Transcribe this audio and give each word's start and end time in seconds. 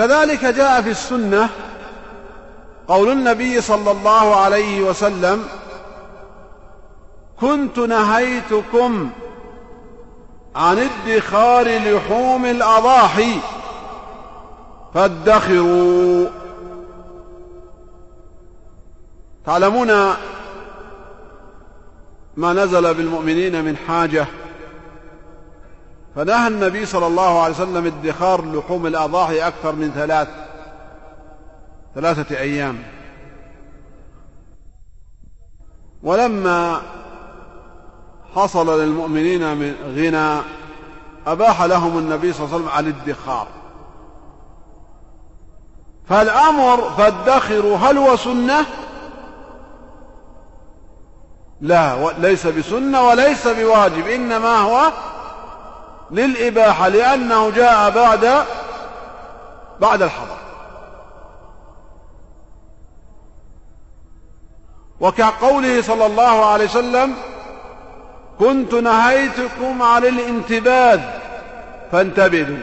كذلك 0.00 0.44
جاء 0.44 0.82
في 0.82 0.90
السنة 0.90 1.48
قول 2.88 3.10
النبي 3.12 3.60
صلى 3.60 3.90
الله 3.90 4.36
عليه 4.36 4.82
وسلم 4.82 5.44
كنت 7.40 7.78
نهيتكم 7.78 9.10
عن 10.56 10.88
ادخار 11.06 11.78
لحوم 11.78 12.46
الأضاحي 12.46 13.34
فادخروا. 14.94 16.26
تعلمون 19.46 19.88
ما 22.36 22.52
نزل 22.52 22.94
بالمؤمنين 22.94 23.64
من 23.64 23.76
حاجة؟ 23.76 24.26
فنهى 26.16 26.48
النبي 26.48 26.86
صلى 26.86 27.06
الله 27.06 27.42
عليه 27.42 27.54
وسلم 27.54 27.86
ادخار 27.86 28.44
لحوم 28.44 28.86
الأضاحي 28.86 29.40
أكثر 29.40 29.72
من 29.72 29.90
ثلاث 29.90 30.28
ثلاثة 31.94 32.38
أيام. 32.38 32.78
ولما 36.02 36.80
حصل 38.34 38.80
للمؤمنين 38.80 39.56
من 39.56 39.74
غنى 39.96 40.42
أباح 41.26 41.62
لهم 41.62 41.98
النبي 41.98 42.32
صلى 42.32 42.46
الله 42.46 42.56
عليه 42.56 42.64
وسلم 42.66 42.94
الادخار. 42.96 43.48
فالأمر 46.08 46.90
فادخروا 46.90 47.76
هل 47.76 47.98
هو 47.98 48.16
سنة؟ 48.16 48.66
لا 51.60 52.12
ليس 52.18 52.46
بسنة 52.46 53.08
وليس 53.08 53.48
بواجب 53.48 54.06
إنما 54.06 54.56
هو 54.56 54.92
للإباحة 56.10 56.88
لأنه 56.88 57.50
جاء 57.50 57.90
بعد 57.90 58.44
بعد 59.80 60.02
الحظر 60.02 60.36
وكقوله 65.00 65.82
صلى 65.82 66.06
الله 66.06 66.44
عليه 66.44 66.64
وسلم 66.64 67.14
كنت 68.38 68.74
نهيتكم 68.74 69.82
عن 69.82 70.04
الانتباذ 70.04 71.00
فانتبذوا 71.92 72.58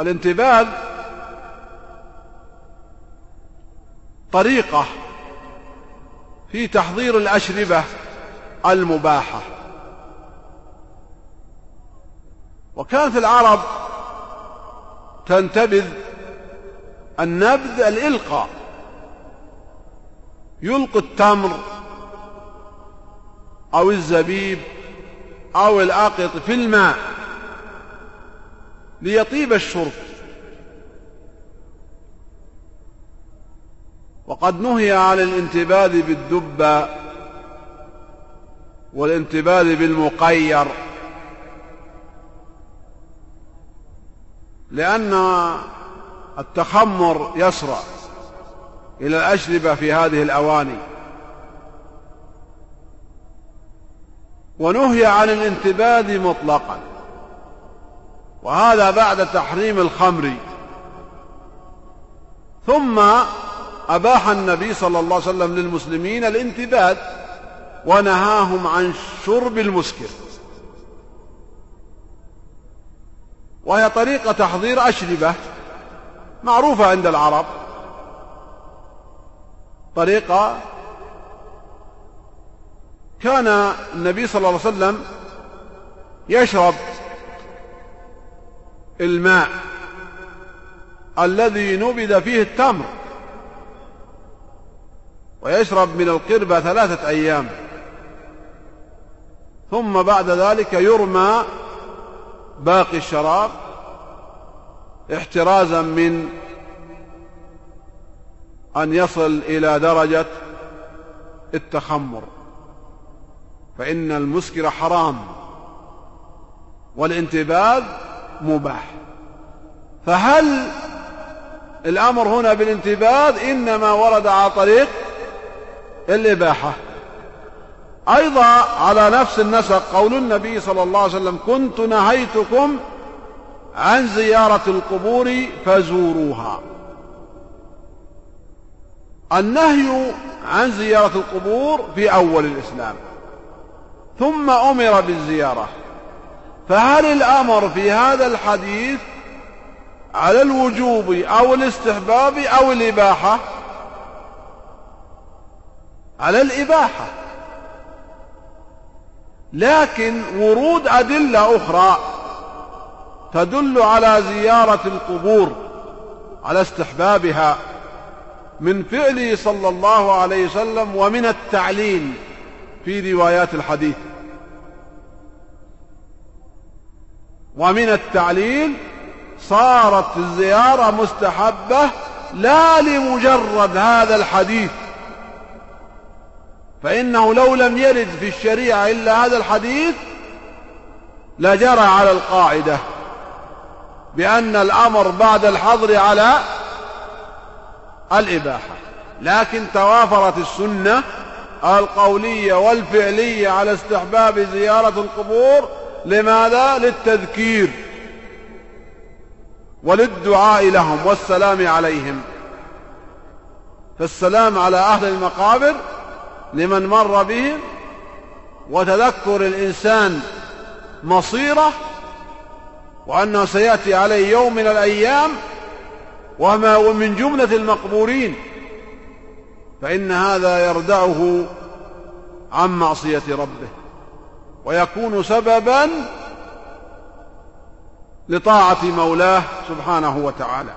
الانتباذ 0.00 0.66
طريقة 4.32 4.86
في 6.52 6.66
تحضير 6.66 7.18
الأشربة. 7.18 7.84
المباحة. 8.66 9.40
وكانت 12.76 13.16
العرب 13.16 13.60
تنتبذ 15.26 15.86
النبذ 17.20 17.80
الإلقاء. 17.80 18.48
يلقي 20.62 20.98
التمر 20.98 21.58
أو 23.74 23.90
الزبيب 23.90 24.58
أو 25.56 25.80
الأقط 25.80 26.36
في 26.46 26.54
الماء 26.54 26.96
ليطيب 29.02 29.52
الشرب. 29.52 29.92
وقد 34.26 34.60
نهي 34.60 34.92
عن 34.92 35.20
الانتباذ 35.20 36.02
بالدب 36.02 36.88
والانتباذ 38.94 39.76
بالمقير. 39.76 40.66
لأن 44.70 45.14
التخمر 46.38 47.32
يسرع 47.36 47.78
إلى 49.00 49.16
الأشربة 49.16 49.74
في 49.74 49.92
هذه 49.92 50.22
الأواني. 50.22 50.78
ونهي 54.58 55.06
عن 55.06 55.28
الانتباذ 55.28 56.20
مطلقا. 56.20 56.78
وهذا 58.42 58.90
بعد 58.90 59.26
تحريم 59.32 59.78
الخمر. 59.78 60.32
ثم 62.66 63.00
أباح 63.88 64.28
النبي 64.28 64.74
صلى 64.74 65.00
الله 65.00 65.16
عليه 65.16 65.26
وسلم 65.26 65.54
للمسلمين 65.54 66.24
الانتباذ 66.24 66.96
ونهاهم 67.86 68.66
عن 68.66 68.92
شرب 69.26 69.58
المسكر. 69.58 70.08
وهي 73.64 73.90
طريقة 73.90 74.32
تحضير 74.32 74.88
أشربة 74.88 75.34
معروفة 76.42 76.86
عند 76.86 77.06
العرب. 77.06 77.46
طريقة 79.96 80.58
كان 83.20 83.46
النبي 83.94 84.26
صلى 84.26 84.38
الله 84.38 84.48
عليه 84.48 84.58
وسلم 84.76 85.04
يشرب 86.28 86.74
الماء 89.00 89.48
الذي 91.18 91.76
نبذ 91.76 92.20
فيه 92.22 92.42
التمر 92.42 92.84
ويشرب 95.42 95.96
من 95.96 96.08
القربة 96.08 96.60
ثلاثة 96.60 97.08
أيام. 97.08 97.48
ثم 99.72 100.02
بعد 100.02 100.30
ذلك 100.30 100.72
يرمى 100.72 101.42
باقي 102.60 102.96
الشراب 102.96 103.50
احترازا 105.14 105.82
من 105.82 106.28
أن 108.76 108.94
يصل 108.94 109.40
إلى 109.48 109.78
درجة 109.78 110.26
التخمر. 111.54 112.22
فإن 113.78 114.12
المسكر 114.12 114.70
حرام 114.70 115.18
والانتباذ 116.96 117.82
مباح. 118.40 118.90
فهل 120.06 120.66
الأمر 121.86 122.28
هنا 122.28 122.54
بالانتباذ 122.54 123.38
إنما 123.38 123.92
ورد 123.92 124.26
على 124.26 124.50
طريق 124.50 124.88
الإباحة؟ 126.08 126.72
أيضا 128.08 128.44
على 128.80 129.10
نفس 129.10 129.38
النسق 129.40 129.92
قول 129.92 130.14
النبي 130.14 130.60
صلى 130.60 130.82
الله 130.82 131.02
عليه 131.02 131.12
وسلم 131.12 131.38
كنت 131.46 131.80
نهيتكم 131.80 132.76
عن 133.76 134.06
زيارة 134.06 134.60
القبور 134.66 135.46
فزوروها. 135.64 136.60
النهي 139.32 140.12
عن 140.52 140.70
زيارة 140.70 141.12
القبور 141.14 141.80
في 141.94 142.14
أول 142.14 142.44
الإسلام 142.44 142.94
ثم 144.18 144.50
أمر 144.50 145.00
بالزيارة. 145.00 145.68
فهل 146.68 147.06
الأمر 147.06 147.68
في 147.68 147.90
هذا 147.90 148.26
الحديث 148.26 149.00
على 150.14 150.42
الوجوب 150.42 151.12
أو 151.12 151.54
الاستحباب 151.54 152.38
أو 152.38 152.72
الإباحة؟ 152.72 153.38
على 156.20 156.42
الإباحة. 156.42 157.21
لكن 159.52 160.22
ورود 160.38 160.88
أدلة 160.88 161.56
أخرى 161.56 161.98
تدل 163.34 163.82
على 163.82 164.22
زيارة 164.22 164.80
القبور 164.84 165.52
على 166.44 166.60
استحبابها 166.60 167.56
من 168.60 168.82
فعله 168.82 169.36
صلى 169.36 169.68
الله 169.68 170.12
عليه 170.12 170.46
وسلم 170.46 170.96
ومن 170.96 171.26
التعليل 171.26 172.12
في 172.84 173.12
روايات 173.12 173.54
الحديث. 173.54 173.96
ومن 177.56 177.88
التعليل 177.88 178.74
صارت 179.40 180.16
الزيارة 180.16 180.90
مستحبة 180.90 181.90
لا 182.34 182.80
لمجرد 182.80 183.76
هذا 183.76 184.16
الحديث 184.16 184.70
فإنه 186.82 187.34
لو 187.34 187.54
لم 187.54 187.78
يرد 187.78 188.08
في 188.20 188.28
الشريعة 188.28 188.86
إلا 188.86 189.26
هذا 189.26 189.36
الحديث 189.36 189.94
لجرى 191.38 191.80
على 191.80 192.10
القاعدة 192.10 192.78
بأن 194.16 194.56
الأمر 194.56 195.08
بعد 195.08 195.44
الحظر 195.44 195.96
على 195.96 196.38
الإباحة 198.12 198.74
لكن 199.20 199.64
توافرت 199.74 200.38
السنة 200.38 201.02
القولية 201.64 202.54
والفعلية 202.54 203.48
على 203.48 203.74
استحباب 203.74 204.38
زيارة 204.38 204.88
القبور 205.00 205.68
لماذا؟ 206.04 206.78
للتذكير 206.78 207.70
وللدعاء 209.84 210.64
لهم 210.64 211.06
والسلام 211.06 211.66
عليهم 211.66 212.20
فالسلام 213.98 214.58
على 214.58 214.76
أهل 214.76 215.08
المقابر 215.08 215.74
لمن 216.54 216.86
مر 216.86 217.22
بهم 217.22 217.58
وتذكر 218.70 219.36
الإنسان 219.46 220.20
مصيره 221.04 221.72
وأنه 223.06 223.44
سيأتي 223.44 223.94
عليه 223.94 224.30
يوم 224.30 224.54
من 224.54 224.66
الأيام 224.66 225.30
وما 226.38 226.74
هو 226.74 226.92
من 226.92 227.16
جملة 227.16 227.56
المقبورين 227.56 228.34
فإن 229.82 230.12
هذا 230.12 230.66
يردعه 230.66 231.44
عن 232.52 232.70
معصية 232.70 233.22
ربه 233.30 233.68
ويكون 234.64 235.22
سببا 235.22 235.90
لطاعة 238.28 238.84
مولاه 238.84 239.42
سبحانه 239.68 240.16
وتعالى. 240.16 240.72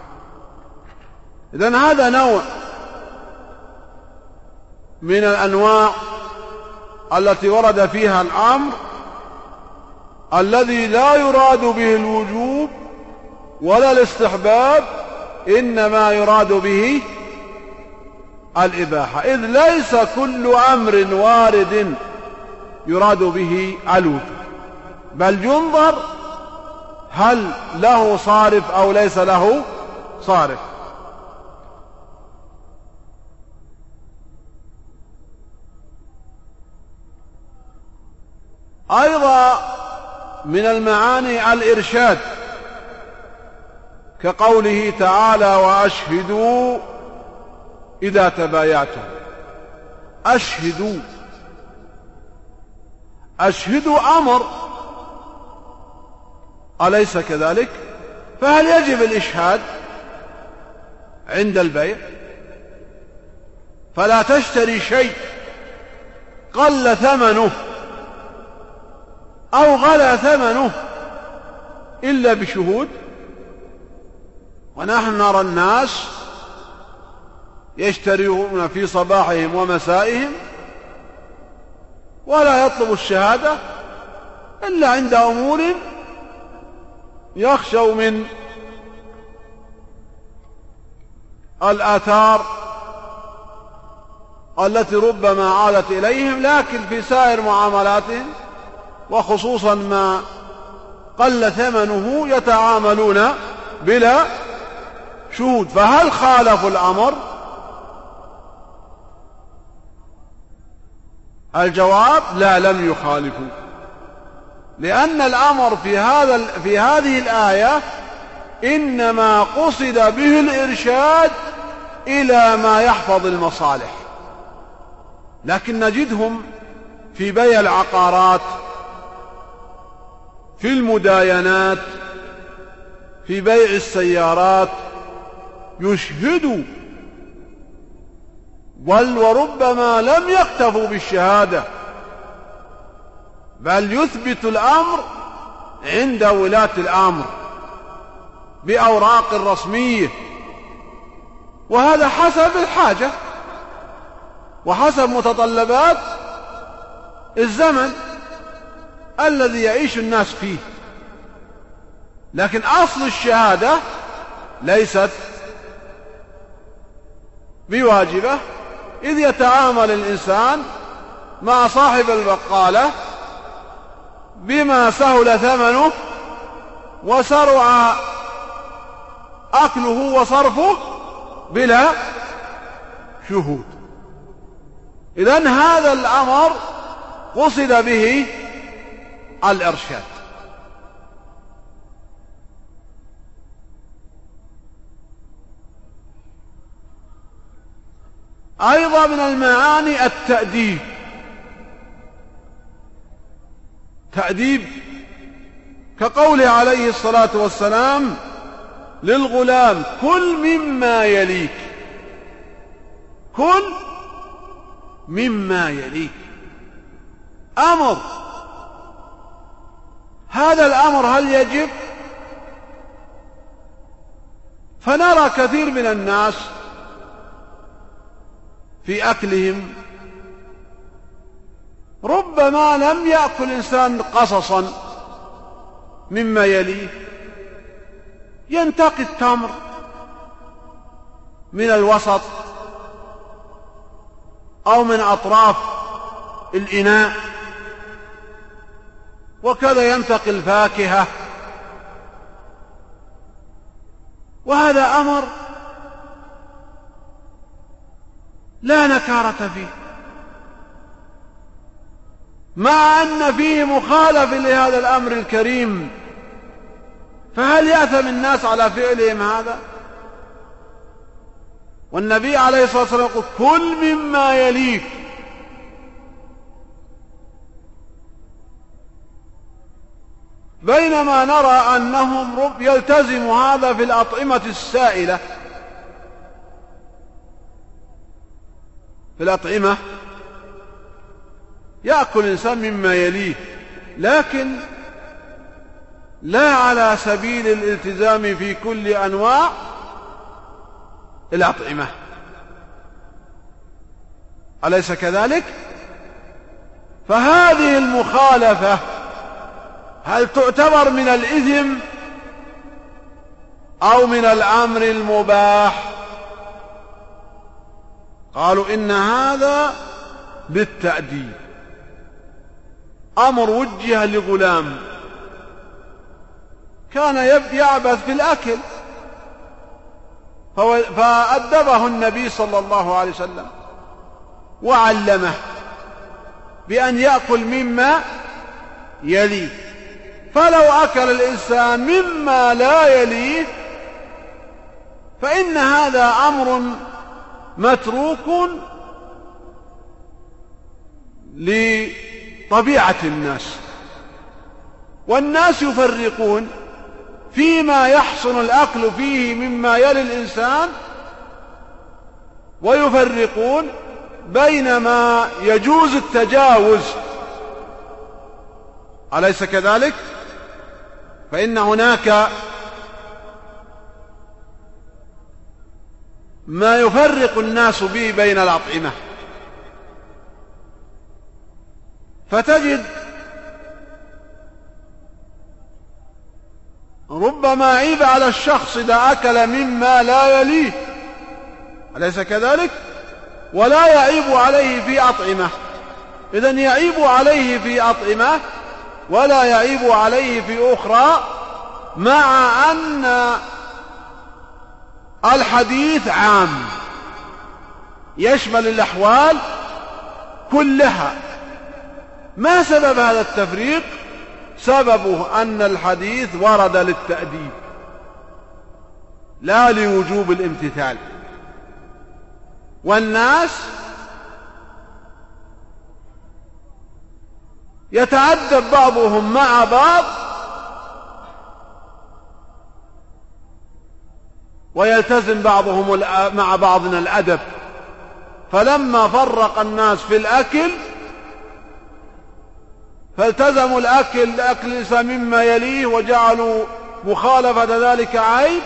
إذن 1.54 1.75
هذا 1.75 2.10
نوع 2.10 2.42
من 5.06 5.24
الأنواع 5.24 5.90
التي 7.18 7.50
ورد 7.50 7.90
فيها 7.90 8.22
الأمر 8.22 8.72
الذي 10.34 10.88
لا 10.88 11.16
يراد 11.16 11.60
به 11.60 11.96
الوجوب 11.96 12.69
ولا 13.62 13.92
الاستحباب 13.92 14.84
إنما 15.48 16.12
يراد 16.12 16.54
به 16.54 17.02
الإباحة. 18.57 19.19
إذ 19.19 19.36
ليس 19.36 19.96
كل 20.16 20.54
أمر 20.74 21.07
وارد 21.13 21.96
يراد 22.88 23.19
به 23.19 23.78
الوجوب. 23.94 24.19
بل 25.16 25.46
ينظر 25.46 25.96
هل 27.12 27.48
له 27.80 28.18
صارف 28.18 28.72
أو 28.72 28.92
ليس 28.92 29.18
له 29.18 29.62
صارف. 30.22 30.60
أيضا 38.91 39.59
من 40.45 40.65
المعاني 40.65 41.53
الإرشاد 41.53 42.17
كقوله 44.23 44.93
تعالى 44.99 45.55
وأشهدوا 45.55 46.79
إذا 48.03 48.29
تبايعتم. 48.29 49.01
أشهدوا. 50.25 50.99
أشهدوا 53.39 54.17
أمر. 54.17 54.45
أليس 56.81 57.17
كذلك؟ 57.17 57.69
فهل 58.41 58.65
يجب 58.65 59.01
الإشهاد 59.01 59.61
عند 61.29 61.57
البيع؟ 61.57 61.97
فلا 63.95 64.21
تشتري 64.21 64.79
شيء 64.79 65.13
قل 66.53 66.95
ثمنه. 66.95 67.51
أو 69.56 69.75
غلا 69.75 70.16
ثمنه 70.16 70.72
إلا 72.04 72.34
بشهود. 72.34 72.88
ونحن 74.75 75.18
نرى 75.18 75.42
الناس 75.42 76.07
يشترون 77.78 78.68
في 78.68 78.88
صباحهم 78.88 79.56
ومسائهم 79.56 80.31
ولا 82.28 82.66
يطلب 82.66 82.92
الشهادة 82.94 83.57
إلا 84.63 84.90
عند 84.90 85.13
أمور 85.13 85.62
يخشوا 87.36 87.96
من 87.96 88.25
الآثار 91.63 92.46
التي 94.60 94.96
ربما 94.96 95.50
عادت 95.50 95.92
إليهم 95.92 96.42
لكن 96.42 96.80
في 96.90 97.02
سائر 97.02 97.42
معاملاتهم 97.42 98.25
وخصوصا 99.10 99.75
ما 99.75 100.22
قل 101.18 101.52
ثمنه 101.52 102.28
يتعاملون 102.36 103.30
بلا 103.81 104.25
شهود. 105.38 105.68
فهل 105.69 106.12
خالفوا 106.12 106.69
الأمر؟ 106.69 107.13
الجواب 111.56 112.24
لا 112.36 112.60
لم 112.60 112.92
يخالفوا 112.92 113.48
لأن 114.80 115.22
الأمر 115.22 115.75
في 115.84 115.98
هذا 115.98 116.38
في 116.63 116.80
هذه 116.80 117.19
الآية 117.19 117.81
إنما 118.63 119.44
قصد 119.44 119.94
به 119.94 120.40
الإرشاد 120.40 121.31
إلى 122.07 122.57
ما 122.57 122.81
يحفظ 122.81 123.25
المصالح. 123.25 123.92
لكن 125.46 125.80
نجدهم 125.80 126.44
في 127.16 127.31
بيع 127.31 127.60
العقارات 127.60 128.42
في 130.65 130.71
المداينات 130.71 131.77
في 133.27 133.41
بيع 133.41 133.65
السيارات 133.65 134.69
يشهدوا 135.79 136.63
بل 138.77 139.17
وربما 139.17 140.01
لم 140.01 140.29
يكتفوا 140.29 140.88
بالشهادة 140.88 141.63
بل 143.59 143.94
يثبت 143.94 144.45
الأمر 144.45 145.03
عند 145.83 146.23
ولاة 146.23 146.69
الأمر 146.77 147.25
بأوراق 148.63 149.33
رسمية 149.33 150.09
وهذا 151.69 152.07
حسب 152.07 152.51
الحاجة 152.61 153.09
وحسب 154.65 155.09
متطلبات 155.09 155.97
الزمن. 157.38 158.14
الذي 159.19 159.63
يعيش 159.63 159.97
الناس 159.97 160.33
فيه. 160.33 160.57
لكن 162.33 162.62
أصل 162.63 163.01
الشهادة 163.01 163.77
ليست 164.62 165.09
بواجبة. 167.69 168.38
إذ 169.03 169.19
يتعامل 169.19 169.91
الإنسان 169.91 170.63
مع 171.41 171.67
صاحب 171.67 172.09
البقالة 172.09 172.91
بما 174.35 174.91
سهل 174.91 175.39
ثمنه 175.39 175.91
وسرع 177.03 177.95
أكله 179.53 180.13
وصرفه 180.13 180.77
بلا 181.51 181.89
شهود. 183.29 183.65
إذن 185.18 185.47
هذا 185.47 185.94
الأمر 185.94 186.51
قصد 187.35 187.85
به 187.85 188.25
الإرشاد. 189.43 190.03
أيضا 198.61 199.07
من 199.07 199.19
المعاني 199.19 200.06
التأديب. 200.06 200.80
تأديب 204.11 204.61
كقوله 205.99 206.49
عليه 206.49 206.89
الصلاة 206.89 207.37
والسلام 207.37 208.15
للغلام 209.04 209.83
كل 210.01 210.37
مما 210.37 211.06
يليك 211.06 211.51
كل 213.35 213.73
مما 215.07 215.69
يليك. 215.69 216.11
أمر 217.57 218.24
هذا 220.35 220.65
الأمر 220.65 221.06
هل 221.06 221.33
يجب؟ 221.33 221.69
فنرى 224.81 225.30
كثير 225.30 225.71
من 225.71 225.85
الناس 225.85 226.33
في 228.83 229.11
أكلهم. 229.11 229.73
ربما 232.04 232.77
لم 232.77 233.07
يأكل 233.07 233.51
إنسان 233.51 234.01
قصصا 234.01 234.68
مما 236.11 236.45
يليه. 236.45 236.87
ينتقي 238.49 239.04
التمر 239.04 239.49
من 241.54 241.69
الوسط 241.69 242.21
أو 244.68 244.83
من 244.83 244.99
أطراف 244.99 245.56
الإناء. 246.54 247.34
وكذا 249.45 249.95
ينتقي 249.95 250.31
الفاكهة. 250.31 251.07
وهذا 254.45 254.85
أمر 254.85 255.23
لا 258.61 258.87
نكارة 258.87 259.49
فيه. 259.56 259.68
مع 262.56 263.02
أن 263.02 263.33
فيه 263.33 263.64
مخالف 263.64 264.33
لهذا 264.33 264.80
الأمر 264.80 265.11
الكريم 265.11 265.90
فهل 267.35 267.68
يأثم 267.68 268.07
الناس 268.07 268.45
على 268.45 268.71
فعلهم 268.71 269.21
هذا؟ 269.21 269.59
والنبي 271.92 272.37
عليه 272.37 272.64
الصلاة 272.64 272.81
والسلام 272.81 273.06
يقول 273.06 273.23
كل 273.37 273.95
مما 273.95 274.35
يليك 274.47 275.05
بينما 280.66 281.26
نرى 281.26 281.76
أنهم 281.76 282.54
يلتزم 282.60 283.30
هذا 283.30 283.74
في 283.74 283.84
الأطعمة 283.84 284.42
السائلة 284.45 285.19
في 289.18 289.24
الأطعمة 289.24 289.78
يأكل 291.84 292.19
الإنسان 292.19 292.57
مما 292.57 292.95
يليه 292.95 293.36
لكن 293.98 294.56
لا 296.22 296.50
على 296.50 296.98
سبيل 296.98 297.48
الالتزام 297.48 298.36
في 298.36 298.54
كل 298.54 298.88
أنواع 298.88 299.52
الأطعمة 301.34 301.88
أليس 304.66 304.92
كذلك؟ 304.92 305.44
فهذه 307.07 307.78
المخالفة 307.78 308.80
هل 310.06 310.28
تعتبر 310.28 310.90
من 310.90 311.07
الإثم 311.07 311.74
أو 313.83 314.07
من 314.07 314.26
الأمر 314.26 314.81
المباح؟ 314.81 315.83
قالوا 318.35 318.74
إن 318.74 318.92
هذا 318.92 319.74
بالتأديب. 320.50 321.31
أمر 323.18 323.50
وجه 323.50 324.06
لغلام. 324.06 324.78
كان 326.94 327.16
يعبث 327.54 328.06
في 328.06 328.12
الأكل. 328.12 328.57
فأدبه 330.97 331.88
النبي 331.88 332.30
صلى 332.30 332.59
الله 332.59 332.97
عليه 332.97 333.12
وسلم. 333.12 333.47
وعلمه 334.64 335.33
بأن 336.68 337.00
يأكل 337.00 337.45
مما 337.45 338.02
يليه. 339.04 339.65
فلو 340.35 340.61
أكل 340.61 341.11
الإنسان 341.11 341.80
مما 341.80 342.54
لا 342.54 343.01
يليه 343.01 343.45
فإن 345.21 345.57
هذا 345.57 346.13
أمر 346.27 346.61
متروك 347.57 348.49
لطبيعة 351.35 352.95
الناس 353.04 353.56
والناس 355.07 355.61
يفرقون 355.61 356.47
فيما 357.35 357.87
يحسن 357.87 358.39
الأكل 358.39 358.92
فيه 358.92 359.35
مما 359.35 359.77
يلي 359.77 360.01
الإنسان 360.01 360.69
ويفرقون 362.61 363.68
بين 364.27 364.77
ما 364.77 365.30
يجوز 365.42 365.95
التجاوز 365.95 366.81
أليس 369.13 369.44
كذلك؟ 369.44 369.94
فإن 371.31 371.57
هناك 371.57 372.29
ما 376.47 376.79
يفرق 376.79 377.37
الناس 377.37 377.83
به 377.83 378.11
بين 378.11 378.37
الأطعمة. 378.37 378.91
فتجد 382.31 382.85
ربما 387.09 387.65
عيب 387.65 388.03
على 388.03 388.27
الشخص 388.27 388.77
إذا 388.77 389.11
أكل 389.11 389.47
مما 389.47 390.03
لا 390.03 390.41
يليه. 390.41 390.71
أليس 391.97 392.19
كذلك؟ 392.19 392.71
ولا 393.53 393.87
يعيب 393.87 394.35
عليه 394.35 394.81
في 394.81 395.01
أطعمة. 395.01 395.49
إذا 396.33 396.51
يعيب 396.51 396.99
عليه 396.99 397.57
في 397.57 397.81
أطعمة 397.81 398.39
ولا 399.09 399.44
يعيب 399.44 399.92
عليه 399.92 400.42
في 400.42 400.74
أخرى 400.74 401.24
مع 401.97 402.52
أن 402.71 403.35
الحديث 405.26 406.07
عام. 406.07 406.66
يشمل 408.18 408.68
الأحوال 408.68 409.38
كلها. 410.52 411.14
ما 412.38 412.64
سبب 412.64 413.00
هذا 413.00 413.21
التفريق؟ 413.21 413.83
سببه 414.57 415.42
أن 415.42 415.62
الحديث 415.62 416.30
ورد 416.42 416.78
للتأديب 416.78 417.52
لا 419.42 419.71
لوجوب 419.71 420.31
الامتثال. 420.31 420.97
والناس 422.83 423.62
يتعدب 427.92 428.63
بعضهم 428.71 429.33
مع 429.33 429.63
بعض 429.63 430.04
ويلتزم 434.75 435.42
بعضهم 435.42 435.99
مع 436.35 436.56
بعضنا 436.56 436.99
الأدب. 436.99 437.39
فلما 438.51 439.07
فرق 439.07 439.59
الناس 439.59 439.99
في 439.99 440.15
الأكل 440.18 440.71
فالتزموا 443.18 443.80
الأكل 443.80 444.39
أكل 444.39 444.68
الإنسان 444.68 445.06
مما 445.06 445.44
يليه 445.44 445.85
وجعلوا 445.85 446.65
مخالفة 447.04 447.94
ذلك 447.94 448.15
عيب 448.15 448.61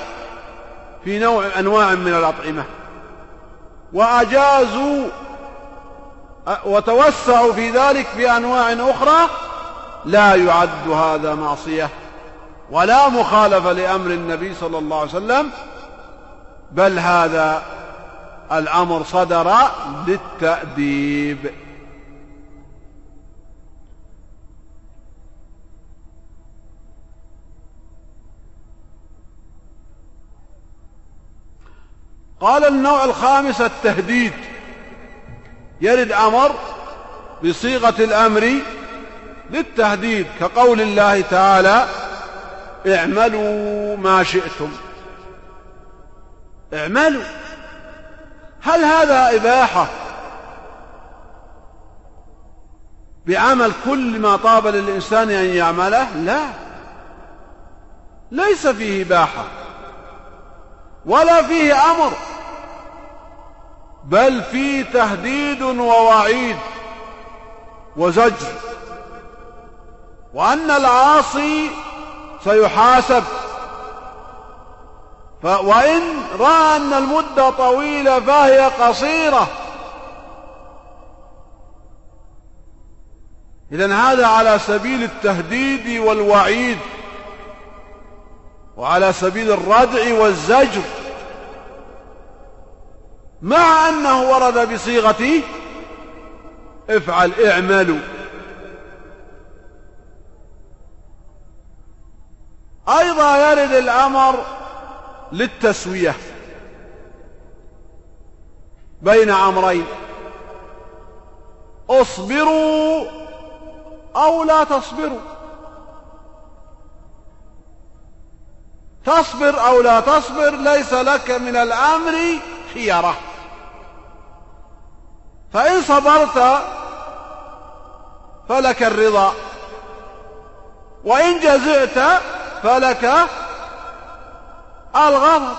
في 1.03 1.19
نوع 1.19 1.45
أنواع 1.59 1.95
من 1.95 2.13
الأطعمة. 2.13 2.63
وأجازوا 3.93 5.07
وتوسعوا 6.65 7.53
في 7.53 7.69
ذلك 7.69 8.07
بأنواع 8.17 8.73
أخرى 8.73 9.29
لا 10.05 10.35
يعد 10.35 10.87
هذا 10.87 11.35
معصية 11.35 11.89
ولا 12.71 13.09
مخالفة 13.09 13.71
لأمر 13.71 14.11
النبي 14.11 14.53
صلى 14.53 14.77
الله 14.77 14.99
عليه 14.99 15.09
وسلم 15.09 15.51
بل 16.71 16.99
هذا 16.99 17.63
الأمر 18.51 19.03
صدر 19.03 19.53
للتأديب. 20.07 21.51
قال 32.41 32.65
النوع 32.65 33.03
الخامس 33.03 33.61
التهديد. 33.61 34.33
يرد 35.81 36.11
أمر 36.11 36.51
بصيغة 37.43 37.95
الأمر 37.99 38.53
للتهديد 39.49 40.27
كقول 40.39 40.81
الله 40.81 41.21
تعالى 41.21 41.85
اعملوا 42.87 43.97
ما 43.97 44.23
شئتم. 44.23 44.71
اعملوا. 46.73 47.23
هل 48.61 48.83
هذا 48.83 49.35
إباحة 49.35 49.87
بعمل 53.25 53.71
كل 53.85 54.19
ما 54.19 54.35
طاب 54.35 54.67
للإنسان 54.67 55.29
أن 55.29 55.45
يعمله؟ 55.45 56.13
لا. 56.15 56.41
ليس 58.31 58.67
فيه 58.67 59.03
إباحة 59.03 59.43
ولا 61.05 61.43
فيه 61.43 61.91
أمر. 61.91 62.11
بل 64.09 64.43
فيه 64.43 64.83
تهديد 64.83 65.61
ووعيد 65.61 66.57
وزجر. 67.97 68.47
وأن 70.33 70.71
العاصي 70.71 71.69
سيحاسب. 72.43 73.23
وإن 75.43 76.01
رأى 76.39 76.77
أن 76.77 76.93
المدة 76.93 77.49
طويلة 77.49 78.19
فهي 78.19 78.59
قصيرة. 78.59 79.47
إذا 83.71 83.95
هذا 83.95 84.27
على 84.27 84.59
سبيل 84.59 85.03
التهديد 85.03 85.99
والوعيد. 85.99 86.77
وعلى 88.77 89.13
سبيل 89.13 89.51
الردع 89.51 90.21
والزجر. 90.21 90.81
مع 93.41 93.89
أنه 93.89 94.29
ورد 94.31 94.73
بصيغة 94.73 95.41
افعل 96.89 97.31
اعملوا. 97.45 97.99
أيضا 102.89 103.51
يرد 103.51 103.71
الأمر 103.71 104.45
للتسوية 105.31 106.15
بين 109.01 109.29
أمرين. 109.29 109.85
اصبروا 111.89 113.05
أو 114.15 114.43
لا 114.43 114.63
تصبروا. 114.63 115.19
تصبر 119.05 119.67
أو 119.67 119.81
لا 119.81 119.99
تصبر 119.99 120.49
ليس 120.49 120.93
لك 120.93 121.31
من 121.31 121.55
الأمر 121.55 122.13
خيرة 122.73 123.17
فإن 125.53 125.81
صبرت 125.81 126.63
فلك 128.49 128.83
الرضا. 128.83 129.33
وإن 131.03 131.39
جزعت 131.39 132.21
فلك 132.63 133.11
الغضب 134.95 135.55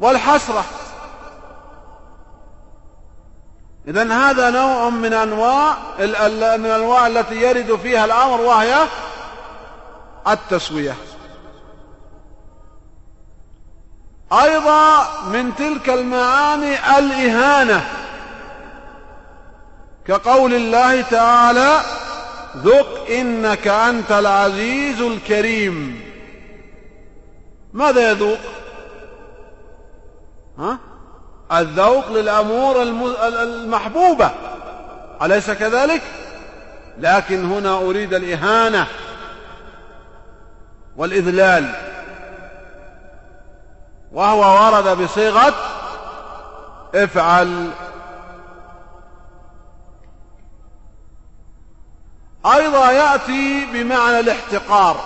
والحسرة. 0.00 0.64
إذا 3.88 4.12
هذا 4.12 4.50
نوع 4.50 4.88
من 4.88 5.12
أنواع 5.12 5.74
من 5.98 6.64
الأنواع 6.64 7.06
التي 7.06 7.34
يرد 7.34 7.76
فيها 7.76 8.04
الأمر 8.04 8.40
وهي 8.40 8.76
التسوية. 10.28 10.96
أيضا 14.32 15.06
من 15.32 15.54
تلك 15.54 15.88
المعاني 15.88 16.98
الإهانة. 16.98 17.84
كقول 20.06 20.54
الله 20.54 21.00
تعالى 21.00 21.80
ذق 22.56 23.06
إنك 23.10 23.68
أنت 23.68 24.12
العزيز 24.12 25.00
الكريم. 25.00 26.00
ماذا 27.72 28.10
يذوق؟ 28.10 28.38
ها؟ 30.58 30.78
الذوق 31.52 32.12
للأمور 32.12 32.82
المحبوبة. 32.82 34.30
أليس 35.22 35.50
كذلك؟ 35.50 36.02
لكن 36.98 37.44
هنا 37.44 37.74
أريد 37.74 38.14
الإهانة 38.14 38.86
والإذلال. 40.96 41.74
وهو 44.12 44.64
ورد 44.64 45.02
بصيغة 45.02 45.54
افعل. 46.94 47.70
أيضا 52.46 52.90
يأتي 52.90 53.66
بمعنى 53.72 54.20
الاحتقار 54.20 54.96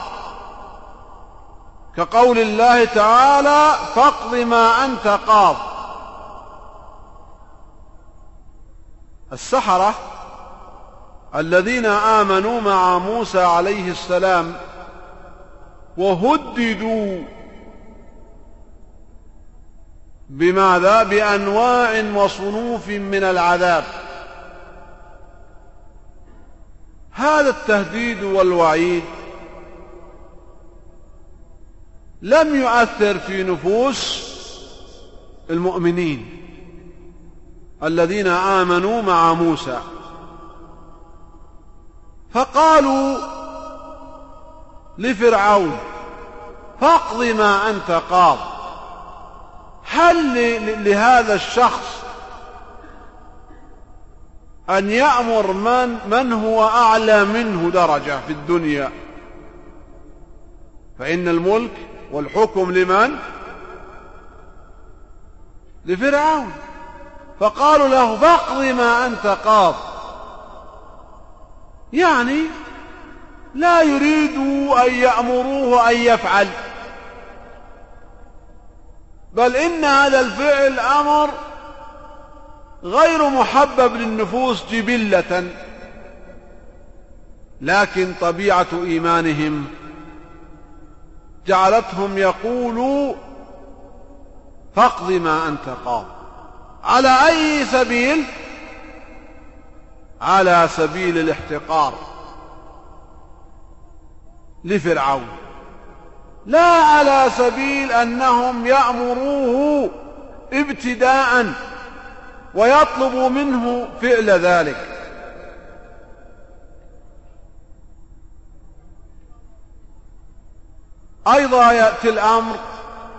كقول 1.97 2.39
الله 2.39 2.85
تعالى 2.85 3.73
فاقض 3.95 4.35
ما 4.35 4.85
أنت 4.85 5.07
قاض. 5.27 5.57
السحرة 9.33 9.95
الذين 11.35 11.87
آمنوا 11.87 12.61
مع 12.61 12.99
موسى 12.99 13.43
عليه 13.43 13.91
السلام 13.91 14.55
وهددوا 15.97 17.25
بماذا؟ 20.33 21.03
بأنواع 21.03 22.05
وصنوف 22.15 22.89
من 22.89 23.25
العذاب. 23.25 23.85
هذا 27.11 27.51
التهديد 27.51 28.23
والوعيد 28.23 29.03
لم 32.23 32.55
يؤثر 32.55 33.19
في 33.19 33.43
نفوس 33.43 34.33
المؤمنين 35.51 36.39
الذين 37.83 38.27
آمنوا 38.27 39.03
مع 39.03 39.33
موسى. 39.33 39.81
فقالوا 42.35 43.19
لفرعون 44.99 45.79
فاقض 46.81 47.23
ما 47.23 47.71
أنت 47.71 48.03
قاض. 48.11 48.62
هل 49.91 50.35
لهذا 50.85 51.35
الشخص 51.35 52.03
أن 54.71 54.91
يأمر 54.91 55.53
من, 55.53 55.99
من 56.11 56.33
هو 56.33 56.69
أعلى 56.69 57.25
منه 57.25 57.71
درجة 57.71 58.21
في 58.27 58.33
الدنيا؟ 58.33 58.91
فإن 60.99 61.29
الملك 61.29 61.71
والحكم 62.13 62.73
لمن؟ 62.73 63.17
لفرعون. 65.87 66.53
فقالوا 67.41 67.89
له 67.89 68.17
فاقض 68.17 68.63
ما 68.63 69.07
أنت 69.07 69.27
قاض. 69.27 69.75
يعني 71.93 72.41
لا 73.55 73.83
يريدوا 73.83 74.87
أن 74.87 74.95
يأمروه 74.95 75.91
أن 75.91 75.97
يفعل. 75.97 76.49
بل 79.33 79.57
إن 79.57 79.85
هذا 79.85 80.21
الفعل 80.21 80.81
أمر 80.81 81.31
غير 82.85 83.29
محبب 83.29 83.95
للنفوس 83.95 84.65
جبلة 84.71 85.49
لكن 87.61 88.15
طبيعة 88.21 88.67
إيمانهم 88.73 89.67
جعلتهم 91.47 92.19
يقولوا 92.19 93.15
فاقض 94.77 95.13
ما 95.13 95.49
أنت 95.49 95.77
قاض. 95.85 96.07
على 96.85 97.29
أي 97.29 97.65
سبيل؟ 97.65 98.25
على 100.21 100.69
سبيل 100.77 101.19
الاحتقار 101.19 101.95
لفرعون. 104.65 105.29
لا 106.47 106.67
على 106.67 107.31
سبيل 107.37 107.93
أنهم 107.93 108.67
يأمروه 108.67 109.91
ابتداء 110.53 111.53
ويطلب 112.55 113.15
منه 113.15 113.89
فعل 114.03 114.31
ذلك. 114.31 114.89
أيضا 121.27 121.73
يأتي 121.73 122.09
الأمر 122.09 122.57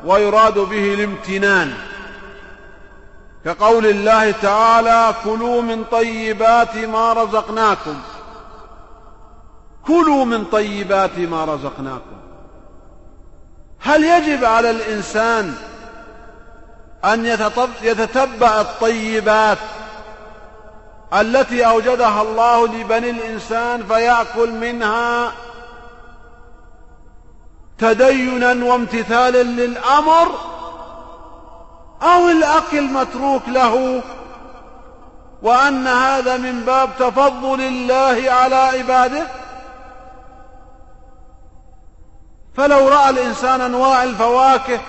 ويراد 0.05 0.59
به 0.59 0.93
الامتنان. 0.93 1.73
كقول 3.45 3.86
الله 3.86 4.31
تعالى 4.31 5.15
كلوا 5.23 5.62
من 5.62 5.83
طيبات 5.83 6.77
ما 6.77 7.13
رزقناكم. 7.13 8.01
كلوا 9.88 10.25
من 10.25 10.45
طيبات 10.45 11.19
ما 11.19 11.45
رزقناكم. 11.45 12.22
هل 13.84 14.04
يجب 14.04 14.46
على 14.46 14.72
الإنسان 14.72 15.56
أن 17.06 17.26
يتتبع 17.82 18.62
الطيبات 18.62 19.58
التي 21.13 21.65
أوجدها 21.65 22.22
الله 22.22 22.67
لبني 22.67 23.10
الإنسان 23.10 23.84
فيأكل 23.84 24.52
منها 24.52 25.32
تدينا 27.78 28.65
وامتثالا 28.65 29.43
للأمر 29.43 30.32
أو 32.02 32.30
الأكل 32.30 32.82
متروك 32.82 33.41
له 33.48 34.02
وأن 35.41 35.88
هذا 35.88 36.38
من 36.38 36.60
باب 36.60 36.89
تفضل 37.00 37.62
الله 37.62 38.32
على 38.32 38.56
عباده؟ 38.56 39.42
فلو 42.56 42.88
رأى 42.89 43.10
الإنسان 43.10 43.62
أنواع 43.62 44.04
الفواكه 44.04 44.80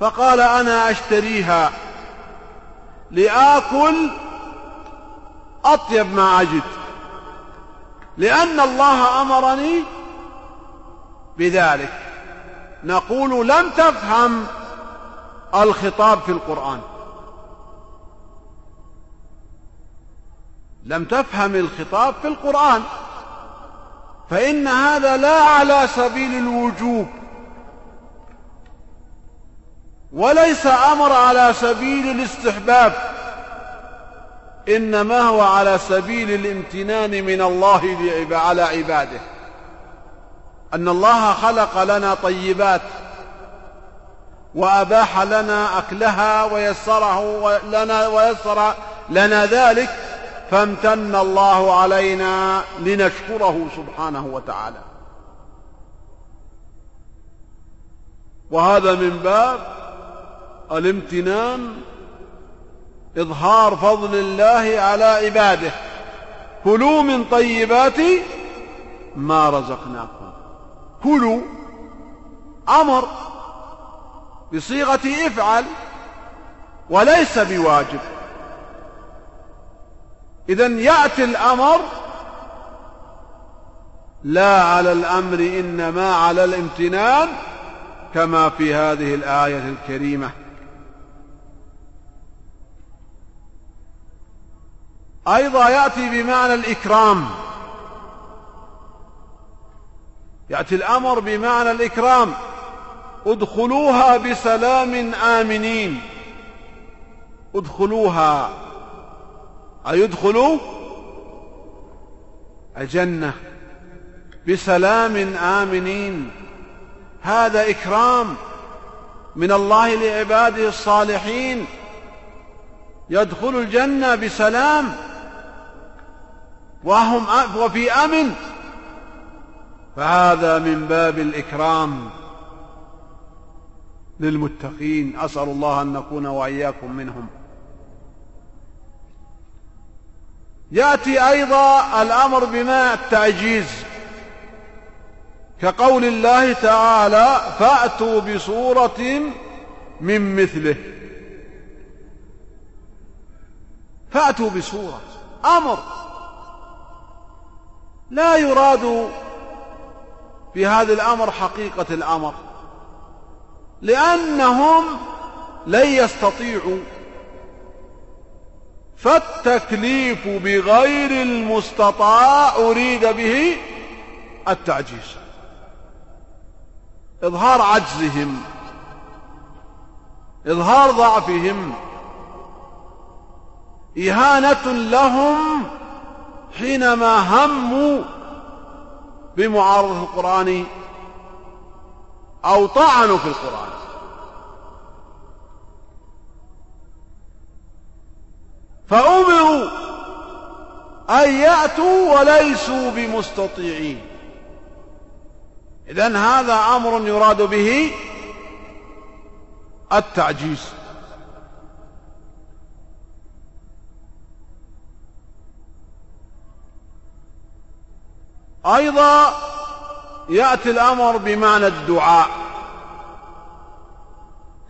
فقال 0.00 0.40
أنا 0.40 0.90
أشتريها 0.90 1.72
لآكل 3.10 4.10
أطيب 5.64 6.14
ما 6.14 6.40
أجد 6.40 6.62
لأن 8.16 8.60
الله 8.60 9.22
أمرني 9.22 9.82
بذلك. 11.38 11.92
نقول 12.84 13.48
لم 13.48 13.70
تفهم 13.70 14.46
الخطاب 15.54 16.20
في 16.20 16.32
القرآن. 16.32 16.80
لم 20.84 21.04
تفهم 21.04 21.54
الخطاب 21.54 22.14
في 22.22 22.28
القرآن. 22.28 22.82
فإن 24.30 24.68
هذا 24.68 25.16
لا 25.16 25.40
على 25.42 25.88
سبيل 25.96 26.38
الوجوب. 26.38 27.06
وليس 30.12 30.66
أمر 30.66 31.12
على 31.12 31.52
سبيل 31.60 32.10
الاستحباب 32.10 32.92
إنما 34.68 35.20
هو 35.20 35.40
على 35.40 35.78
سبيل 35.78 36.30
الامتنان 36.30 37.24
من 37.24 37.42
الله 37.42 37.96
على 38.30 38.62
عباده. 38.62 39.20
أن 40.74 40.88
الله 40.88 41.32
خلق 41.32 41.82
لنا 41.82 42.14
طيبات 42.14 42.80
وأباح 44.54 45.22
لنا 45.22 45.78
أكلها 45.78 46.44
ويسره 46.44 47.58
لنا 47.58 48.08
ويسر 48.08 48.74
لنا 49.08 49.46
ذلك 49.46 50.09
فامتن 50.50 51.14
الله 51.14 51.80
علينا 51.80 52.62
لنشكره 52.78 53.66
سبحانه 53.76 54.26
وتعالى. 54.26 54.80
وهذا 58.50 58.94
من 58.94 59.18
باب 59.18 59.60
الامتنان 60.72 61.72
إظهار 63.18 63.76
فضل 63.76 64.14
الله 64.14 64.80
على 64.80 65.04
عباده. 65.04 65.70
كلوا 66.64 67.02
من 67.02 67.24
طيبات 67.24 68.00
ما 69.16 69.50
رزقناكم. 69.50 70.32
كلوا 71.02 71.40
أمر 72.68 73.08
بصيغة 74.54 75.26
إفعل 75.26 75.64
وليس 76.90 77.38
بواجب. 77.38 78.00
إذا 80.50 80.66
يأتي 80.66 81.24
الأمر 81.24 81.80
لا 84.24 84.62
على 84.62 84.92
الأمر 84.92 85.34
إنما 85.34 86.14
على 86.14 86.44
الامتنان 86.44 87.28
كما 88.14 88.48
في 88.48 88.74
هذه 88.74 89.14
الآية 89.14 89.68
الكريمة. 89.68 90.30
أيضا 95.28 95.68
يأتي 95.68 96.22
بمعنى 96.22 96.54
الإكرام. 96.54 97.26
يأتي 100.50 100.74
الأمر 100.74 101.20
بمعنى 101.20 101.70
الإكرام. 101.70 102.32
ادخلوها 103.26 104.16
بسلام 104.16 105.14
آمنين. 105.14 106.00
ادخلوها. 107.54 108.50
أي 109.88 110.04
ادخلوا 110.04 110.58
الجنة؟ 112.78 113.32
بسلام 114.48 115.34
آمنين. 115.34 116.30
هذا 117.22 117.70
إكرام 117.70 118.34
من 119.36 119.52
الله 119.52 119.94
لعباده 119.94 120.68
الصالحين. 120.68 121.66
يدخل 123.10 123.48
الجنة 123.48 124.14
بسلام. 124.14 124.84
وهم 126.84 127.26
وفي 127.58 127.92
أمن. 127.92 128.34
فهذا 129.96 130.58
من 130.58 130.86
باب 130.86 131.18
الإكرام. 131.18 132.10
للمتقين. 134.20 135.18
أسأل 135.18 135.42
الله 135.42 135.82
أن 135.82 135.92
نكون 135.92 136.26
وإياكم 136.26 136.92
منهم. 136.92 137.26
يأتي 140.72 141.28
أيضا 141.28 142.02
الأمر 142.02 142.44
بما 142.44 142.94
التعجيز 142.94 143.66
كقول 145.62 146.04
الله 146.04 146.52
تعالى 146.52 147.40
فأتوا 147.58 148.20
بصورة 148.20 149.20
من 150.00 150.42
مثله. 150.42 150.76
فأتوا 154.10 154.50
بصورة. 154.50 155.00
أمر. 155.44 155.78
لا 158.10 158.36
يراد 158.36 159.10
في 160.54 160.66
هذا 160.66 160.92
الأمر 160.92 161.30
حقيقة 161.30 161.86
الأمر. 161.90 162.34
لأنهم 163.82 164.84
لن 165.66 165.86
يستطيعوا 165.86 166.78
فالتكليف 169.02 170.28
بغير 170.28 171.22
المستطاع 171.22 172.56
أريد 172.56 173.04
به 173.06 173.56
التعجيز. 174.48 175.16
إظهار 177.22 177.62
عجزهم 177.62 178.42
إظهار 180.46 180.90
ضعفهم. 180.90 181.72
إهانة 183.98 184.72
لهم 184.72 185.66
حينما 186.58 187.44
هموا 187.44 188.02
بمعارضة 189.36 190.02
القرآن 190.02 190.64
أو 192.44 192.66
طعنوا 192.66 193.18
في 193.18 193.28
القرآن. 193.28 193.79
فأمروا 198.90 199.70
أن 201.10 201.34
يأتوا 201.34 202.18
وليسوا 202.18 202.90
بمستطيعين. 202.90 204.00
إذن 205.88 206.16
هذا 206.16 206.54
أمر 206.76 207.08
يراد 207.08 207.42
به 207.42 207.92
التعجيز. 209.92 210.72
أيضا 218.66 219.34
يأتي 220.28 220.70
الأمر 220.70 221.16
بمعنى 221.16 221.66
الدعاء. 221.66 222.28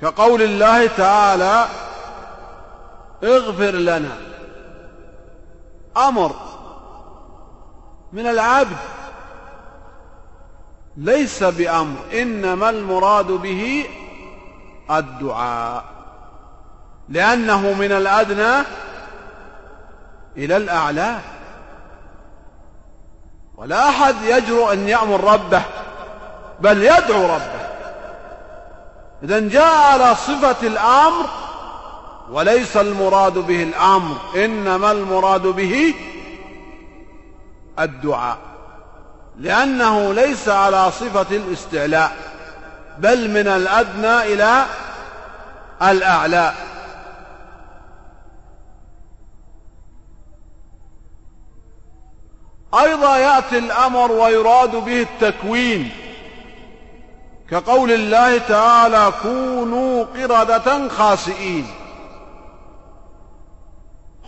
كقول 0.01 0.43
الله 0.43 0.87
تعالى 0.87 1.69
اغفر 3.25 3.71
لنا. 3.71 4.17
أمر 5.97 6.33
من 8.13 8.27
العبد. 8.27 8.77
ليس 10.97 11.43
بأمر 11.43 11.97
إنما 12.13 12.71
المراد 12.71 13.27
به 13.27 13.87
الدعاء. 14.91 15.85
لأنه 17.09 17.73
من 17.73 17.93
الأدنى 17.93 18.67
إلى 20.37 20.57
الأعلى. 20.57 21.19
ولا 23.57 23.89
أحد 23.89 24.15
يجرؤ 24.25 24.73
أن 24.73 24.89
يأمر 24.89 25.35
ربه 25.35 25.63
بل 26.61 26.83
يدعو 26.83 27.23
ربه. 27.27 27.61
إذا 29.23 29.41
جاء 29.41 29.93
على 29.93 30.15
صفة 30.15 30.67
الأمر 30.67 31.40
وليس 32.31 32.77
المراد 32.77 33.39
به 33.39 33.63
الأمر 33.63 34.17
إنما 34.45 34.93
المراد 34.93 35.43
به 35.43 35.95
الدعاء. 37.79 38.39
لأنه 39.39 40.13
ليس 40.15 40.49
على 40.49 40.91
صفة 40.91 41.37
الاستعلاء 41.37 42.13
بل 42.99 43.31
من 43.31 43.47
الأدنى 43.47 44.35
إلى 44.35 44.67
الأعلى 45.83 46.53
أيضا 52.75 53.17
يأتي 53.17 53.59
الأمر 53.59 54.13
ويراد 54.13 54.77
به 54.77 55.01
التكوين 55.03 55.91
كقول 57.51 57.93
الله 57.93 58.39
تعالى 58.39 59.13
كونوا 59.23 60.05
قردة 60.05 60.89
خاسئين 60.89 61.67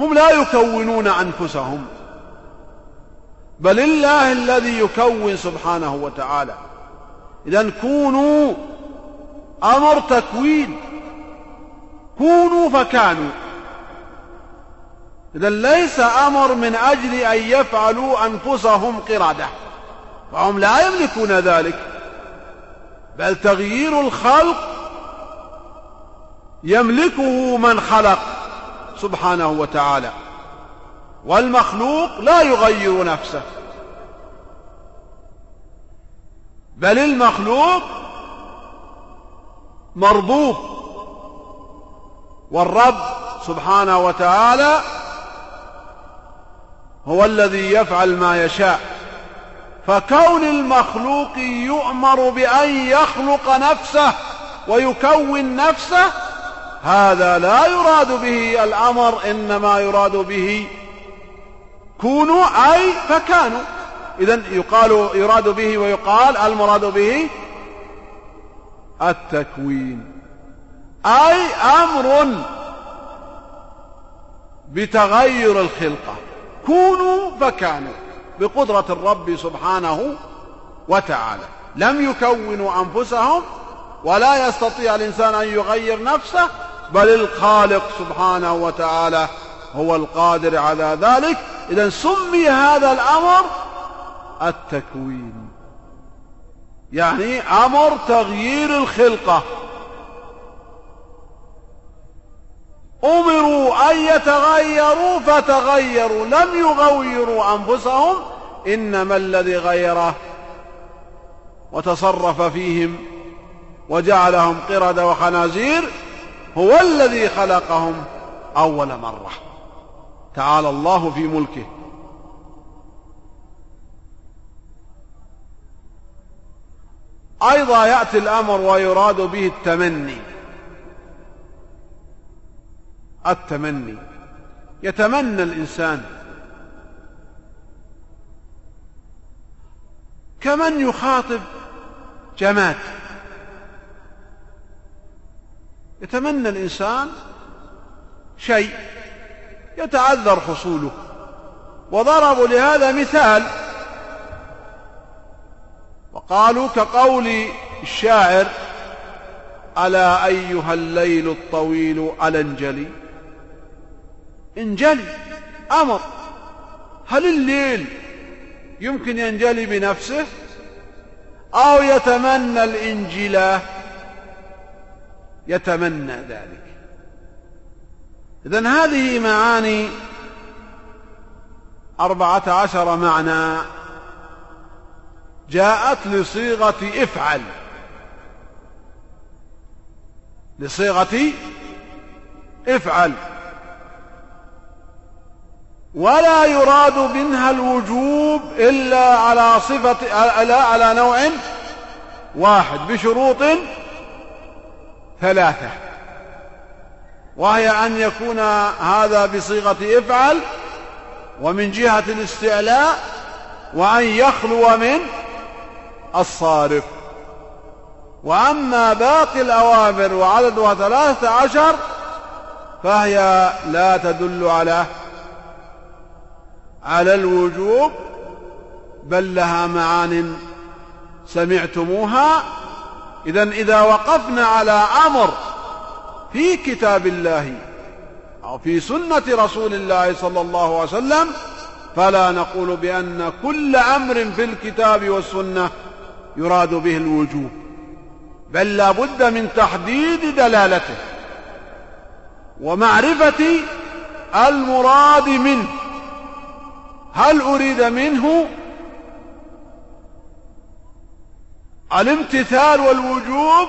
هم 0.00 0.14
لا 0.14 0.31
يكونون 0.31 1.07
أنفسهم. 1.07 1.87
بل 3.61 3.81
الله 3.81 4.33
الذي 4.33 4.78
يكون 4.78 5.37
سبحانه 5.37 5.94
وتعالى. 5.94 6.55
إذا 7.46 7.70
كونوا 7.81 8.55
أمر 9.64 10.00
تكوين. 10.00 10.76
كونوا 12.18 12.70
فكانوا. 12.70 13.31
إذا 15.37 15.50
ليس 15.50 16.00
أمر 16.00 16.55
من 16.55 16.74
أجل 16.74 17.14
أن 17.14 17.38
يفعلوا 17.38 18.26
أنفسهم 18.26 18.98
قردة 18.98 19.46
فهم 20.33 20.59
لا 20.59 20.87
يملكون 20.87 21.33
ذلك. 21.33 21.78
بل 23.18 23.37
تغيير 23.37 24.00
الخلق 24.00 24.57
يملكه 26.64 27.57
من 27.57 27.81
خلق. 27.81 28.18
سبحانه 29.02 29.48
وتعالى. 29.48 30.10
والمخلوق 31.26 32.18
لا 32.18 32.42
يغير 32.42 33.04
نفسه. 33.04 33.42
بل 36.76 36.98
المخلوق 36.98 37.82
مربوب. 39.96 40.56
والرب 42.50 43.00
سبحانه 43.46 43.98
وتعالى 43.98 44.80
هو 47.06 47.24
الذي 47.24 47.72
يفعل 47.72 48.16
ما 48.16 48.44
يشاء. 48.44 48.80
فكون 49.86 50.44
المخلوق 50.44 51.38
يؤمر 51.38 52.30
بأن 52.30 52.70
يخلق 52.70 53.56
نفسه 53.56 54.12
ويكون 54.68 55.56
نفسه 55.56 56.32
هذا 56.83 57.38
لا 57.38 57.66
يراد 57.66 58.21
به 58.23 58.64
الأمر 58.64 59.31
إنما 59.31 59.81
يراد 59.81 60.16
به 60.16 60.68
كونوا 62.01 62.45
أي 62.75 62.92
فكانوا. 63.09 63.61
إذا 64.21 64.42
يقال 64.51 65.09
يراد 65.14 65.49
به 65.49 65.79
ويقال 65.79 66.37
المراد 66.37 66.85
به 66.85 67.29
التكوين. 69.03 70.23
أي 71.07 71.55
أمر 71.55 72.27
بتغير 74.73 75.61
الخلقة. 75.61 76.14
كونوا 76.66 77.31
فكانوا 77.40 77.92
بقدرة 78.40 78.85
الرب 78.90 79.37
سبحانه 79.37 80.14
وتعالى. 80.88 81.45
لم 81.77 82.11
يكونوا 82.11 82.83
أنفسهم 82.83 83.42
ولا 84.05 84.49
يستطيع 84.49 84.95
الإنسان 84.95 85.35
أن 85.35 85.49
يغير 85.49 86.03
نفسه 86.03 86.49
بل 86.94 87.09
الخالق 87.14 87.83
سبحانه 87.98 88.55
وتعالى 88.55 89.28
هو 89.74 89.96
القادر 89.96 90.59
على 90.59 90.98
ذلك. 91.00 91.38
إذا 91.70 91.88
سمي 91.88 92.48
هذا 92.48 92.92
الأمر 92.92 93.44
التكوين. 94.42 95.48
يعني 96.92 97.40
أمر 97.40 97.92
تغيير 98.09 98.78
الخلقة. 98.78 99.42
أمروا 103.05 103.90
أن 103.90 103.96
يتغيروا 103.96 105.18
فتغيروا 105.18 106.26
لم 106.26 106.48
يغيروا 106.55 107.55
أنفسهم 107.55 108.16
إنما 108.66 109.16
الذي 109.16 109.57
غيره 109.57 110.14
وتصرف 111.72 112.42
فيهم 112.42 112.96
وجعلهم 113.88 114.61
قرد 114.68 115.00
وخنازير 115.00 115.90
هو 116.58 116.80
الذي 116.80 117.28
خلقهم 117.28 118.04
أول 118.56 118.98
مرة. 118.98 119.30
تعالى 120.34 120.70
الله 120.70 121.10
في 121.10 121.20
ملكه. 121.20 121.66
أيضا 127.42 127.86
يأتي 127.86 128.18
الأمر 128.18 128.60
ويراد 128.60 129.20
به 129.20 129.46
التمني. 129.46 130.16
التمني. 133.26 133.96
يتمنى 134.82 135.42
الإنسان. 135.42 136.04
كمن 140.40 140.80
يخاطب 140.80 141.40
جماد. 142.38 142.76
يتمنى 146.02 146.48
الإنسان 146.48 147.08
شيء 148.38 148.70
يتعذر 149.78 150.40
حصوله. 150.40 150.90
وضربوا 151.92 152.46
لهذا 152.46 152.92
مثال. 152.92 153.42
وقالوا 156.12 156.68
كقول 156.68 157.46
الشاعر 157.82 158.46
ألا 159.78 160.26
أيها 160.26 160.74
الليل 160.74 161.30
الطويل 161.30 162.12
ألا 162.22 162.40
انجلي 162.40 162.88
انجلي 164.58 165.04
أمر. 165.72 166.00
هل 167.08 167.24
الليل 167.24 167.86
يمكن 168.80 169.18
ينجلي 169.18 169.66
بنفسه؟ 169.66 170.26
أو 171.54 171.82
يتمنى 171.82 172.64
الإنجلة 172.64 173.60
يتمنى 175.46 176.16
ذلك. 176.16 176.62
إذن 178.46 178.66
هذه 178.66 179.18
معاني 179.18 179.88
أربعة 182.00 182.42
عشر 182.52 182.96
معنى 182.96 183.59
جاءت 185.50 186.07
لصيغة 186.07 187.02
افعل. 187.02 187.42
لصيغة 190.59 191.33
افعل. 192.68 193.12
ولا 195.94 196.44
يراد 196.44 196.98
منها 196.98 197.50
الوجوب 197.50 198.42
إلا 198.57 199.18
على 199.18 199.61
صفة 199.61 200.42
لا 200.42 200.57
على 200.57 200.94
نوع 200.94 201.18
واحد 202.37 202.78
بشروط 202.88 203.42
ثلاثة. 205.22 205.68
وهي 207.37 207.70
أن 207.70 208.00
يكون 208.00 208.38
هذا 208.80 209.26
بصيغة 209.26 209.76
افعل 209.82 210.38
ومن 211.42 211.70
جهة 211.70 212.04
الاستعلاء 212.08 212.98
وأن 213.74 214.04
يخلو 214.04 214.76
من 214.76 214.98
الصارف. 216.16 216.85
وأما 218.24 218.92
باقي 218.92 219.40
الأوامر 219.40 220.14
وعددها 220.14 220.74
ثلاثة 220.74 221.28
عشر 221.28 221.74
فهي 222.82 223.50
لا 223.66 223.96
تدل 223.96 224.46
على 224.48 224.85
على 226.85 227.14
الوجوب 227.14 227.92
بل 229.04 229.35
لها 229.35 229.66
معان 229.66 230.37
سمعتموها 231.26 232.42
إذا 233.26 233.42
إذا 233.42 233.80
وقفنا 233.80 234.46
على 234.46 234.85
أمر 235.06 235.32
في 236.32 236.56
كتاب 236.56 237.06
الله 237.06 237.54
أو 238.44 238.58
في 238.58 238.80
سنة 238.80 239.22
رسول 239.28 239.74
الله 239.74 240.14
صلى 240.14 240.40
الله 240.40 240.80
عليه 240.80 240.88
وسلم 240.88 241.28
فلا 241.96 242.30
نقول 242.30 242.76
بأن 242.76 243.32
كل 243.42 243.76
أمر 243.76 244.14
في 244.37 244.44
الكتاب 244.44 245.08
والسنة 245.08 245.70
يراد 246.37 246.74
به 246.74 246.96
الوجوب 246.96 247.50
بل 248.50 248.76
لا 248.76 248.90
بد 248.90 249.22
من 249.22 249.48
تحديد 249.56 250.35
دلالته 250.37 250.94
ومعرفة 252.61 253.44
المراد 254.48 255.28
منه 255.28 255.68
هل 257.14 257.40
أريد 257.40 257.82
منه 257.82 258.46
الامتثال 262.00 262.81
والوجوب 262.81 263.68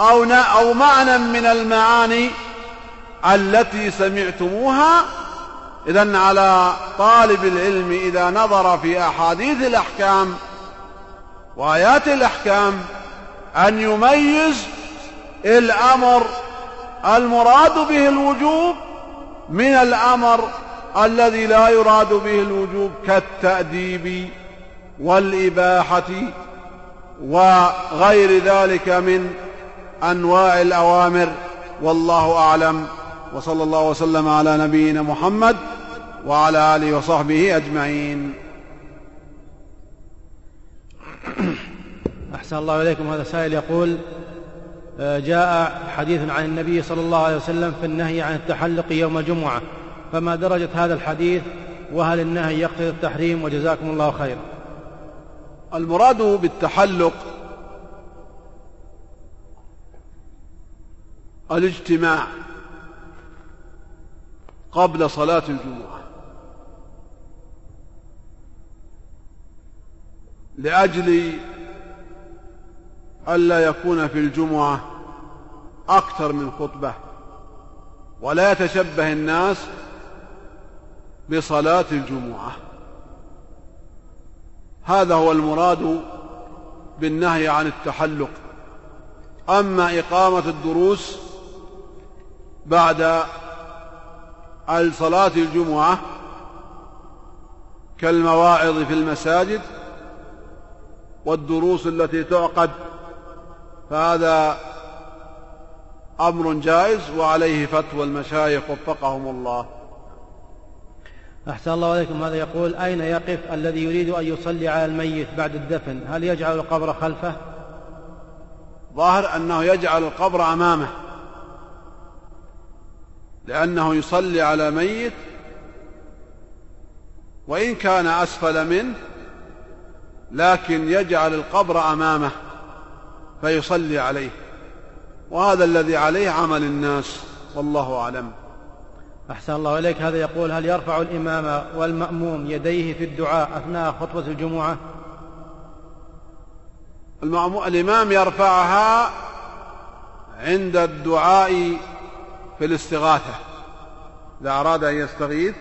أو, 0.00 0.24
أو 0.32 0.74
معنى 0.74 1.18
من 1.18 1.46
المعاني 1.46 2.30
التي 3.24 3.90
سمعتموها. 3.90 5.04
إذا 5.86 6.18
على 6.18 6.72
طالب 6.98 7.44
العلم 7.44 7.90
إذا 7.90 8.30
نظر 8.30 8.78
في 8.78 9.00
أحاديث 9.00 9.66
الأحكام 9.66 10.36
وآيات 11.56 12.08
الأحكام 12.08 12.80
أن 13.56 13.80
يميز 13.80 14.66
الأمر 15.44 16.26
المراد 17.04 17.88
به 17.88 18.08
الوجوب 18.08 18.76
من 19.48 19.74
الأمر 19.74 20.48
الذي 21.02 21.46
لا 21.46 21.68
يراد 21.68 22.08
به 22.12 22.42
الوجوب 22.42 22.90
كالتأديب 23.06 24.28
والإباحة 25.00 26.10
وغير 27.24 28.44
ذلك 28.44 28.88
من 28.88 29.30
أنواع 30.02 30.60
الأوامر 30.60 31.32
والله 31.82 32.36
أعلم. 32.36 32.86
وصلى 33.34 33.62
الله 33.62 33.88
وسلم 33.90 34.28
على 34.28 34.56
نبينا 34.56 35.02
محمد 35.02 35.56
وعلى 36.26 36.76
آله 36.76 36.96
وصحبه 36.96 37.56
أجمعين. 37.56 38.32
أحسن 42.34 42.56
الله 42.56 42.82
إليكم. 42.82 43.10
هذا 43.10 43.22
سائل 43.22 43.52
يقول 43.52 43.96
آه، 45.00 45.18
جاء 45.18 45.82
حديث 45.96 46.30
عن 46.30 46.44
النبي 46.44 46.82
صلى 46.82 47.00
الله 47.00 47.24
عليه 47.24 47.36
وسلم 47.36 47.74
في 47.80 47.86
النهي 47.86 48.22
عن 48.22 48.34
التحلق 48.34 48.84
يوم 48.90 49.18
الجمعة 49.18 49.62
فما 50.12 50.36
درجة 50.36 50.68
هذا 50.74 50.94
الحديث؟ 50.94 51.42
وهل 51.92 52.20
النهي 52.20 52.60
يقتضي 52.60 52.88
التحريم؟ 52.88 53.44
وجزاكم 53.44 53.90
الله 53.90 54.10
خير. 54.10 54.36
المراد 55.74 56.22
بالتحلق 56.22 57.14
الاجتماع 61.52 62.26
قبل 64.72 65.10
صلاة 65.10 65.42
الجمعة. 65.48 66.00
لأجل 70.58 71.32
ألا 73.28 73.60
يكون 73.60 74.08
في 74.08 74.18
الجمعة 74.18 74.80
أكثر 75.88 76.32
من 76.32 76.50
خطبة 76.50 76.94
ولا 78.20 78.52
يتشبه 78.52 79.12
الناس 79.12 79.66
بصلاة 81.30 81.84
الجمعة. 81.92 82.69
هذا 84.84 85.14
هو 85.14 85.32
المراد 85.32 86.00
بالنهي 86.98 87.48
عن 87.48 87.66
التحلق. 87.66 88.30
أما 89.48 89.98
إقامة 89.98 90.48
الدروس 90.48 91.18
بعد 92.66 93.22
صلاة 94.92 95.32
الجمعة 95.36 95.98
كالمواعظ 97.98 98.82
في 98.82 98.94
المساجد 98.94 99.60
والدروس 101.24 101.86
التي 101.86 102.24
تعقد 102.24 102.70
فهذا 103.90 104.58
أمر 106.20 106.52
جائز 106.52 107.10
وعليه 107.16 107.66
فتوى 107.66 108.04
المشايخ 108.04 108.62
وفقهم 108.70 109.26
الله. 109.28 109.79
أحسن 111.48 111.70
الله 111.70 111.90
عليكم 111.92 112.22
هذا 112.22 112.34
يقول 112.34 112.74
أين 112.74 113.00
يقف 113.00 113.38
الذي 113.52 113.84
يريد 113.84 114.08
أن 114.08 114.24
يصلي 114.24 114.68
على 114.68 114.84
الميت 114.84 115.28
بعد 115.36 115.54
الدفن؟ 115.54 116.00
هل 116.08 116.24
يجعل 116.24 116.58
القبر 116.58 116.92
خلفه؟ 116.92 117.36
ظاهر 118.96 119.36
أنه 119.36 119.64
يجعل 119.64 120.02
القبر 120.02 120.52
أمامه. 120.52 120.88
لأنه 123.46 123.94
يصلي 123.94 124.42
على 124.42 124.70
ميت 124.70 125.12
وإن 127.48 127.74
كان 127.74 128.06
أسفل 128.06 128.66
منه 128.66 128.94
لكن 130.32 130.88
يجعل 130.88 131.34
القبر 131.34 131.92
أمامه 131.92 132.30
فيصلي 133.40 133.98
عليه. 133.98 134.30
وهذا 135.30 135.64
الذي 135.64 135.96
عليه 135.96 136.30
عمل 136.30 136.62
الناس 136.62 137.20
والله 137.54 137.98
أعلم. 137.98 138.39
أحسن 139.30 139.52
الله 139.52 139.78
إليك. 139.78 140.02
هذا 140.02 140.16
يقول 140.16 140.52
هل 140.52 140.66
يرفع 140.66 141.00
الإمام 141.00 141.66
والمأموم 141.76 142.50
يديه 142.50 142.94
في 142.94 143.04
الدعاء 143.04 143.50
أثناء 143.56 143.92
خطبة 143.92 144.26
الجمعة؟ 144.26 144.76
المأموم 147.22 147.66
الإمام 147.66 148.12
يرفعها 148.12 149.10
عند 150.38 150.76
الدعاء 150.76 151.76
في 152.58 152.64
الاستغاثة. 152.64 153.34
إذا 154.42 154.50
أراد 154.50 154.84
أن 154.84 154.94
يستغيث 154.94 155.54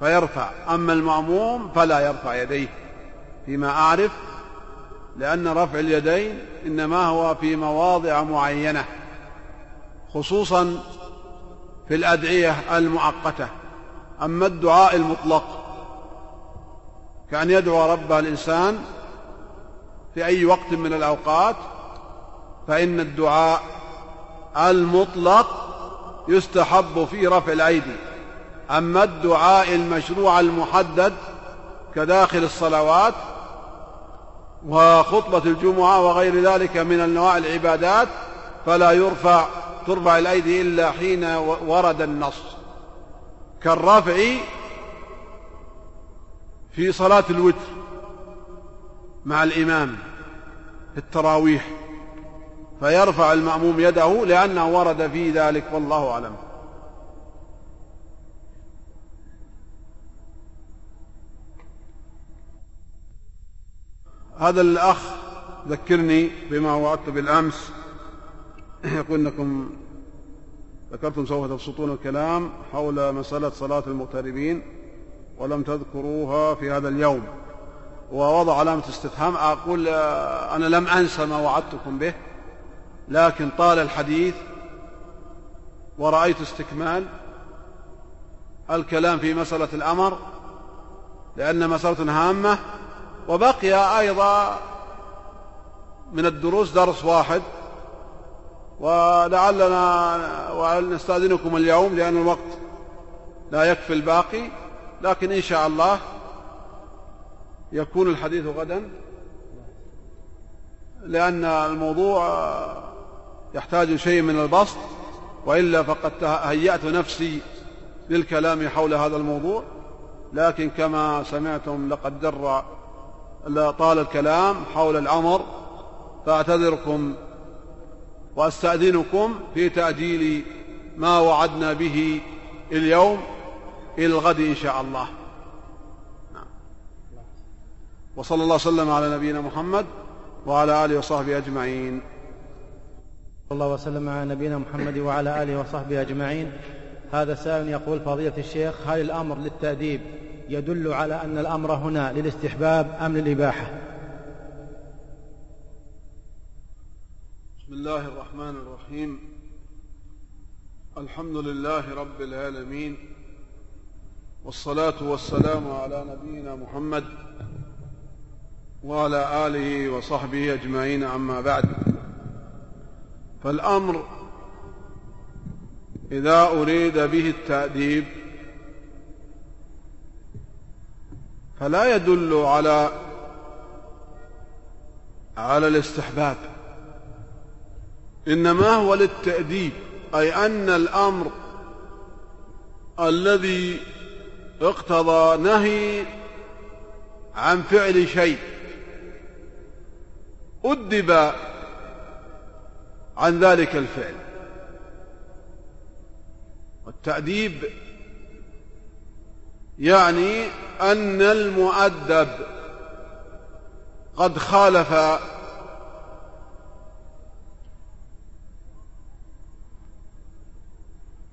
فيرفع 0.00 0.50
أما 0.68 0.92
المأموم 0.92 1.72
فلا 1.72 2.00
يرفع 2.00 2.34
يديه. 2.34 2.68
فيما 3.46 3.70
أعرف 3.70 4.12
لأن 5.16 5.48
رفع 5.48 5.78
اليدين 5.78 6.38
إنما 6.66 7.06
هو 7.06 7.34
في 7.34 7.56
مواضع 7.56 8.22
معينة 8.22 8.84
خصوصا 10.14 10.82
في 11.90 11.96
الأدعية 11.96 12.56
المؤقتة. 12.72 13.48
أما 14.22 14.46
الدعاء 14.46 14.96
المطلق 14.96 15.44
كأن 17.30 17.50
يدعو 17.50 17.92
ربه 17.92 18.18
الإنسان 18.18 18.78
في 20.14 20.24
أي 20.24 20.44
وقت 20.44 20.72
من 20.72 20.92
الأوقات 20.92 21.56
فإن 22.68 23.00
الدعاء 23.00 23.60
المطلق 24.56 25.46
يستحب 26.28 27.08
فيه 27.10 27.28
رفع 27.28 27.52
الأيدي. 27.52 27.96
أما 28.70 29.04
الدعاء 29.04 29.74
المشروع 29.74 30.40
المحدد 30.40 31.12
كداخل 31.94 32.44
الصلوات 32.44 33.14
وخطبة 34.68 35.42
الجمعة 35.44 36.00
وغير 36.00 36.52
ذلك 36.52 36.76
من 36.76 37.00
أنواع 37.00 37.36
العبادات 37.36 38.08
فلا 38.66 38.90
يرفع 38.90 39.46
ترفع 39.90 40.18
الأيدي 40.18 40.60
إلا 40.60 40.90
حين 40.90 41.24
ورد 41.66 42.02
النص. 42.02 42.42
كالرفع 43.62 44.16
في 46.72 46.92
صلاة 46.92 47.24
الوتر 47.30 47.70
مع 49.24 49.42
الإمام 49.42 49.96
في 50.92 50.98
التراويح 50.98 51.68
فيرفع 52.80 53.32
المأموم 53.32 53.80
يده 53.80 54.24
لأنه 54.26 54.68
ورد 54.68 55.10
في 55.10 55.30
ذلك 55.30 55.64
والله 55.72 56.10
أعلم. 56.10 56.36
هذا 64.38 64.60
الأخ 64.60 64.98
ذكرني 65.68 66.30
بما 66.50 66.74
وعدت 66.74 67.08
بالأمس 67.08 67.79
يقول 68.84 69.20
إنكم 69.20 69.70
ذكرتم 70.92 71.26
سوف 71.26 71.46
تبسطون 71.46 71.92
الكلام 71.92 72.50
حول 72.72 73.14
مسألة 73.14 73.50
صلاة 73.50 73.82
المغتربين 73.86 74.62
ولم 75.38 75.62
تذكروها 75.62 76.54
في 76.54 76.70
هذا 76.70 76.88
اليوم. 76.88 77.22
ووضع 78.12 78.58
علامة 78.58 78.88
استفهام 78.88 79.36
أقول 79.36 79.88
آه، 79.88 80.56
أنا 80.56 80.66
لم 80.66 80.86
أنسى 80.86 81.26
ما 81.26 81.36
وعدتكم 81.36 81.98
به 81.98 82.14
لكن 83.08 83.50
طال 83.58 83.78
الحديث 83.78 84.34
ورأيت 85.98 86.40
استكمال 86.40 87.06
الكلام 88.70 89.18
في 89.18 89.34
مسألة 89.34 89.68
الأمر 89.72 90.18
لأن 91.36 91.70
مسألة 91.70 92.12
هامة 92.12 92.58
وبقي 93.28 93.98
أيضا 94.00 94.58
من 96.12 96.26
الدروس 96.26 96.72
درس 96.72 97.04
واحد 97.04 97.42
ولعلنا 98.80 100.16
ونستأذنكم 100.52 101.56
اليوم 101.56 101.96
لأن 101.96 102.16
الوقت 102.16 102.58
لا 103.52 103.64
يكفي 103.64 103.92
الباقي 103.92 104.42
لكن 105.02 105.32
إن 105.32 105.42
شاء 105.42 105.66
الله 105.66 105.98
يكون 107.72 108.08
الحديث 108.10 108.46
غدا 108.46 108.88
لأن 111.02 111.44
الموضوع 111.44 112.30
يحتاج 113.54 113.96
شيء 113.96 114.22
من 114.22 114.40
البسط 114.40 114.76
وإلا 115.46 115.82
فقد 115.82 116.12
هيأت 116.22 116.84
نفسي 116.84 117.40
للكلام 118.10 118.68
حول 118.68 118.94
هذا 118.94 119.16
الموضوع 119.16 119.62
لكن 120.32 120.70
كما 120.70 121.22
سمعتم 121.22 121.88
لقد 121.88 122.20
در 122.20 122.62
طال 123.70 123.98
الكلام 123.98 124.56
حول 124.74 124.96
الأمر 124.96 125.44
فأعتذركم 126.26 127.14
وأستأذنكم 128.36 129.34
في 129.54 129.68
تأجيل 129.68 130.44
ما 130.96 131.18
وعدنا 131.18 131.72
به 131.72 132.20
اليوم 132.72 133.18
إلى 133.98 134.06
الغد 134.06 134.40
إن 134.40 134.54
شاء 134.54 134.80
الله. 134.80 135.06
نعم. 136.34 136.46
وصلى 138.16 138.42
الله 138.42 138.54
وسلم 138.54 138.90
على 138.90 139.16
نبينا 139.16 139.40
محمد 139.40 139.86
وعلى 140.46 140.84
آله 140.84 140.98
وصحبه 140.98 141.38
أجمعين. 141.38 142.00
صلى 143.48 143.56
الله 143.56 143.74
وسلم 143.74 144.08
على 144.08 144.34
نبينا 144.34 144.58
محمد 144.58 144.98
وعلى 144.98 145.42
آله 145.42 145.60
وصحبه 145.60 146.00
أجمعين. 146.00 146.52
هذا 147.12 147.34
سائل 147.34 147.68
يقول 147.68 148.00
فضيلة 148.00 148.32
الشيخ 148.38 148.74
هل 148.86 149.00
الأمر 149.00 149.38
للتأديب 149.38 150.00
يدل 150.48 150.92
على 150.92 151.14
أن 151.14 151.38
الأمر 151.38 151.74
هنا 151.74 152.12
للاستحباب 152.12 152.98
أم 153.00 153.16
للإباحة؟ 153.16 153.66
بسم 157.70 157.78
الله 157.78 158.06
الرحمن 158.06 158.56
الرحيم. 158.56 159.18
الحمد 160.96 161.36
لله 161.36 161.94
رب 161.94 162.20
العالمين 162.20 162.96
والصلاة 164.44 165.02
والسلام 165.02 165.70
على 165.70 166.04
نبينا 166.08 166.54
محمد 166.54 167.04
وعلى 168.84 169.46
آله 169.46 169.88
وصحبه 169.88 170.54
أجمعين 170.54 171.02
أما 171.02 171.40
بعد. 171.40 171.64
فالأمر 173.44 174.04
إذا 176.12 176.42
أريد 176.42 176.98
به 176.98 177.30
التأديب 177.30 178.04
فلا 181.60 181.96
يدل 181.96 182.34
على 182.34 182.90
على 185.36 185.68
الاستحباب. 185.68 186.49
إنما 188.28 188.68
هو 188.68 188.94
للتأديب 188.94 189.72
أي 190.14 190.34
أن 190.46 190.68
الأمر 190.68 191.30
الذي 193.00 193.80
اقتضى 194.60 195.42
نهي 195.42 196.04
عن 197.34 197.62
فعل 197.62 198.08
شيء. 198.08 198.38
أدب 200.64 201.32
عن 203.16 203.40
ذلك 203.40 203.76
الفعل. 203.76 204.14
والتأديب 206.86 207.52
يعني 209.78 210.44
أن 210.80 211.22
المؤدب 211.22 212.28
قد 214.16 214.38
خالف 214.38 214.92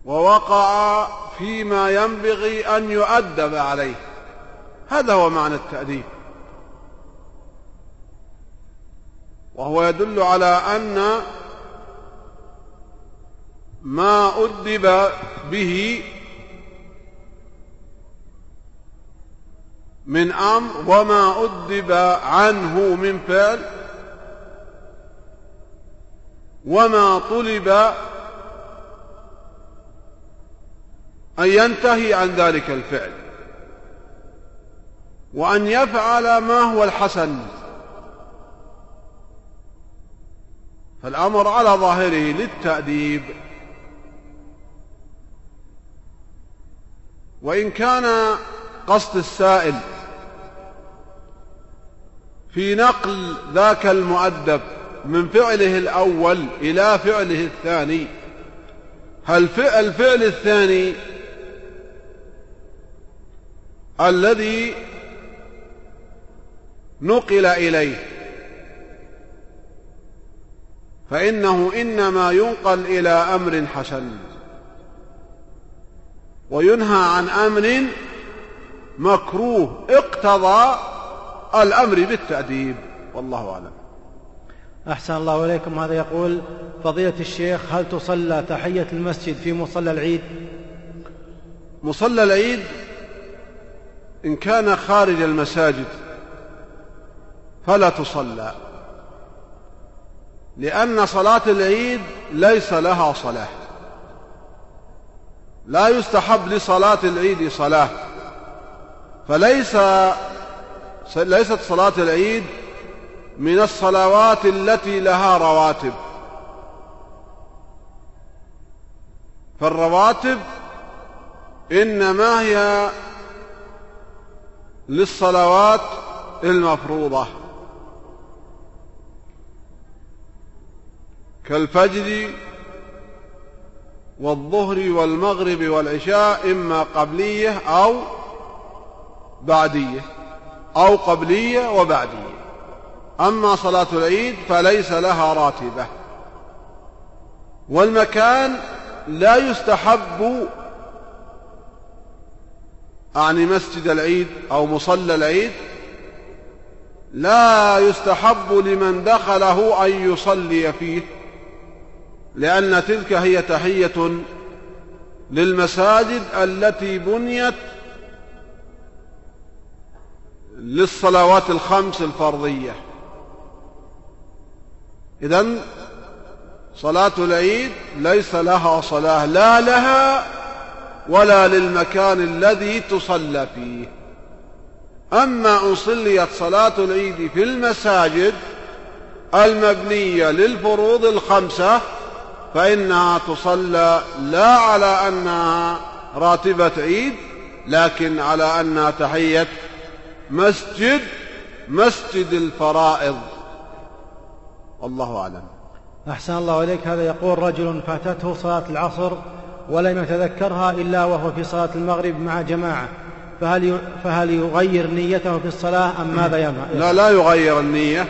ووقع 0.08 1.08
فيما 1.38 1.90
ينبغي 1.90 2.78
أن 2.78 2.92
يؤدب 2.92 3.56
عليه. 3.56 3.96
هذا 4.90 5.14
هو 5.14 5.30
معنى 5.30 5.56
التأديب. 5.56 6.04
وهو 9.56 9.84
يدل 9.84 10.22
على 10.22 10.46
أن 10.76 11.22
ما 13.82 14.32
أدب 14.44 15.12
به 15.52 16.04
من 20.06 20.32
أمر 20.32 20.72
وما 20.88 21.44
أدب 21.44 21.92
عنه 22.24 22.96
من 22.96 23.20
فعل 23.28 23.60
وما 26.66 27.20
طلب 27.20 27.94
أن 31.40 31.48
ينتهي 31.48 32.14
عن 32.14 32.30
ذلك 32.30 32.70
الفعل. 32.70 33.12
وأن 35.34 35.68
يفعل 35.68 36.38
ما 36.38 36.60
هو 36.60 36.84
الحسن. 36.84 37.40
فالأمر 41.04 41.48
على 41.48 41.70
ظاهره 41.70 42.32
للتأديب. 42.32 43.24
وإن 47.42 47.72
كان 47.72 48.36
قصد 48.88 49.18
السائل 49.18 49.76
في 52.54 52.76
نقل 52.76 53.36
ذاك 53.54 53.86
المؤدب 53.86 54.62
من 55.06 55.30
فعله 55.30 55.78
الأول 55.78 56.46
إلى 56.62 57.00
فعله 57.00 57.44
الثاني 57.44 58.08
هل 59.26 59.44
الفعل 59.58 60.24
الثاني 60.24 60.94
الذي 64.02 64.76
نقل 67.02 67.46
إليه. 67.46 67.96
فإنه 71.10 71.72
إنما 71.82 72.32
ينقل 72.32 72.86
إلى 72.86 73.10
أمر 73.10 73.66
حسن. 73.76 74.12
وينهى 76.50 77.18
عن 77.18 77.30
أمر 77.30 77.84
مكروه. 78.98 79.88
اقتضى 79.90 80.80
الأمر 81.64 81.96
بالتأديب. 81.96 82.76
والله 83.14 83.50
أعلم. 83.50 83.72
أحسن 84.88 85.16
الله 85.16 85.46
إليكم. 85.46 85.80
هذا 85.80 85.94
يقول 85.94 86.42
فضيلة 86.84 87.20
الشيخ 87.20 87.74
هل 87.74 87.90
تصلى 87.90 88.46
تحية 88.50 88.88
المسجد 88.94 89.36
في 89.36 89.54
مصلى 89.54 89.92
العيد؟ 89.92 90.22
مصلى 91.84 92.24
العيد 92.24 92.60
إن 94.28 94.36
كان 94.36 94.76
خارج 94.76 95.22
المساجد 95.22 95.86
فلا 97.68 97.90
تصلى 97.90 98.52
لأن 100.58 101.06
صلاة 101.06 101.42
العيد 101.48 102.02
ليس 102.32 102.74
لها 102.74 103.14
صلاة. 103.14 103.48
لا 105.66 105.90
يستحب 105.90 106.48
لصلاة 106.48 106.98
العيد 107.04 107.52
صلاة 107.52 107.90
فليس 109.28 109.78
ليست 111.16 111.60
صلاة 111.62 111.94
العيد 111.98 112.44
من 113.38 113.60
الصلوات 113.60 114.46
التي 114.46 115.00
لها 115.00 115.38
رواتب. 115.38 115.94
فالرواتب 119.60 120.40
إنما 121.72 122.42
هي 122.42 122.90
للصلوات 124.90 125.82
المفروضة. 126.44 127.28
كالفجر 131.46 132.30
والظهر 134.20 134.92
والمغرب 134.92 135.64
والعشاء 135.64 136.52
إما 136.52 136.84
قبلية 136.84 137.62
أو 137.68 137.96
بعدية 139.42 140.02
أو 140.76 140.96
قبلية 140.96 141.70
وبعدية. 141.70 142.38
أما 143.20 143.56
صلاة 143.56 143.88
العيد 143.94 144.36
فليس 144.50 144.92
لها 144.92 145.34
راتبة. 145.34 145.86
والمكان 147.70 148.60
لا 149.08 149.36
يستحب 149.36 150.48
أعني 153.18 153.46
مسجد 153.46 153.88
العيد 153.88 154.28
أو 154.52 154.66
مصلى 154.66 155.16
العيد 155.16 155.52
لا 157.14 157.80
يستحب 157.80 158.52
لمن 158.52 159.04
دخله 159.04 159.86
أن 159.86 160.14
يصلي 160.14 160.74
فيه 160.74 161.02
لأن 162.36 162.84
تلك 162.88 163.14
هي 163.14 163.42
تحية 163.42 164.22
للمساجد 165.32 166.22
التي 166.34 166.98
بنيت 166.98 167.54
للصلوات 170.58 171.50
الخمس 171.50 172.02
الفرضية. 172.02 172.76
إذا 175.22 175.46
صلاة 176.76 177.12
العيد 177.18 177.72
ليس 177.98 178.36
لها 178.36 178.82
صلاة 178.82 179.26
لا 179.26 179.62
لها 179.62 180.37
ولا 181.10 181.48
للمكان 181.48 182.22
الذي 182.22 182.80
تصلى 182.80 183.48
فيه. 183.56 183.90
أما 185.14 185.70
أن 185.70 185.76
صليت 185.76 186.30
صلاة 186.34 186.74
العيد 186.78 187.32
في 187.34 187.44
المساجد 187.44 188.34
المبنية 189.36 190.32
للفروض 190.32 191.06
الخمسة 191.06 191.82
فإنها 192.54 193.18
تصلى 193.18 194.02
لا 194.22 194.48
على 194.48 195.08
أنها 195.08 195.80
راتبة 196.16 196.72
عيد 196.78 197.14
لكن 197.68 198.20
على 198.20 198.62
أنها 198.62 198.92
تحية 198.92 199.48
مسجد 200.32 201.02
مسجد 201.68 202.34
الفرائض. 202.34 203.18
والله 204.80 205.18
أعلم. 205.18 205.44
أحسن 206.10 206.38
الله 206.38 206.64
إليك. 206.64 206.88
هذا 206.88 207.06
يقول 207.06 207.40
رجل 207.40 207.82
فاتته 207.88 208.34
صلاة 208.34 208.64
العصر 208.70 209.12
ولم 209.70 210.04
يتذكرها 210.04 210.72
إلا 210.72 211.06
وهو 211.06 211.32
في 211.32 211.44
صلاة 211.44 211.70
المغرب 211.76 212.20
مع 212.20 212.42
جماعة. 212.42 212.88
فهل 213.42 213.80
فهل 214.04 214.32
يغير 214.32 214.88
نيته 214.88 215.40
في 215.40 215.48
الصلاة 215.48 216.02
أم 216.02 216.08
ماذا 216.16 216.38
يفعل؟ 216.38 216.80
لا 216.80 216.94
لا 216.94 217.10
يغير 217.10 217.60
النية 217.60 218.08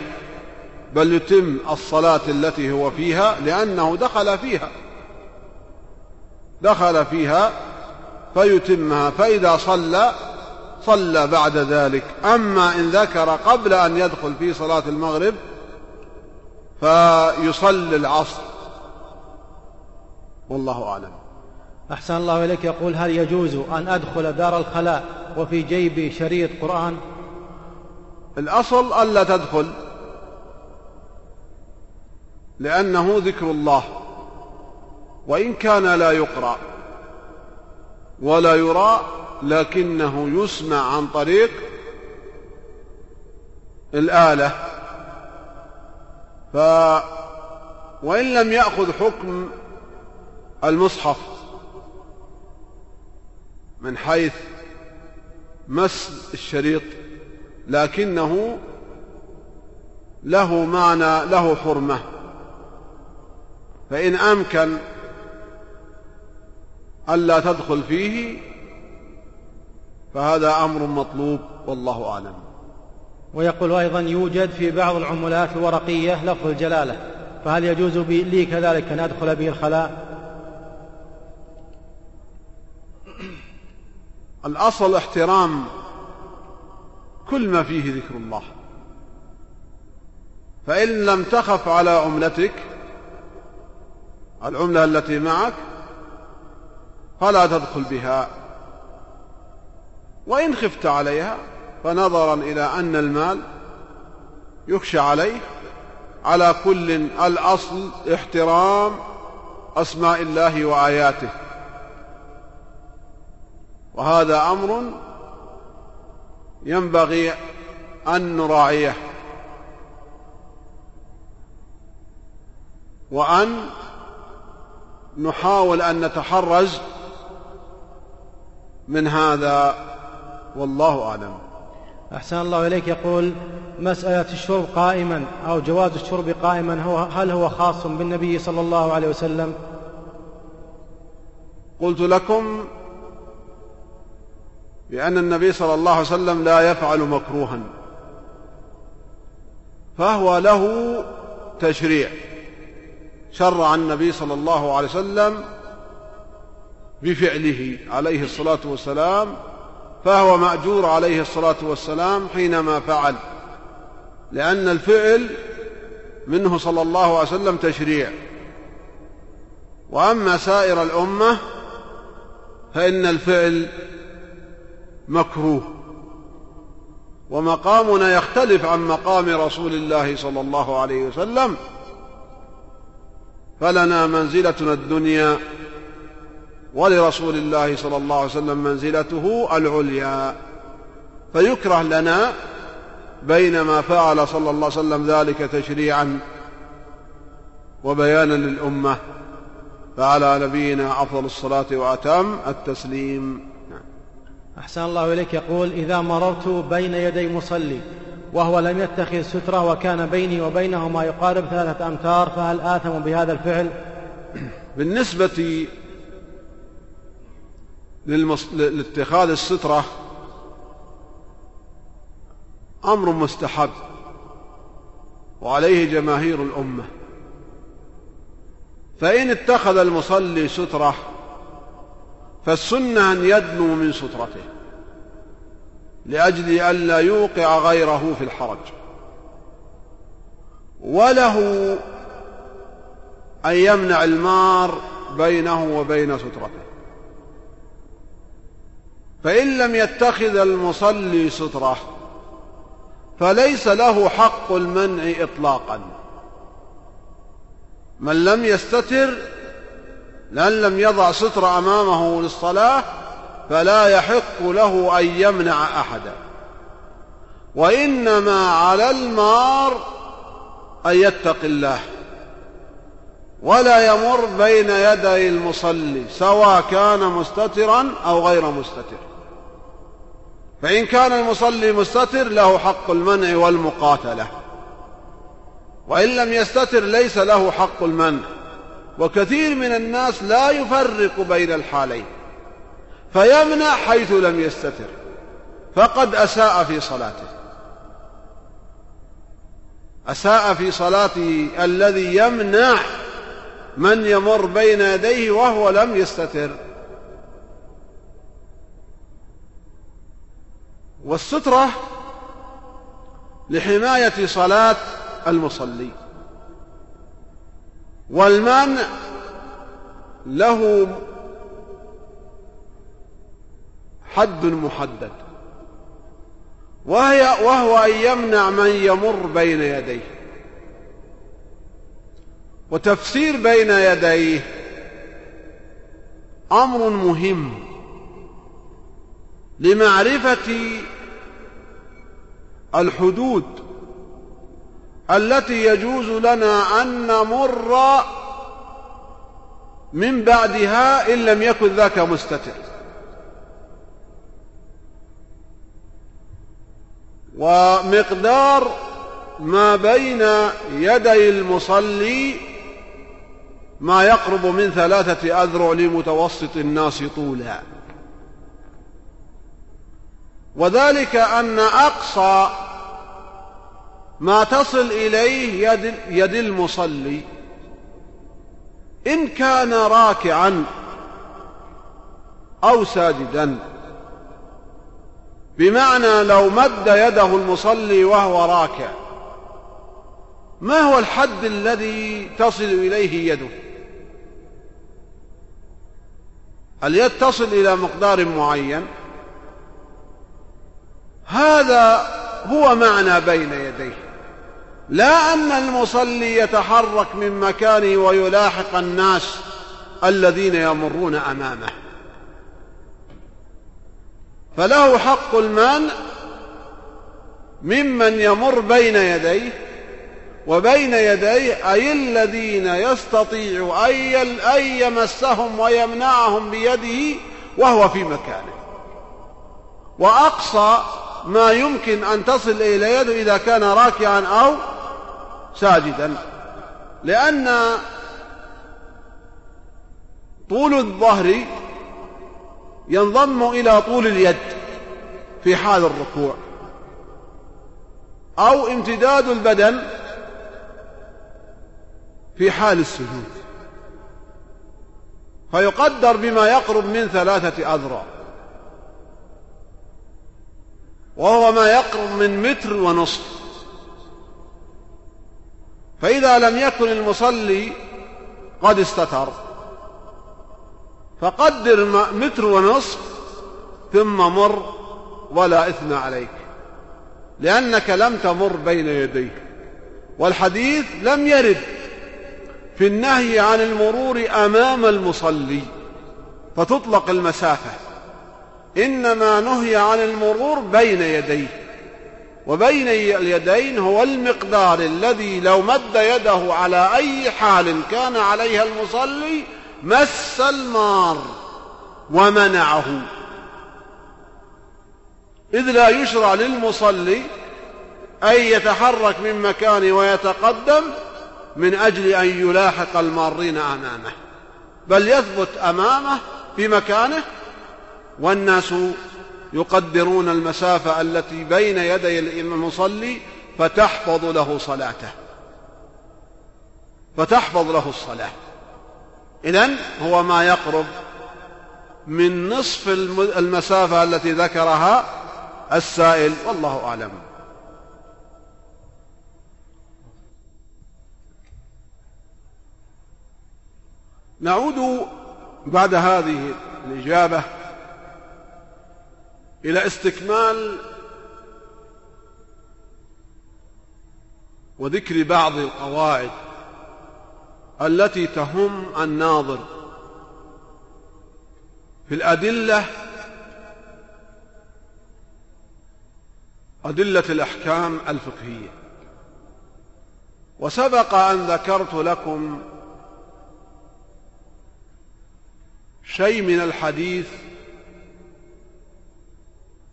بل 0.94 1.12
يتم 1.12 1.58
الصلاة 1.70 2.20
التي 2.28 2.72
هو 2.72 2.90
فيها 2.90 3.36
لأنه 3.44 3.96
دخل 3.96 4.38
فيها. 4.38 4.68
دخل 6.62 7.04
فيها 7.04 7.50
فيتمها 8.34 9.10
فإذا 9.10 9.56
صلى 9.56 10.12
صلى 10.86 11.26
بعد 11.26 11.56
ذلك. 11.56 12.04
أما 12.24 12.74
إن 12.74 12.90
ذكر 12.90 13.30
قبل 13.30 13.72
أن 13.72 13.96
يدخل 13.96 14.34
في 14.38 14.54
صلاة 14.54 14.82
المغرب 14.86 15.34
فيصلي 16.80 17.96
العصر. 17.96 18.42
والله 20.48 20.88
أعلم. 20.88 21.17
أحسن 21.92 22.16
الله 22.16 22.44
إليك. 22.44 22.64
يقول 22.64 22.94
هل 22.94 23.10
يجوز 23.10 23.54
أن 23.54 23.88
أدخل 23.88 24.32
دار 24.32 24.58
الخلاء 24.58 25.04
وفي 25.36 25.62
جيبي 25.62 26.10
شريط 26.10 26.50
قرآن؟ 26.62 26.96
الأصل 28.38 29.02
ألا 29.02 29.24
تدخل 29.24 29.70
لأنه 32.58 33.14
ذكر 33.18 33.50
الله 33.50 33.82
وإن 35.26 35.54
كان 35.54 35.94
لا 35.94 36.10
يقرأ 36.10 36.56
ولا 38.22 38.54
يرى 38.54 39.00
لكنه 39.42 40.42
يسمع 40.44 40.96
عن 40.96 41.06
طريق 41.06 41.50
الآلة. 43.94 44.52
ف 46.52 46.56
وإن 48.02 48.34
لم 48.34 48.52
يأخذ 48.52 48.92
حكم 48.92 49.48
المصحف 50.64 51.37
من 53.80 53.96
حيث 53.96 54.34
مس 55.68 56.30
الشريط 56.34 56.82
لكنه 57.68 58.58
له 60.22 60.64
معنى 60.64 61.30
له 61.30 61.54
حرمة. 61.54 61.98
فإن 63.90 64.14
أمكن 64.14 64.76
ألا 67.10 67.40
تدخل 67.40 67.82
فيه 67.82 68.38
فهذا 70.14 70.64
أمر 70.64 70.86
مطلوب 70.86 71.40
والله 71.66 72.08
أعلم. 72.08 72.34
ويقول 73.34 73.72
أيضا 73.72 74.00
يوجد 74.00 74.50
في 74.50 74.70
بعض 74.70 74.96
العملات 74.96 75.48
الورقية 75.56 76.24
لفظ 76.24 76.46
الجلالة 76.46 76.96
فهل 77.44 77.64
يجوز 77.64 77.98
لي 77.98 78.46
كذلك 78.46 78.92
أن 78.92 79.00
أدخل 79.00 79.36
به 79.36 79.48
الخلاء؟ 79.48 80.17
الأصل 84.48 84.94
احترام 84.94 85.64
كل 87.30 87.48
ما 87.48 87.62
فيه 87.62 87.94
ذكر 87.94 88.14
الله. 88.14 88.42
فإن 90.66 90.88
لم 90.88 91.22
تخف 91.22 91.68
على 91.68 91.90
عملتك 91.90 92.52
العملة 94.44 94.84
التي 94.84 95.18
معك 95.18 95.54
فلا 97.20 97.46
تدخل 97.46 97.82
بها. 97.82 98.28
وإن 100.26 100.54
خفت 100.54 100.86
عليها 100.86 101.36
فنظرا 101.84 102.34
إلى 102.34 102.62
أن 102.62 102.96
المال 102.96 103.40
يخشى 104.68 104.98
عليه. 104.98 105.40
على 106.24 106.54
كل 106.64 106.90
الأصل 107.26 107.90
احترام 108.14 108.92
أسماء 109.76 110.22
الله 110.22 110.64
وآياته. 110.64 111.28
وهذا 113.98 114.42
أمر 114.42 114.82
ينبغي 116.64 117.32
أن 118.08 118.36
نراعيه 118.36 118.96
وأن 123.10 123.48
نحاول 125.18 125.82
أن 125.82 126.04
نتحرز 126.04 126.80
من 128.88 129.06
هذا 129.06 129.74
والله 130.56 131.08
أعلم. 131.08 131.38
أحسن 132.14 132.40
الله 132.40 132.66
إليك. 132.66 132.88
يقول 132.88 133.32
مسألة 133.78 134.32
الشرب 134.32 134.64
قائما 134.76 135.24
أو 135.46 135.60
جواز 135.60 135.92
الشرب 135.94 136.34
قائما 136.42 136.82
هو 136.82 136.98
هل 136.98 137.30
هو 137.30 137.48
خاص 137.48 137.86
بالنبي 137.86 138.38
صلى 138.38 138.60
الله 138.60 138.92
عليه 138.92 139.08
وسلم؟ 139.08 139.54
قلت 141.80 142.00
لكم 142.00 142.64
بأن 144.90 145.18
النبي 145.18 145.52
صلى 145.52 145.74
الله 145.74 145.92
عليه 145.92 146.00
وسلم 146.06 146.44
لا 146.44 146.70
يفعل 146.70 146.98
مكروها. 146.98 147.60
فهو 149.98 150.38
له 150.38 151.04
تشريع. 151.60 152.10
شرع 153.32 153.74
النبي 153.74 154.12
صلى 154.12 154.34
الله 154.34 154.76
عليه 154.76 154.88
وسلم 154.88 155.44
بفعله 157.02 157.78
عليه 157.90 158.24
الصلاة 158.24 158.58
والسلام 158.64 159.36
فهو 160.04 160.36
مأجور 160.36 160.86
عليه 160.86 161.20
الصلاة 161.20 161.56
والسلام 161.62 162.28
حينما 162.28 162.80
فعل. 162.80 163.14
لأن 164.32 164.68
الفعل 164.68 165.26
منه 166.26 166.58
صلى 166.58 166.82
الله 166.82 167.18
عليه 167.18 167.28
وسلم 167.28 167.56
تشريع. 167.56 168.10
وأما 169.90 170.36
سائر 170.36 170.82
الأمة 170.82 171.38
فإن 172.74 173.06
الفعل 173.06 173.68
مكروه. 175.08 175.62
ومقامنا 177.30 178.16
يختلف 178.16 178.64
عن 178.64 178.88
مقام 178.88 179.28
رسول 179.28 179.74
الله 179.74 180.16
صلى 180.16 180.40
الله 180.40 180.80
عليه 180.80 181.02
وسلم. 181.02 181.56
فلنا 183.60 184.06
منزلتنا 184.06 184.72
الدنيا 184.72 185.38
ولرسول 186.74 187.34
الله 187.34 187.76
صلى 187.76 187.96
الله 187.96 188.16
عليه 188.16 188.26
وسلم 188.26 188.58
منزلته 188.58 189.48
العليا. 189.56 190.36
فيكره 191.32 191.82
لنا 191.82 192.32
بينما 193.22 193.80
فعل 193.80 194.28
صلى 194.28 194.50
الله 194.50 194.64
عليه 194.64 194.80
وسلم 194.80 195.06
ذلك 195.06 195.38
تشريعا 195.38 196.20
وبيانا 197.84 198.34
للأمة. 198.34 198.96
فعلى 199.96 200.38
نبينا 200.38 201.02
أفضل 201.02 201.24
الصلاة 201.24 201.66
وأتم 201.72 202.38
التسليم. 202.46 203.48
أحسن 204.58 204.80
الله 204.80 205.12
إليك. 205.12 205.34
يقول 205.34 205.72
إذا 205.72 206.00
مررت 206.00 206.48
بين 206.48 206.94
يدي 206.94 207.28
مصلي 207.32 207.80
وهو 208.32 208.58
لم 208.58 208.78
يتخذ 208.78 209.22
سترة 209.22 209.70
وكان 209.70 210.06
بيني 210.06 210.40
وبينه 210.40 210.88
ما 210.88 211.04
يقارب 211.04 211.44
ثلاثة 211.46 211.86
أمتار 211.86 212.30
فهل 212.30 212.60
آثم 212.60 212.98
بهذا 212.98 213.32
الفعل؟ 213.32 213.70
بالنسبة 214.76 215.66
للمص... 218.06 218.52
لاتخاذ 218.52 219.30
السترة 219.30 219.84
أمر 222.84 223.12
مستحب 223.12 223.70
وعليه 225.40 225.92
جماهير 225.92 226.42
الأمة. 226.42 226.84
فإن 229.00 229.30
اتخذ 229.30 229.76
المصلي 229.76 230.48
سترة 230.48 230.94
فالسنة 232.48 233.12
أن 233.12 233.24
يدنو 233.24 233.74
من 233.74 233.92
سترته 233.92 234.44
لأجل 236.06 236.60
ألا 236.60 236.98
يوقع 236.98 237.58
غيره 237.58 238.14
في 238.18 238.24
الحرج. 238.24 238.58
وله 240.80 241.38
أن 243.46 243.54
يمنع 243.54 244.04
المار 244.04 244.80
بينه 245.16 245.78
وبين 245.78 246.18
سترته. 246.18 246.62
فإن 249.24 249.58
لم 249.58 249.74
يتخذ 249.74 250.36
المصلي 250.36 251.30
سترة 251.30 251.76
فليس 253.20 253.68
له 253.68 254.08
حق 254.08 254.52
المنع 254.52 255.22
إطلاقا. 255.22 255.80
من 258.00 258.24
لم 258.24 258.44
يستتر 258.44 259.14
لأن 260.32 260.62
لم 260.62 260.78
يضع 260.78 261.12
ستر 261.12 261.58
أمامه 261.58 262.22
للصلاة 262.22 262.84
فلا 263.50 263.86
يحق 263.86 264.42
له 264.42 264.98
أن 264.98 265.06
يمنع 265.06 265.80
أحدا. 265.80 266.12
وإنما 267.54 268.50
على 268.50 268.90
المار 268.90 269.72
أن 270.86 270.96
يتقي 270.96 271.46
الله. 271.46 271.80
ولا 273.42 273.86
يمر 273.86 274.24
بين 274.38 274.70
يدي 274.70 275.28
المصلي 275.28 276.04
سواء 276.10 276.64
كان 276.70 277.00
مستترا 277.00 277.94
أو 278.06 278.28
غير 278.28 278.50
مستتر. 278.50 278.98
فإن 280.62 280.86
كان 280.86 281.12
المصلي 281.12 281.72
مستتر 281.72 282.28
له 282.28 282.58
حق 282.58 282.90
المنع 282.90 283.36
والمقاتلة. 283.36 284.26
وإن 285.88 286.08
لم 286.08 286.32
يستتر 286.32 286.80
ليس 286.80 287.18
له 287.18 287.50
حق 287.50 287.82
المنع. 287.82 288.37
وكثير 288.98 289.54
من 289.54 289.72
الناس 289.72 290.22
لا 290.22 290.50
يفرق 290.50 291.20
بين 291.20 291.52
الحالين 291.52 292.04
فيمنع 293.12 293.70
حيث 293.70 294.12
لم 294.12 294.40
يستتر 294.40 294.88
فقد 295.76 296.14
أساء 296.14 296.64
في 296.64 296.80
صلاته. 296.80 297.28
أساء 300.08 300.54
في 300.54 300.70
صلاته 300.70 301.48
الذي 301.58 302.16
يمنع 302.16 302.78
من 303.76 304.06
يمر 304.06 304.46
بين 304.46 304.80
يديه 304.80 305.30
وهو 305.30 305.70
لم 305.70 305.96
يستتر. 305.96 306.50
والسترة 311.04 311.68
لحماية 313.50 314.26
صلاة 314.26 314.76
المصلي. 315.26 315.90
والمنع 318.10 318.88
له 320.26 320.88
حد 324.14 324.44
محدد 324.44 325.12
وهي 326.86 327.20
وهو 327.20 327.78
أن 327.78 327.90
يمنع 327.90 328.50
من 328.50 328.70
يمر 328.70 329.26
بين 329.34 329.62
يديه. 329.62 330.18
وتفسير 332.70 333.36
بين 333.36 333.70
يديه 333.70 334.40
أمر 336.52 336.88
مهم 336.88 337.54
لمعرفة 339.58 340.52
الحدود 342.74 343.67
التي 345.10 345.64
يجوز 345.64 346.06
لنا 346.06 346.82
أن 346.82 347.06
نمر 347.06 348.00
من 349.92 350.24
بعدها 350.24 351.14
إن 351.14 351.24
لم 351.24 351.42
يكن 351.42 351.68
ذاك 351.68 351.98
مستتر. 351.98 352.52
ومقدار 357.38 358.76
ما 359.38 359.76
بين 359.76 360.22
يدي 360.72 361.28
المصلي 361.28 362.34
ما 363.80 364.04
يقرب 364.04 364.46
من 364.46 364.70
ثلاثة 364.70 365.42
أذرع 365.42 365.72
لمتوسط 365.72 366.56
الناس 366.56 367.02
طولا. 367.16 367.60
وذلك 370.56 371.16
أن 371.16 371.58
أقصى 371.58 372.48
ما 374.20 374.44
تصل 374.44 374.86
إليه 374.90 375.68
يد, 375.68 375.94
يد 376.08 376.34
المصلي. 376.34 377.20
إن 379.06 379.28
كان 379.28 379.74
راكعا 379.74 380.64
أو 382.64 382.84
ساجدا 382.84 383.58
بمعنى 385.58 386.22
لو 386.22 386.50
مد 386.50 386.86
يده 386.86 387.26
المصلي 387.26 388.04
وهو 388.04 388.44
راكع 388.44 388.90
ما 390.60 390.80
هو 390.80 390.98
الحد 390.98 391.44
الذي 391.44 392.30
تصل 392.38 392.64
إليه 392.64 393.32
يده؟ 393.32 393.48
اليد 396.84 397.10
تصل 397.20 397.44
إلى 397.44 397.76
مقدار 397.76 398.24
معين؟ 398.24 398.86
هذا 401.26 402.06
هو 402.46 402.74
معنى 402.74 403.20
بين 403.20 403.52
يديه. 403.52 404.07
لا 404.90 405.34
أن 405.34 405.52
المصلي 405.52 406.36
يتحرك 406.36 407.14
من 407.14 407.40
مكانه 407.40 407.96
ويلاحق 407.96 408.74
الناس 408.74 409.36
الذين 410.04 410.54
يمرون 410.54 411.14
أمامه. 411.14 411.68
فله 414.56 414.98
حق 414.98 415.34
المنع 415.34 415.92
ممن 417.62 418.20
يمر 418.20 418.60
بين 418.60 418.96
يديه 418.96 419.52
وبين 420.46 420.94
يديه 420.94 421.72
أي 421.72 421.92
الذين 421.92 422.66
يستطيع 422.66 423.86
أن 424.56 424.62
يمسهم 424.62 425.58
ويمنعهم 425.58 426.50
بيده 426.50 427.18
وهو 427.58 427.88
في 427.88 428.04
مكانه. 428.04 428.58
وأقصى 429.98 430.82
ما 431.24 431.50
يمكن 431.50 432.04
أن 432.04 432.24
تصل 432.24 432.50
إلى 432.50 432.94
يده 432.94 433.12
إذا 433.12 433.36
كان 433.36 433.64
راكعا 433.64 434.20
أو 434.20 434.54
ساجدا 435.60 436.14
لأن 437.04 437.48
طول 440.48 440.74
الظهر 440.74 441.44
ينضم 442.88 443.50
إلى 443.50 443.82
طول 443.82 444.06
اليد 444.06 444.36
في 445.44 445.56
حال 445.56 445.84
الركوع. 445.84 446.34
أو 448.38 448.66
امتداد 448.66 449.28
البدن 449.28 449.82
في 452.36 452.50
حال 452.50 452.78
السجود. 452.78 453.24
فيقدر 455.50 456.16
بما 456.16 456.46
يقرب 456.48 456.84
من 456.84 457.08
ثلاثة 457.08 457.74
أذرع. 457.74 458.02
وهو 461.16 461.52
ما 461.52 461.70
يقرب 461.72 462.10
من 462.18 462.42
متر 462.42 462.76
ونصف. 462.76 463.37
فإذا 466.02 466.38
لم 466.38 466.58
يكن 466.58 466.88
المصلي 466.88 467.72
قد 468.62 468.78
استتر. 468.78 469.28
فقدر 471.20 471.84
متر 472.12 472.44
ونصف 472.44 472.98
ثم 473.92 474.16
مر 474.16 474.74
ولا 475.30 475.68
إثم 475.68 475.92
عليك 475.92 476.28
لأنك 477.40 477.90
لم 477.90 478.16
تمر 478.16 478.56
بين 478.56 478.88
يديه 478.88 479.42
والحديث 480.18 480.86
لم 481.02 481.26
يرد 481.26 481.60
في 482.78 482.86
النهي 482.86 483.38
عن 483.38 483.60
المرور 483.60 484.24
أمام 484.44 484.84
المصلي 484.84 485.60
فتطلق 486.56 487.10
المسافة. 487.10 487.70
إنما 488.76 489.40
نهي 489.40 489.76
عن 489.76 489.98
المرور 489.98 490.58
بين 490.58 491.02
يديه. 491.02 491.67
وبين 492.48 492.88
اليدين 492.88 493.78
هو 493.78 494.02
المقدار 494.02 494.78
الذي 494.78 495.40
لو 495.40 495.62
مد 495.62 495.94
يده 495.94 496.54
على 496.54 496.90
أي 496.94 497.30
حال 497.30 497.80
كان 497.90 498.16
عليها 498.16 498.62
المصلي 498.62 499.44
مس 499.82 500.40
المار 500.40 501.22
ومنعه. 502.10 502.84
إذ 505.54 505.70
لا 505.70 505.88
يشرع 505.88 506.34
للمصلي 506.34 507.22
أن 508.22 508.34
يتحرك 508.34 509.20
من 509.20 509.42
مكانه 509.42 509.92
ويتقدم 509.92 510.82
من 511.56 511.74
أجل 511.74 512.14
أن 512.14 512.48
يلاحق 512.48 512.96
المارين 512.96 513.58
أمامه 513.58 514.12
بل 514.86 515.08
يثبت 515.08 515.48
أمامه 515.58 516.18
في 516.56 516.68
مكانه 516.68 517.22
والناس 518.20 518.74
يقدرون 519.52 520.28
المسافة 520.28 521.00
التي 521.00 521.44
بين 521.44 521.78
يدي 521.78 522.40
المصلي 522.40 523.20
فتحفظ 523.58 524.24
له 524.24 524.58
صلاته. 524.58 525.10
فتحفظ 527.16 527.70
له 527.70 527.88
الصلاة. 527.88 528.30
إذن 529.44 529.76
هو 530.02 530.22
ما 530.22 530.44
يقرب 530.44 530.86
من 532.06 532.48
نصف 532.48 532.88
المسافة 533.38 534.02
التي 534.02 534.32
ذكرها 534.32 535.04
السائل 535.72 536.34
والله 536.46 536.84
أعلم. 536.84 537.10
نعود 544.40 545.06
بعد 545.66 545.94
هذه 545.94 546.54
الإجابة 546.86 547.42
إلى 549.64 549.86
استكمال 549.86 550.78
وذكر 554.78 555.22
بعض 555.22 555.56
القواعد 555.56 556.30
التي 557.80 558.26
تهم 558.26 559.02
الناظر 559.02 559.58
في 562.08 562.14
الأدلة 562.14 562.84
أدلة 566.84 567.24
الأحكام 567.28 568.00
الفقهية. 568.08 568.70
وسبق 570.58 571.14
أن 571.14 571.46
ذكرت 571.46 571.94
لكم 571.94 572.62
شيء 576.04 576.42
من 576.42 576.60
الحديث 576.60 577.28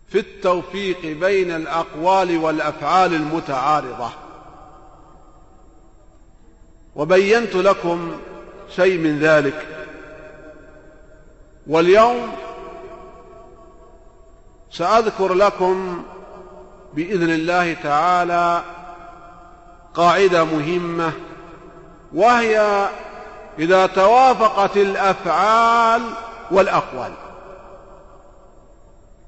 في 0.08 0.18
التوفيق 0.18 1.00
بين 1.06 1.50
الأقوال 1.50 2.36
والأفعال 2.36 3.14
المتعارضة. 3.14 4.10
وبينت 6.96 7.54
لكم 7.54 8.16
شيء 8.76 8.98
من 8.98 9.18
ذلك. 9.18 9.66
واليوم 11.66 12.32
سأذكر 14.70 15.34
لكم 15.34 16.02
بإذن 16.94 17.30
الله 17.30 17.74
تعالى 17.74 18.62
قاعدة 19.94 20.44
مهمة 20.44 21.12
وهي 22.14 22.88
إذا 23.58 23.86
توافقت 23.86 24.76
الأفعال 24.76 26.02
والأقوال. 26.50 27.12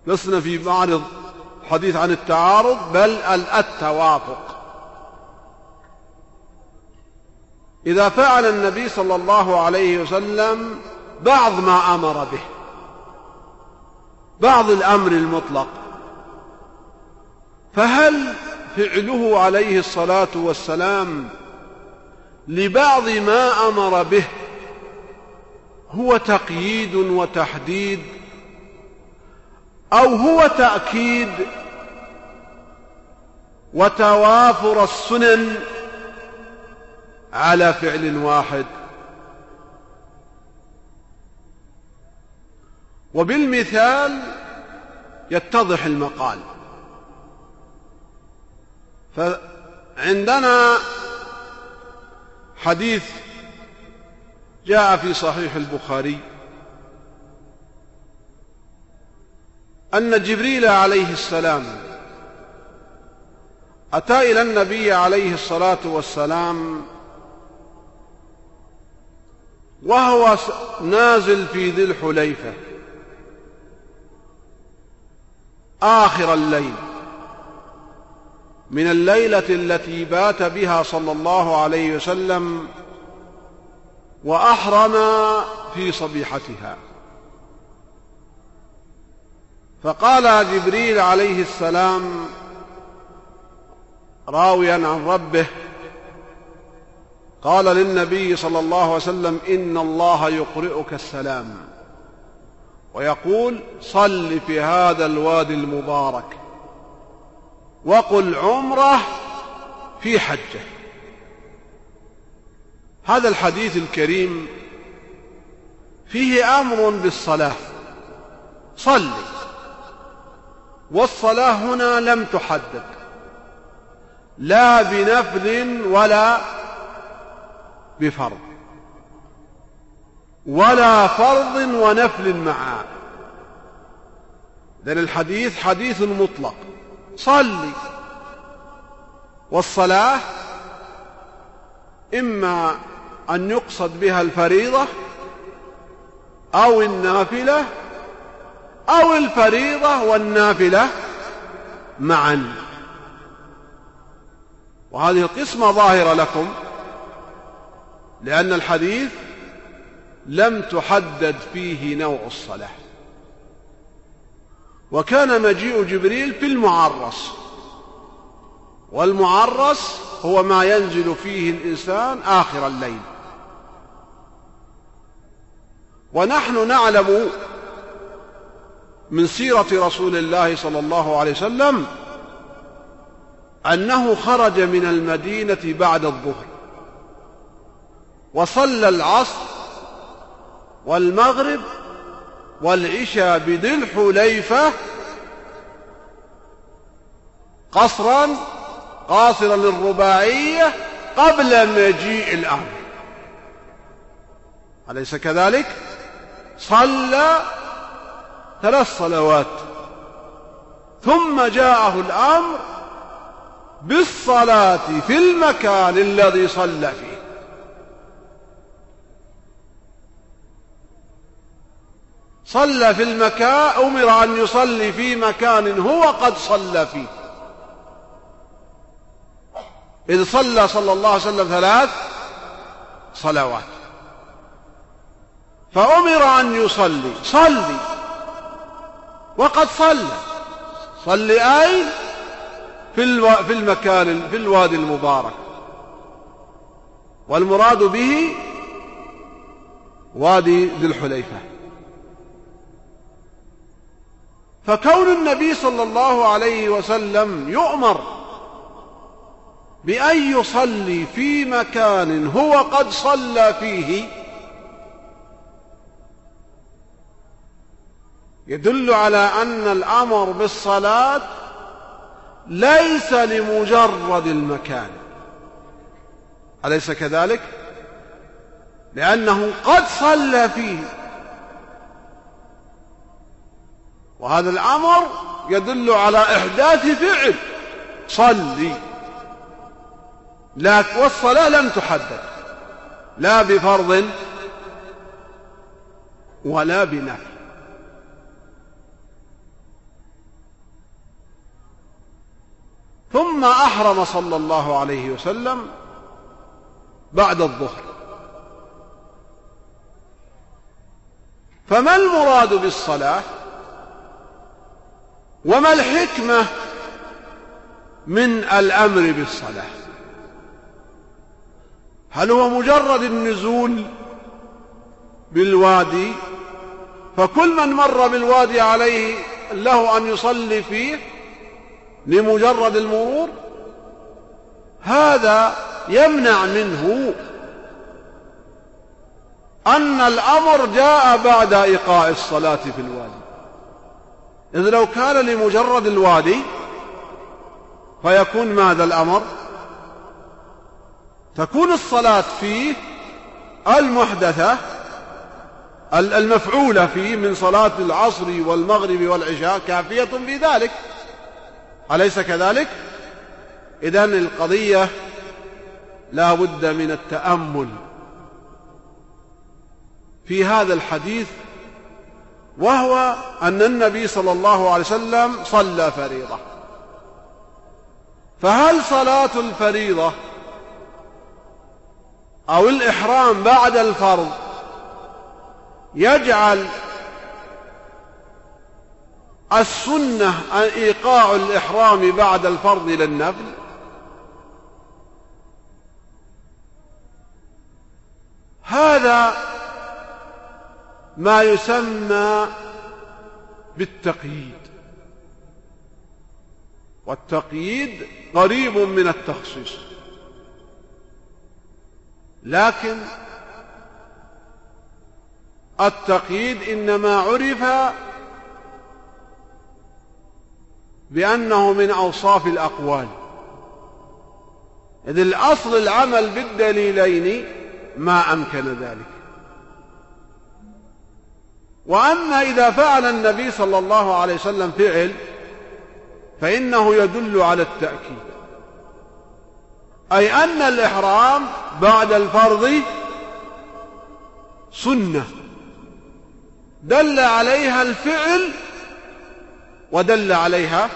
لسنا 0.08 0.40
في 0.40 0.58
معرض 0.58 1.02
حديث 1.70 1.96
عن 1.96 2.10
التعارض 2.10 2.92
بل 2.92 3.10
التوافق 3.58 4.56
إذا 7.86 8.08
فعل 8.08 8.46
النبي 8.46 8.88
صلى 8.88 9.14
الله 9.14 9.60
عليه 9.60 9.98
وسلم 9.98 10.78
بعض 11.22 11.60
ما 11.60 11.94
أمر 11.94 12.24
به 12.24 12.40
بعض 14.40 14.70
الأمر 14.70 15.12
المطلق 15.12 15.68
فهل 17.74 18.34
فعله 18.76 19.40
عليه 19.40 19.78
الصلاة 19.78 20.28
والسلام 20.34 21.28
لبعض 22.48 23.08
ما 23.08 23.68
أمر 23.68 24.02
به 24.02 24.24
هو 25.90 26.16
تقييد 26.16 26.94
وتحديد؟ 26.94 28.17
أو 29.92 30.14
هو 30.14 30.46
تأكيد 30.46 31.32
وتوافر 33.74 34.84
السنن 34.84 35.54
على 37.32 37.74
فعل 37.74 38.16
واحد. 38.16 38.66
وبالمثال 43.14 44.20
يتضح 45.30 45.84
المقال. 45.84 46.38
فعندنا 49.16 50.74
حديث 52.56 53.04
جاء 54.66 54.96
في 54.96 55.14
صحيح 55.14 55.54
البخاري. 55.54 56.18
أن 59.94 60.22
جبريل 60.22 60.66
عليه 60.66 61.12
السلام 61.12 61.64
أتى 63.94 64.32
إلى 64.32 64.42
النبي 64.42 64.92
عليه 64.92 65.34
الصلاة 65.34 65.78
والسلام 65.84 66.82
وهو 69.82 70.36
نازل 70.82 71.46
في 71.46 71.70
ذي 71.70 71.84
الحليفة. 71.84 72.52
آخر 75.82 76.34
الليل 76.34 76.74
من 78.70 78.90
الليلة 78.90 79.44
التي 79.48 80.04
بات 80.04 80.42
بها 80.42 80.82
صلى 80.82 81.12
الله 81.12 81.62
عليه 81.62 81.96
وسلم 81.96 82.68
وأحرم 84.24 84.92
في 85.74 85.92
صبيحتها. 85.92 86.76
فقال 89.82 90.46
جبريل 90.52 90.98
عليه 90.98 91.42
السلام 91.42 92.26
راويا 94.28 94.74
عن 94.74 95.06
ربه 95.06 95.46
قال 97.42 97.64
للنبي 97.64 98.36
صلى 98.36 98.58
الله 98.58 98.82
عليه 98.82 98.94
وسلم 98.94 99.40
إن 99.48 99.78
الله 99.78 100.28
يقرئك 100.28 100.92
السلام 100.92 101.56
ويقول 102.94 103.60
صل 103.80 104.40
في 104.46 104.60
هذا 104.60 105.06
الوادي 105.06 105.54
المبارك 105.54 106.38
وقل 107.84 108.34
عمرة 108.34 108.98
في 110.00 110.20
حجة. 110.20 110.60
هذا 113.04 113.28
الحديث 113.28 113.76
الكريم 113.76 114.46
فيه 116.06 116.60
أمر 116.60 116.90
بالصلاة 116.90 117.56
صل 118.76 119.10
والصلاة 120.90 121.52
هنا 121.52 122.00
لم 122.00 122.24
تحدد. 122.24 122.84
لا 124.38 124.82
بنفل 124.82 125.80
ولا 125.86 126.38
بفرض. 128.00 128.38
ولا 130.46 131.06
فرض 131.06 131.56
ونفل 131.56 132.36
معا. 132.36 132.84
لأن 134.84 134.98
الحديث 134.98 135.60
حديث 135.60 136.02
مطلق. 136.02 136.54
صل 137.16 137.68
والصلاة 139.50 140.18
إما 142.14 142.74
أن 143.30 143.50
يقصد 143.50 144.00
بها 144.00 144.20
الفريضة 144.20 144.86
أو 146.54 146.82
النافلة 146.82 147.64
أو 148.88 149.14
الفريضة 149.14 150.02
والنافلة 150.02 150.88
معا. 152.00 152.54
وهذه 154.90 155.20
القسمة 155.20 155.70
ظاهرة 155.72 156.12
لكم 156.12 156.48
لأن 158.22 158.52
الحديث 158.52 159.12
لم 160.26 160.62
تحدد 160.62 161.36
فيه 161.52 161.96
نوع 161.96 162.18
الصلاة. 162.26 162.70
وكان 164.92 165.42
مجيء 165.42 165.82
جبريل 165.82 166.34
في 166.34 166.46
المعرس. 166.46 167.30
والمعرس 168.92 170.00
هو 170.24 170.42
ما 170.42 170.64
ينزل 170.64 171.14
فيه 171.14 171.50
الإنسان 171.50 172.18
آخر 172.22 172.66
الليل. 172.66 173.00
ونحن 176.12 176.68
نعلم 176.68 177.30
من 179.10 179.26
سيرة 179.26 179.66
رسول 179.72 180.16
الله 180.16 180.56
صلى 180.56 180.78
الله 180.78 181.18
عليه 181.18 181.30
وسلم 181.30 181.86
أنه 183.66 184.14
خرج 184.14 184.60
من 184.60 184.84
المدينة 184.84 185.58
بعد 185.64 186.04
الظهر 186.04 186.44
وصلى 188.34 188.88
العصر 188.88 189.40
والمغرب 190.86 191.60
والعشاء 192.62 193.38
بذي 193.38 193.74
الحليفة 193.74 194.72
قصرا 197.72 198.28
قاصرا 199.08 199.56
للرباعية 199.56 200.74
قبل 201.16 201.68
مجيء 201.68 202.34
الأمر 202.34 202.66
أليس 204.90 205.14
كذلك؟ 205.14 205.66
صلى 206.58 207.42
ثلاث 208.62 208.98
صلوات. 208.98 209.46
ثم 211.04 211.46
جاءه 211.46 212.00
الأمر 212.00 212.58
بالصلاة 213.82 215.00
في 215.06 215.18
المكان 215.18 215.98
الذي 215.98 216.48
صلى 216.48 216.92
فيه. 216.92 217.18
صلى 222.44 222.94
في 222.94 223.02
المكان 223.02 223.84
أمر 223.84 224.24
أن 224.24 224.36
يصلي 224.36 224.92
في 224.92 225.16
مكان 225.16 225.80
هو 225.80 226.02
قد 226.02 226.36
صلى 226.36 226.86
فيه. 226.86 227.06
إذ 230.08 230.24
صلى 230.24 230.68
صلى 230.68 230.92
الله 230.92 231.08
عليه 231.08 231.20
وسلم 231.20 231.48
ثلاث 231.48 231.90
صلوات. 233.14 233.62
فأمر 235.74 236.40
أن 236.40 236.54
يصلي. 236.54 237.12
صلي. 237.24 237.97
وقد 239.38 239.68
صلى. 239.68 240.08
صلي 241.04 241.62
أين 241.62 241.86
في, 242.94 243.02
ألو... 243.02 243.30
في 243.30 243.52
المكان 243.52 244.28
في 244.30 244.36
الوادي 244.36 244.76
المبارك. 244.76 245.34
والمراد 247.28 247.82
به 247.82 248.34
وادي 250.14 250.64
ذي 250.64 250.86
الحليفة. 250.86 251.38
فكون 254.66 255.12
النبي 255.12 255.54
صلى 255.54 255.82
الله 255.82 256.28
عليه 256.28 256.68
وسلم 256.68 257.48
يؤمر 257.48 258.00
بأن 259.84 260.38
يصلي 260.40 261.06
في 261.14 261.44
مكان 261.44 262.26
هو 262.26 262.52
قد 262.52 262.90
صلى 262.90 263.54
فيه 263.60 264.04
يدل 268.48 268.94
على 268.94 269.30
أن 269.42 269.72
الأمر 269.72 270.24
بالصلاة 270.24 271.20
ليس 272.46 273.12
لمجرد 273.12 274.26
المكان. 274.26 274.90
أليس 276.64 276.90
كذلك؟ 276.90 277.40
لأنه 278.94 279.52
قد 279.64 279.84
صلى 280.00 280.48
فيه. 280.48 280.78
وهذا 284.20 284.50
الأمر 284.50 285.06
يدل 285.48 285.90
على 285.90 286.18
إحداث 286.18 286.86
فعل. 286.86 287.34
صلي. 288.08 288.74
لا 290.56 290.82
والصلاة 291.02 291.48
لم 291.48 291.68
تحدد. 291.68 292.20
لا 293.18 293.42
بفرض 293.42 294.04
ولا 296.44 296.84
بنفل 296.84 297.37
ثم 303.12 303.44
أحرم 303.44 304.04
صلى 304.04 304.36
الله 304.36 304.78
عليه 304.78 305.10
وسلم 305.10 305.66
بعد 307.12 307.40
الظهر. 307.40 307.82
فما 311.68 311.96
المراد 311.96 312.54
بالصلاة؟ 312.54 313.22
وما 315.44 315.72
الحكمة 315.72 316.46
من 318.06 318.44
الأمر 318.44 319.12
بالصلاة؟ 319.12 319.78
هل 322.10 322.30
هو 322.30 322.48
مجرد 322.48 323.02
النزول 323.02 323.84
بالوادي؟ 325.32 326.12
فكل 327.16 327.56
من 327.56 327.72
مر 327.72 328.08
بالوادي 328.08 328.60
عليه 328.60 329.18
له 329.52 329.96
أن 329.96 330.06
يصلي 330.06 330.62
فيه 330.62 330.98
لمجرد 332.08 332.76
المرور 332.76 333.28
هذا 334.82 335.52
يمنع 335.88 336.44
منه 336.44 337.14
أن 339.66 340.00
الأمر 340.00 340.66
جاء 340.66 341.16
بعد 341.16 341.52
إيقاع 341.52 342.08
الصلاة 342.08 342.56
في 342.56 342.80
الوادي. 342.80 343.18
إذ 344.54 344.70
لو 344.70 344.86
كان 344.86 345.26
لمجرد 345.26 345.86
الوادي 345.86 346.38
فيكون 348.02 348.46
ماذا 348.46 348.84
الأمر؟ 348.84 349.22
تكون 351.36 351.72
الصلاة 351.72 352.24
فيه 352.40 352.74
المحدثة 353.78 354.56
المفعولة 355.92 356.86
فيه 356.86 357.16
من 357.16 357.34
صلاة 357.34 357.72
العصر 357.78 358.26
والمغرب 358.46 359.02
والعشاء 359.02 359.58
كافية 359.58 360.04
في 360.04 360.36
ذلك. 360.36 360.70
أليس 361.92 362.18
كذلك؟ 362.18 362.68
إذن 363.82 364.18
القضية 364.18 364.88
لا 366.12 366.34
بد 366.34 366.66
من 366.66 366.90
التأمل. 366.90 367.68
في 370.24 370.44
هذا 370.44 370.74
الحديث 370.74 371.28
وهو 372.58 373.14
أن 373.42 373.62
النبي 373.62 374.06
صلى 374.06 374.32
الله 374.32 374.70
عليه 374.70 374.84
وسلم 374.84 375.44
صلى 375.44 375.90
فريضة. 375.90 376.38
فهل 378.42 378.82
صلاة 378.82 379.30
الفريضة 379.36 380.12
أو 382.50 382.68
الإحرام 382.68 383.42
بعد 383.42 383.76
الفرض 383.76 384.28
يجعل 385.94 386.66
السنة 389.52 390.60
إيقاع 390.62 391.34
الإحرام 391.34 392.12
بعد 392.16 392.46
الفرض 392.46 392.88
إلى 392.88 393.04
النفل 393.04 393.44
هذا 398.62 399.34
ما 401.16 401.42
يسمى 401.42 402.48
بالتقييد. 403.76 404.58
والتقييد 407.06 408.06
قريب 408.34 408.78
من 408.78 409.08
التخصيص. 409.08 409.76
لكن 412.42 412.96
التقييد 415.80 416.62
إنما 416.62 417.16
عرف 417.16 417.92
بأنه 421.10 421.72
من 421.72 421.90
أوصاف 421.90 422.46
الأقوال. 422.46 423.06
إذ 425.08 425.18
الأصل 425.18 425.76
العمل 425.76 426.30
بالدليلين 426.30 427.44
ما 427.96 428.32
أمكن 428.32 428.68
ذلك. 428.80 429.06
وأما 431.86 432.42
إذا 432.42 432.70
فعل 432.70 433.04
النبي 433.04 433.50
صلى 433.50 433.78
الله 433.78 434.20
عليه 434.20 434.34
وسلم 434.34 434.70
فعل 434.78 435.12
فإنه 436.40 436.94
يدل 436.94 437.42
على 437.42 437.62
التأكيد. 437.62 438.28
أي 440.12 440.32
أن 440.44 440.62
الإحرام 440.62 441.42
بعد 441.82 442.12
الفرض 442.12 442.70
سنة. 444.72 445.24
دل 446.82 447.20
عليها 447.20 447.82
الفعل 447.82 448.50
ودل 449.92 450.32
عليها 450.32 450.88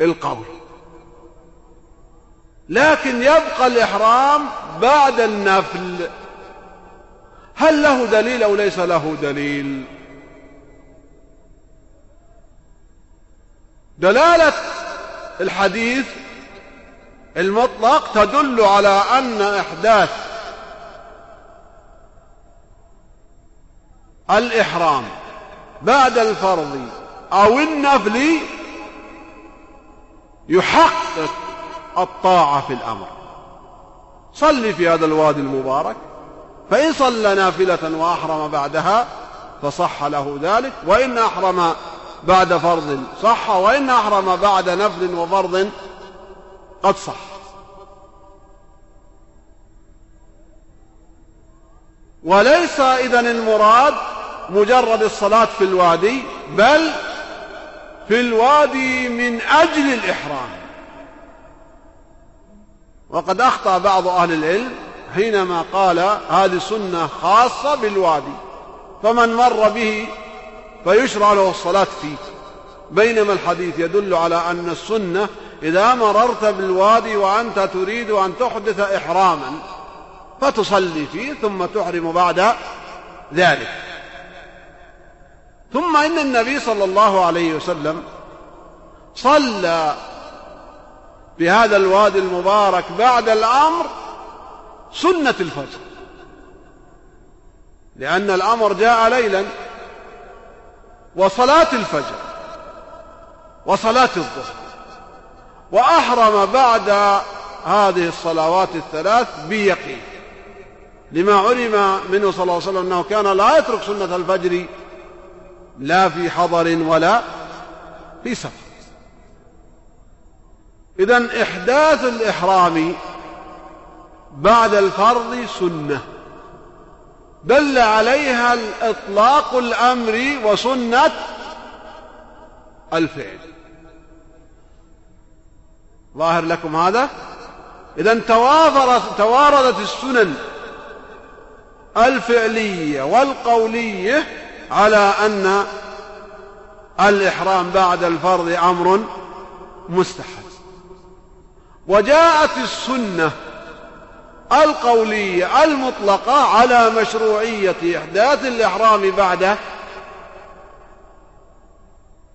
القول 0.00 0.44
لكن 2.68 3.22
يبقى 3.22 3.66
الإحرام 3.66 4.46
بعد 4.80 5.20
النفل. 5.20 6.08
هل 7.54 7.82
له 7.82 8.06
دليل 8.06 8.42
أو 8.42 8.54
ليس 8.54 8.78
له 8.78 9.16
دليل؟ 9.22 9.84
دلالة 13.98 14.52
الحديث 15.40 16.06
المطلق 17.36 18.12
تدل 18.14 18.60
على 18.60 19.02
أن 19.18 19.42
إحداث 19.42 20.10
الإحرام 24.30 25.04
بعد 25.82 26.18
الفرض 26.18 26.88
أو 27.36 27.58
النفل 27.58 28.38
يحقق 30.48 31.30
الطاعة 31.98 32.66
في 32.66 32.72
الأمر. 32.72 33.06
صل 34.34 34.72
في 34.72 34.88
هذا 34.88 35.06
الوادي 35.06 35.40
المبارك 35.40 35.96
فإن 36.70 36.92
صلى 36.92 37.34
نافلة 37.34 37.96
وأحرم 37.98 38.48
بعدها 38.48 39.06
فصح 39.62 40.04
له 40.04 40.38
ذلك 40.42 40.72
وإن 40.86 41.18
أحرم 41.18 41.72
بعد 42.24 42.56
فرض 42.56 43.02
صح 43.22 43.50
وإن 43.50 43.90
أحرم 43.90 44.36
بعد 44.36 44.70
نفل 44.70 45.14
وفرض 45.14 45.70
قد 46.82 46.96
صح. 46.96 47.14
وليس 52.24 52.80
إذن 52.80 53.26
المراد 53.26 53.94
مجرد 54.50 55.02
الصلاة 55.02 55.44
في 55.44 55.64
الوادي 55.64 56.22
بل 56.50 56.90
في 58.08 58.20
الوادي 58.20 59.08
من 59.08 59.40
أجل 59.40 59.94
الإحرام. 59.94 60.50
وقد 63.10 63.40
أخطأ 63.40 63.78
بعض 63.78 64.08
أهل 64.08 64.32
العلم 64.32 64.72
حينما 65.14 65.64
قال 65.72 65.98
هذه 66.30 66.58
سنة 66.58 67.06
خاصة 67.06 67.74
بالوادي 67.74 68.36
فمن 69.02 69.34
مر 69.34 69.68
به 69.68 70.08
فيشرع 70.84 71.32
له 71.32 71.50
الصلاة 71.50 71.86
فيه. 72.02 72.16
بينما 72.90 73.32
الحديث 73.32 73.78
يدل 73.78 74.14
على 74.14 74.42
أن 74.50 74.68
السنة 74.70 75.28
إذا 75.62 75.94
مررت 75.94 76.44
بالوادي 76.44 77.16
وأنت 77.16 77.58
تريد 77.58 78.10
أن 78.10 78.32
تحدث 78.40 78.80
إحراما 78.80 79.52
فتصلي 80.40 81.06
فيه 81.12 81.32
ثم 81.32 81.64
تحرم 81.64 82.12
بعد 82.12 82.54
ذلك. 83.34 83.95
ثم 85.76 85.96
إن 85.96 86.18
النبي 86.18 86.60
صلى 86.60 86.84
الله 86.84 87.26
عليه 87.26 87.54
وسلم 87.54 88.02
صلى 89.14 89.94
بهذا 91.38 91.76
الوادي 91.76 92.18
المبارك 92.18 92.84
بعد 92.98 93.28
الأمر 93.28 93.86
سنة 94.92 95.34
الفجر. 95.40 95.78
لأن 97.96 98.30
الأمر 98.30 98.72
جاء 98.72 99.08
ليلا 99.08 99.44
وصلاة 101.16 101.68
الفجر 101.72 102.16
وصلاة 103.66 104.10
الظهر. 104.16 104.54
وأحرم 105.72 106.46
بعد 106.46 106.88
هذه 107.64 108.08
الصلوات 108.08 108.68
الثلاث 108.74 109.46
بيقين. 109.48 110.00
لما 111.12 111.34
علم 111.34 112.00
منه 112.10 112.30
صلى 112.30 112.42
الله 112.42 112.54
عليه 112.54 112.64
وسلم 112.64 112.86
أنه 112.86 113.02
كان 113.02 113.26
لا 113.36 113.58
يترك 113.58 113.82
سنة 113.82 114.16
الفجر 114.16 114.66
لا 115.78 116.08
في 116.08 116.30
حضر 116.30 116.78
ولا 116.82 117.22
في 118.24 118.34
سفر. 118.34 118.50
إذا 120.98 121.42
إحداث 121.42 122.04
الإحرام 122.04 122.94
بعد 124.32 124.74
الفرض 124.74 125.46
سنة. 125.60 126.00
دل 127.44 127.78
عليها 127.78 128.54
الإطلاق 128.54 129.54
الأمر 129.54 130.38
وسنة 130.44 131.12
الفعل. 132.92 133.38
ظاهر 136.16 136.44
لكم 136.44 136.76
هذا؟ 136.76 137.08
إذا 137.98 138.20
تواردت 139.18 139.80
السنن 139.80 140.34
الفعلية 141.96 143.02
والقولية 143.02 144.45
على 144.70 145.12
أن 145.26 145.64
الإحرام 147.00 147.70
بعد 147.70 148.04
الفرض 148.04 148.48
أمر 148.62 149.04
مستحب. 149.88 150.46
وجاءت 151.88 152.56
السنة 152.62 153.30
القولية 154.52 155.64
المطلقة 155.64 156.56
على 156.56 156.90
مشروعية 156.90 157.98
إحداث 157.98 158.44
الإحرام 158.44 159.10
بعد 159.10 159.56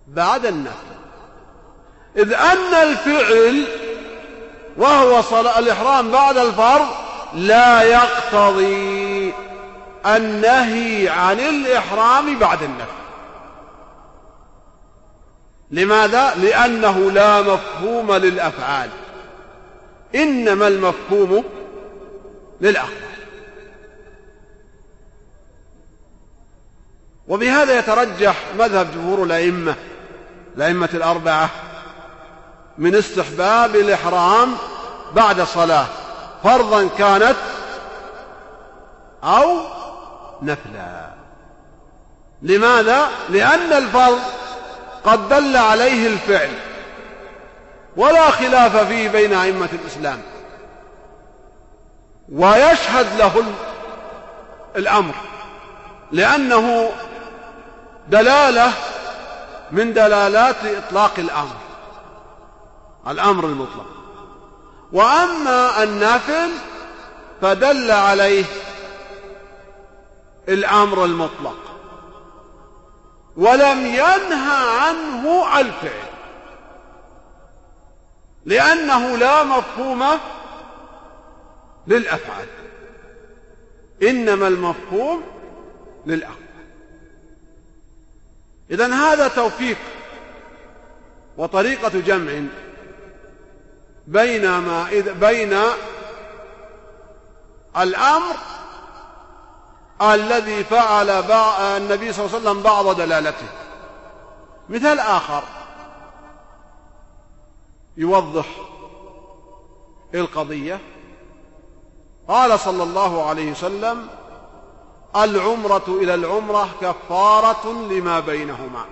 بعد 0.08 0.46
النفل. 0.46 0.92
إذ 2.18 2.34
أن 2.34 2.74
الفعل 2.74 3.66
وهو 4.78 5.22
صلاة 5.22 5.60
الإحرام 5.60 6.12
بعد 6.12 6.38
الفرض 6.38 6.88
لا 7.34 7.82
يقتضي 7.82 9.01
النهي 10.06 11.10
عن 11.10 11.40
الإحرام 11.40 12.40
بعد 12.40 12.64
النفل 12.64 13.02
لماذا؟ 15.72 16.36
لأنه 16.36 17.12
لا 17.12 17.42
مفهوم 17.42 18.14
للأفعال. 18.14 18.90
إنما 20.16 20.68
المفهوم 20.68 21.44
للأقوال. 22.62 23.02
وبهذا 27.28 27.80
يترجح 27.80 28.36
مذهب 28.60 28.92
جمهور 28.92 29.24
الأئمة 29.24 29.76
الأئمة 30.58 30.90
الأربعة 30.94 31.50
من 32.78 32.96
استحباب 32.96 33.76
الإحرام 33.76 34.54
بعد 35.16 35.42
صلاة 35.42 35.86
فرضا 36.44 36.90
كانت 36.98 37.36
أو 39.24 39.81
نفلا. 40.42 41.10
لماذا؟ 42.42 43.08
لأن 43.30 43.74
الفرض 43.74 44.20
قد 45.04 45.30
دل 45.30 45.58
عليه 45.58 46.08
الفعل. 46.08 46.50
ولا 47.98 48.32
خلاف 48.32 48.78
فيه 48.78 49.10
بين 49.10 49.34
أئمة 49.34 49.70
الإسلام. 49.74 50.22
ويشهد 52.32 53.08
له 53.18 53.44
الأمر. 54.76 55.14
لأنه 56.12 56.92
دلالة 58.08 58.72
من 59.72 59.94
دلالات 59.94 60.56
إطلاق 60.66 61.12
الأمر. 61.18 61.56
الأمر 63.08 63.46
المطلق. 63.46 63.86
وأما 64.92 65.84
النافل 65.84 66.50
فدل 67.42 67.92
عليه 67.92 68.46
الأمر 70.52 71.06
المطلق. 71.06 71.58
ولم 73.38 73.86
ينهى 73.86 74.80
عنه 74.80 75.60
الفعل. 75.60 76.12
لأنه 78.46 79.18
لا 79.18 79.44
مفهوم 79.44 80.04
للأفعال. 81.88 82.48
إنما 84.04 84.48
المفهوم 84.48 85.24
للأقوال. 86.06 86.42
إذا 88.72 88.94
هذا 88.94 89.28
توفيق 89.28 89.78
وطريقة 91.38 92.00
جمع 92.00 92.32
بين 94.08 94.58
ما 94.58 95.04
بين 95.20 95.60
الأمر 97.78 98.36
الذي 100.02 100.64
فعل 100.64 101.10
النبي 101.10 102.14
صلى 102.14 102.26
الله 102.26 102.38
عليه 102.38 102.50
وسلم 102.50 102.62
بعض 102.62 102.96
دلالته. 102.96 103.48
مثال 104.70 105.00
آخر. 105.00 105.44
يوضح 107.98 108.46
القضية. 110.16 110.80
قال 112.28 112.60
صلى 112.60 112.84
الله 112.84 113.26
عليه 113.26 113.52
وسلم 113.52 114.08
العمرة 115.16 115.84
إلى 115.88 116.14
العمرة 116.14 116.70
كفارة 116.82 117.72
لما 117.72 118.20
بينهما. 118.20 118.86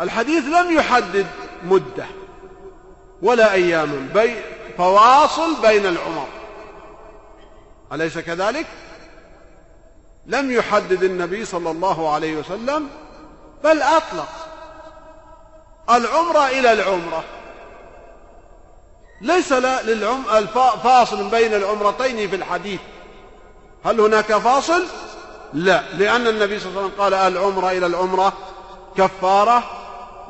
الحديث 0.00 0.44
لم 0.44 0.76
يحدد 0.76 1.26
مدة 1.64 2.06
ولا 3.22 3.52
أيام 3.52 4.08
بي 4.14 4.36
فواصل 4.78 5.62
بين 5.62 5.86
العمر. 5.86 6.26
أليس 7.92 8.18
كذلك؟ 8.18 8.66
لم 10.26 10.50
يحدد 10.50 11.02
النبي 11.02 11.44
صلى 11.44 11.70
الله 11.70 12.14
عليه 12.14 12.36
وسلم 12.36 12.88
بل 13.64 13.82
أطلق 13.82 14.28
العمرة 15.90 16.48
إلى 16.48 16.72
العمرة. 16.72 17.24
ليس 19.20 19.52
للعم 19.52 20.22
فاصل 20.84 21.30
بين 21.30 21.54
العمرتين 21.54 22.30
في 22.30 22.36
الحديث. 22.36 22.80
هل 23.84 24.00
هناك 24.00 24.32
فاصل؟ 24.32 24.84
لا 25.52 25.82
لأن 25.92 26.26
النبي 26.26 26.58
صلى 26.58 26.68
الله 26.68 26.80
عليه 26.80 26.92
وسلم 26.92 27.02
قال 27.02 27.14
العمرة 27.14 27.70
إلى 27.70 27.86
العمرة 27.86 28.32
كفارة 28.96 29.62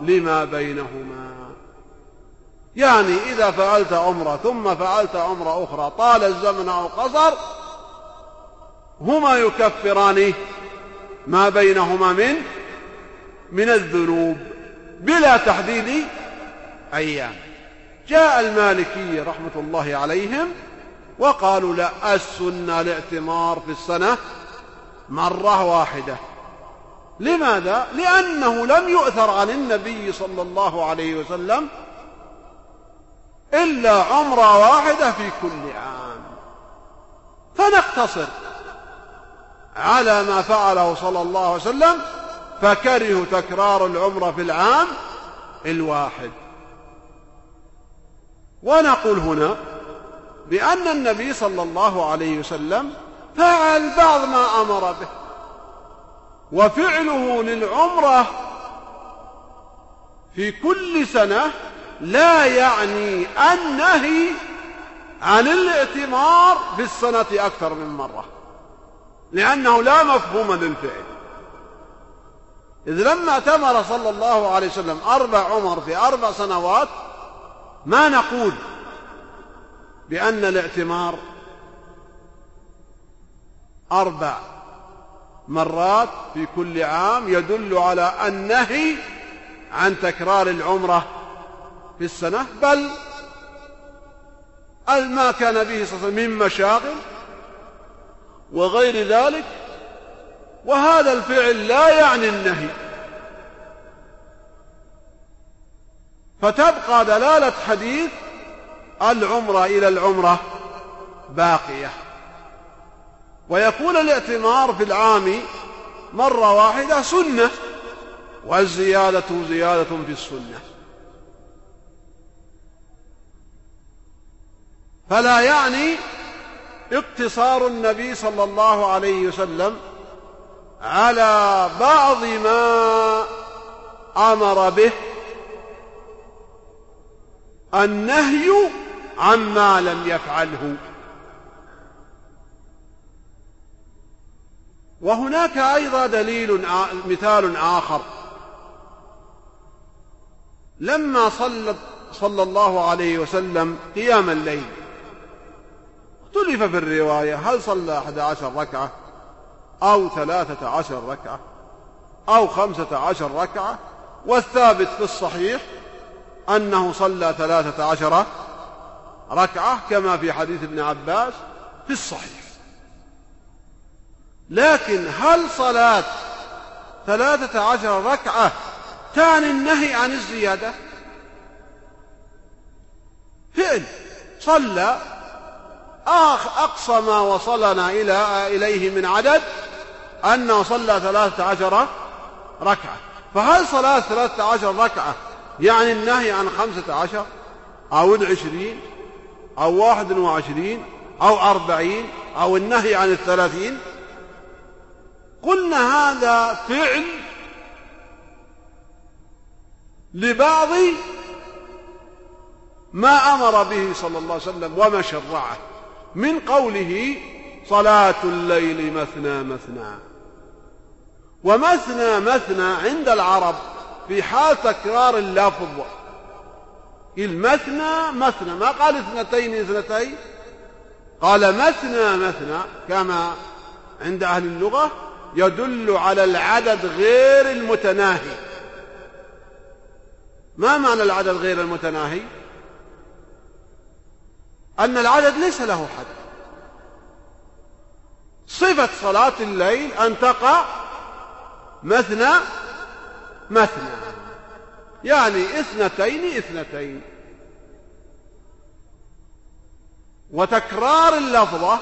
لما 0.01 0.45
بينهما. 0.45 1.27
يعني 2.77 3.17
إذا 3.33 3.51
فعلت 3.51 3.93
عمرة 3.93 4.41
ثم 4.43 4.75
فعلت 4.75 5.17
عمرة 5.17 5.65
أخرى 5.65 5.93
طال 5.99 6.25
الزمن 6.25 6.69
أو 6.69 6.87
قصر 6.87 7.35
هما 9.01 9.37
يكفران 9.37 10.33
ما 11.27 11.49
بينهما 11.49 12.13
من 12.13 12.35
من 13.53 13.69
الذنوب 13.69 14.37
بلا 15.01 15.37
تحديد 15.37 16.07
أيام. 16.95 17.35
جاء 18.09 18.41
المالكية 18.41 19.23
رحمة 19.23 19.51
الله 19.57 19.97
عليهم 19.97 20.49
وقالوا 21.19 21.75
لا 21.75 22.15
السنة 22.15 22.81
الاعتمار 22.81 23.63
في 23.67 23.73
السنة 23.73 24.19
مرة 25.09 25.65
واحدة. 25.65 26.17
لماذا؟ 27.21 27.87
لأنه 27.97 28.67
لم 28.67 28.89
يؤثر 28.89 29.31
عن 29.31 29.51
النبي 29.51 30.13
صلى 30.13 30.43
الله 30.43 30.85
عليه 30.85 31.15
وسلم 31.15 31.69
إلا 33.55 34.03
عمرة 34.03 34.59
واحدة 34.59 35.13
في 35.13 35.31
كل 35.43 35.77
عام. 35.77 36.21
فنقتصر. 37.55 38.27
على 39.77 40.23
ما 40.23 40.43
فعله 40.43 40.95
صلى 40.95 41.23
الله 41.23 41.47
عليه 41.47 41.63
وسلم 41.63 41.99
فكرهوا 42.63 43.25
تكرار 43.33 43.87
العمرة 43.87 44.31
في 44.31 44.43
العام 44.43 44.87
الواحد. 45.67 46.31
ونقول 48.63 49.19
هنا 49.19 49.57
بأن 50.47 50.89
النبي 50.89 51.33
صلى 51.33 51.63
الله 51.63 52.11
عليه 52.11 52.39
وسلم 52.39 52.95
فعل 53.37 53.97
بعض 53.97 54.21
ما 54.25 54.61
أمر 54.61 54.93
به 54.93 55.09
وفعله 56.53 57.43
للعمرة 57.43 58.27
في 60.35 60.53
كل 60.53 61.07
سنة 61.07 61.53
لا 62.01 62.47
يعني 62.47 63.27
النهي 63.53 64.29
عن 65.23 65.49
الاعتمار 65.49 66.59
في 66.77 66.83
السنة 66.83 67.27
أكثر 67.33 67.75
من 67.75 67.87
مرة. 67.87 68.25
لأنه 69.33 69.83
لا 69.83 70.03
مفهوم 70.03 70.53
للفعل. 70.53 71.05
إذ 72.87 72.93
لما 72.93 73.33
اعتمر 73.33 73.83
صلى 73.83 74.11
الله 74.11 74.55
عليه 74.55 74.67
وسلم 74.67 75.01
أربع 75.07 75.39
عمر 75.39 75.81
في 75.81 75.97
أربع 75.97 76.33
سنوات 76.33 76.89
ما 77.87 78.09
نقول 78.09 78.53
بأن 80.09 80.45
الاعتمار 80.45 81.19
أربع 83.93 84.39
مرات 85.49 86.09
في 86.35 86.47
كل 86.57 86.83
عام 86.83 87.29
يدل 87.29 87.79
على 87.79 88.13
النهي 88.29 88.95
عن 89.73 89.97
تكرار 90.03 90.49
العمرة 90.49 91.07
في 91.99 92.05
السنة 92.05 92.47
بل 92.63 92.91
ما 94.89 95.31
كان 95.31 95.55
به 95.55 95.85
صلى 95.85 95.97
الله 95.97 96.07
عليه 96.07 96.07
وسلم 96.07 96.15
من 96.15 96.39
مشاغل 96.39 96.95
وغير 98.53 99.07
ذلك 99.07 99.45
وهذا 100.65 101.13
الفعل 101.13 101.69
لا 101.69 101.89
يعني 101.89 102.29
النهي. 102.29 102.69
فتبقى 106.43 107.05
دلالة 107.05 107.51
حديث 107.51 108.11
العمرة 109.03 109.65
إلى 109.65 109.89
العمرة 109.89 110.41
باقية. 111.31 111.91
ويكون 113.49 113.97
الاعتمار 113.97 114.75
في 114.75 114.85
العام 114.85 115.41
مرة 116.13 116.53
واحدة 116.53 117.03
سنة 117.03 117.51
والزيادة 118.47 119.25
زيادة 119.49 119.85
في 119.85 120.13
السنة. 120.13 120.61
فلا 125.11 125.41
يعني 125.41 125.97
اقتصار 126.93 127.67
النبي 127.67 128.15
صلى 128.15 128.45
الله 128.45 128.87
عليه 128.93 129.29
وسلم 129.29 129.77
على 130.83 131.71
بعض 131.81 132.25
ما 132.25 133.25
أمر 134.17 134.71
به 134.71 134.93
النهي 137.75 138.71
عما 139.19 139.81
لم 139.81 140.03
يفعله. 140.07 140.77
وهناك 145.01 145.59
أيضا 145.59 146.07
دليل 146.07 146.67
مثال 147.07 147.57
آخر. 147.57 148.01
لما 150.81 151.29
صلى 151.29 151.75
صلى 152.13 152.43
الله 152.43 152.91
عليه 152.91 153.19
وسلم 153.19 153.79
قيام 153.95 154.31
الليل 154.31 154.65
اختلف 156.37 156.63
في 156.63 156.79
الرواية. 156.79 157.37
هل 157.37 157.63
صلى 157.63 157.99
أحد 157.99 158.19
عشر 158.19 158.53
ركعة 158.57 158.91
أو 159.83 160.09
ثلاثة 160.09 160.69
عشر 160.69 161.09
ركعة 161.09 161.41
أو 162.29 162.47
خمسة 162.47 162.99
عشر 162.99 163.31
ركعة؟ 163.31 163.79
والثابت 164.27 164.89
في 164.89 165.05
الصحيح 165.05 165.63
أنه 166.49 166.93
صلى 166.93 167.35
ثلاثة 167.39 167.85
عشر 167.85 168.27
ركعة 169.31 169.81
كما 169.91 170.17
في 170.17 170.33
حديث 170.33 170.63
ابن 170.63 170.81
عباس 170.81 171.33
في 171.87 171.93
الصحيح. 171.93 172.47
لكن 174.51 175.07
هل 175.21 175.51
صلاة 175.51 176.05
ثلاثة 177.07 177.61
عشر 177.61 178.03
ركعة 178.03 178.53
تعني 179.15 179.51
النهي 179.51 179.95
عن 179.95 180.13
الزيادة؟ 180.13 180.73
فعل. 183.55 183.83
صلى 184.41 185.16
أقصى 186.09 187.01
ما 187.01 187.21
وصلنا 187.21 187.91
إلى 187.91 188.47
إليه 188.57 188.91
من 188.91 189.07
عدد 189.07 189.43
أنه 190.25 190.63
صلى 190.63 191.01
ثلاثة 191.01 191.45
عشر 191.45 191.87
ركعة. 192.63 192.97
فهل 193.35 193.67
صلاة 193.67 194.01
ثلاثة 194.01 194.43
عشر 194.43 194.77
ركعة 194.77 195.15
يعني 195.61 195.93
النهي 195.93 196.33
عن 196.33 196.51
خمسة 196.51 196.95
عشر 196.95 197.27
أو 197.93 198.15
العشرين 198.15 198.81
أو 199.59 199.75
واحد 199.75 200.13
وعشرين 200.13 200.85
أو 201.23 201.39
أربعين 201.39 202.09
أو 202.37 202.57
النهي 202.57 202.95
عن 202.95 203.13
الثلاثين؟ 203.13 203.79
قلنا 205.43 206.11
هذا 206.11 206.55
فعل 206.69 207.05
لبعض 210.15 210.69
ما 212.93 213.35
أمر 213.35 213.63
به 213.63 213.93
صلى 213.95 214.19
الله 214.19 214.35
عليه 214.35 214.43
وسلم 214.43 214.79
وما 214.79 215.03
شرعه. 215.03 215.57
من 216.17 216.41
قوله 216.41 217.17
صلاة 217.69 218.25
الليل 218.25 218.93
مثنى 218.93 219.43
مثنى. 219.43 219.99
ومثنى 221.45 222.21
مثنى 222.21 222.75
عند 222.89 223.09
العرب 223.09 223.55
في 224.09 224.23
حال 224.23 224.63
تكرار 224.63 225.19
اللفظ. 225.19 225.85
المثنى 227.19 228.13
مثنى 228.13 228.55
ما 228.55 228.71
قال 228.71 228.97
اثنتين 228.97 229.55
اثنتين؟ 229.55 230.15
قال 231.21 231.55
مثنى 231.55 232.17
مثنى 232.17 232.59
كما 232.89 233.33
عند 234.01 234.23
أهل 234.23 234.43
اللغة 234.43 234.91
يدل 235.35 235.97
على 235.97 236.25
العدد 236.25 236.87
غير 236.87 237.51
المتناهي. 237.51 238.37
ما 240.57 240.79
معنى 240.79 241.03
العدد 241.03 241.37
غير 241.37 241.61
المتناهي؟ 241.61 242.21
أن 244.79 244.99
العدد 244.99 245.37
ليس 245.37 245.61
له 245.61 245.87
حد. 245.99 246.07
صفة 248.47 248.89
صلاة 249.03 249.33
الليل 249.41 249.93
أن 249.93 250.19
تقع 250.19 250.65
مثنى 251.83 252.31
مثنى. 253.51 253.91
يعني 255.05 255.61
اثنتين 255.61 256.37
اثنتين. 256.37 257.03
وتكرار 260.31 261.17
اللفظة 261.17 261.79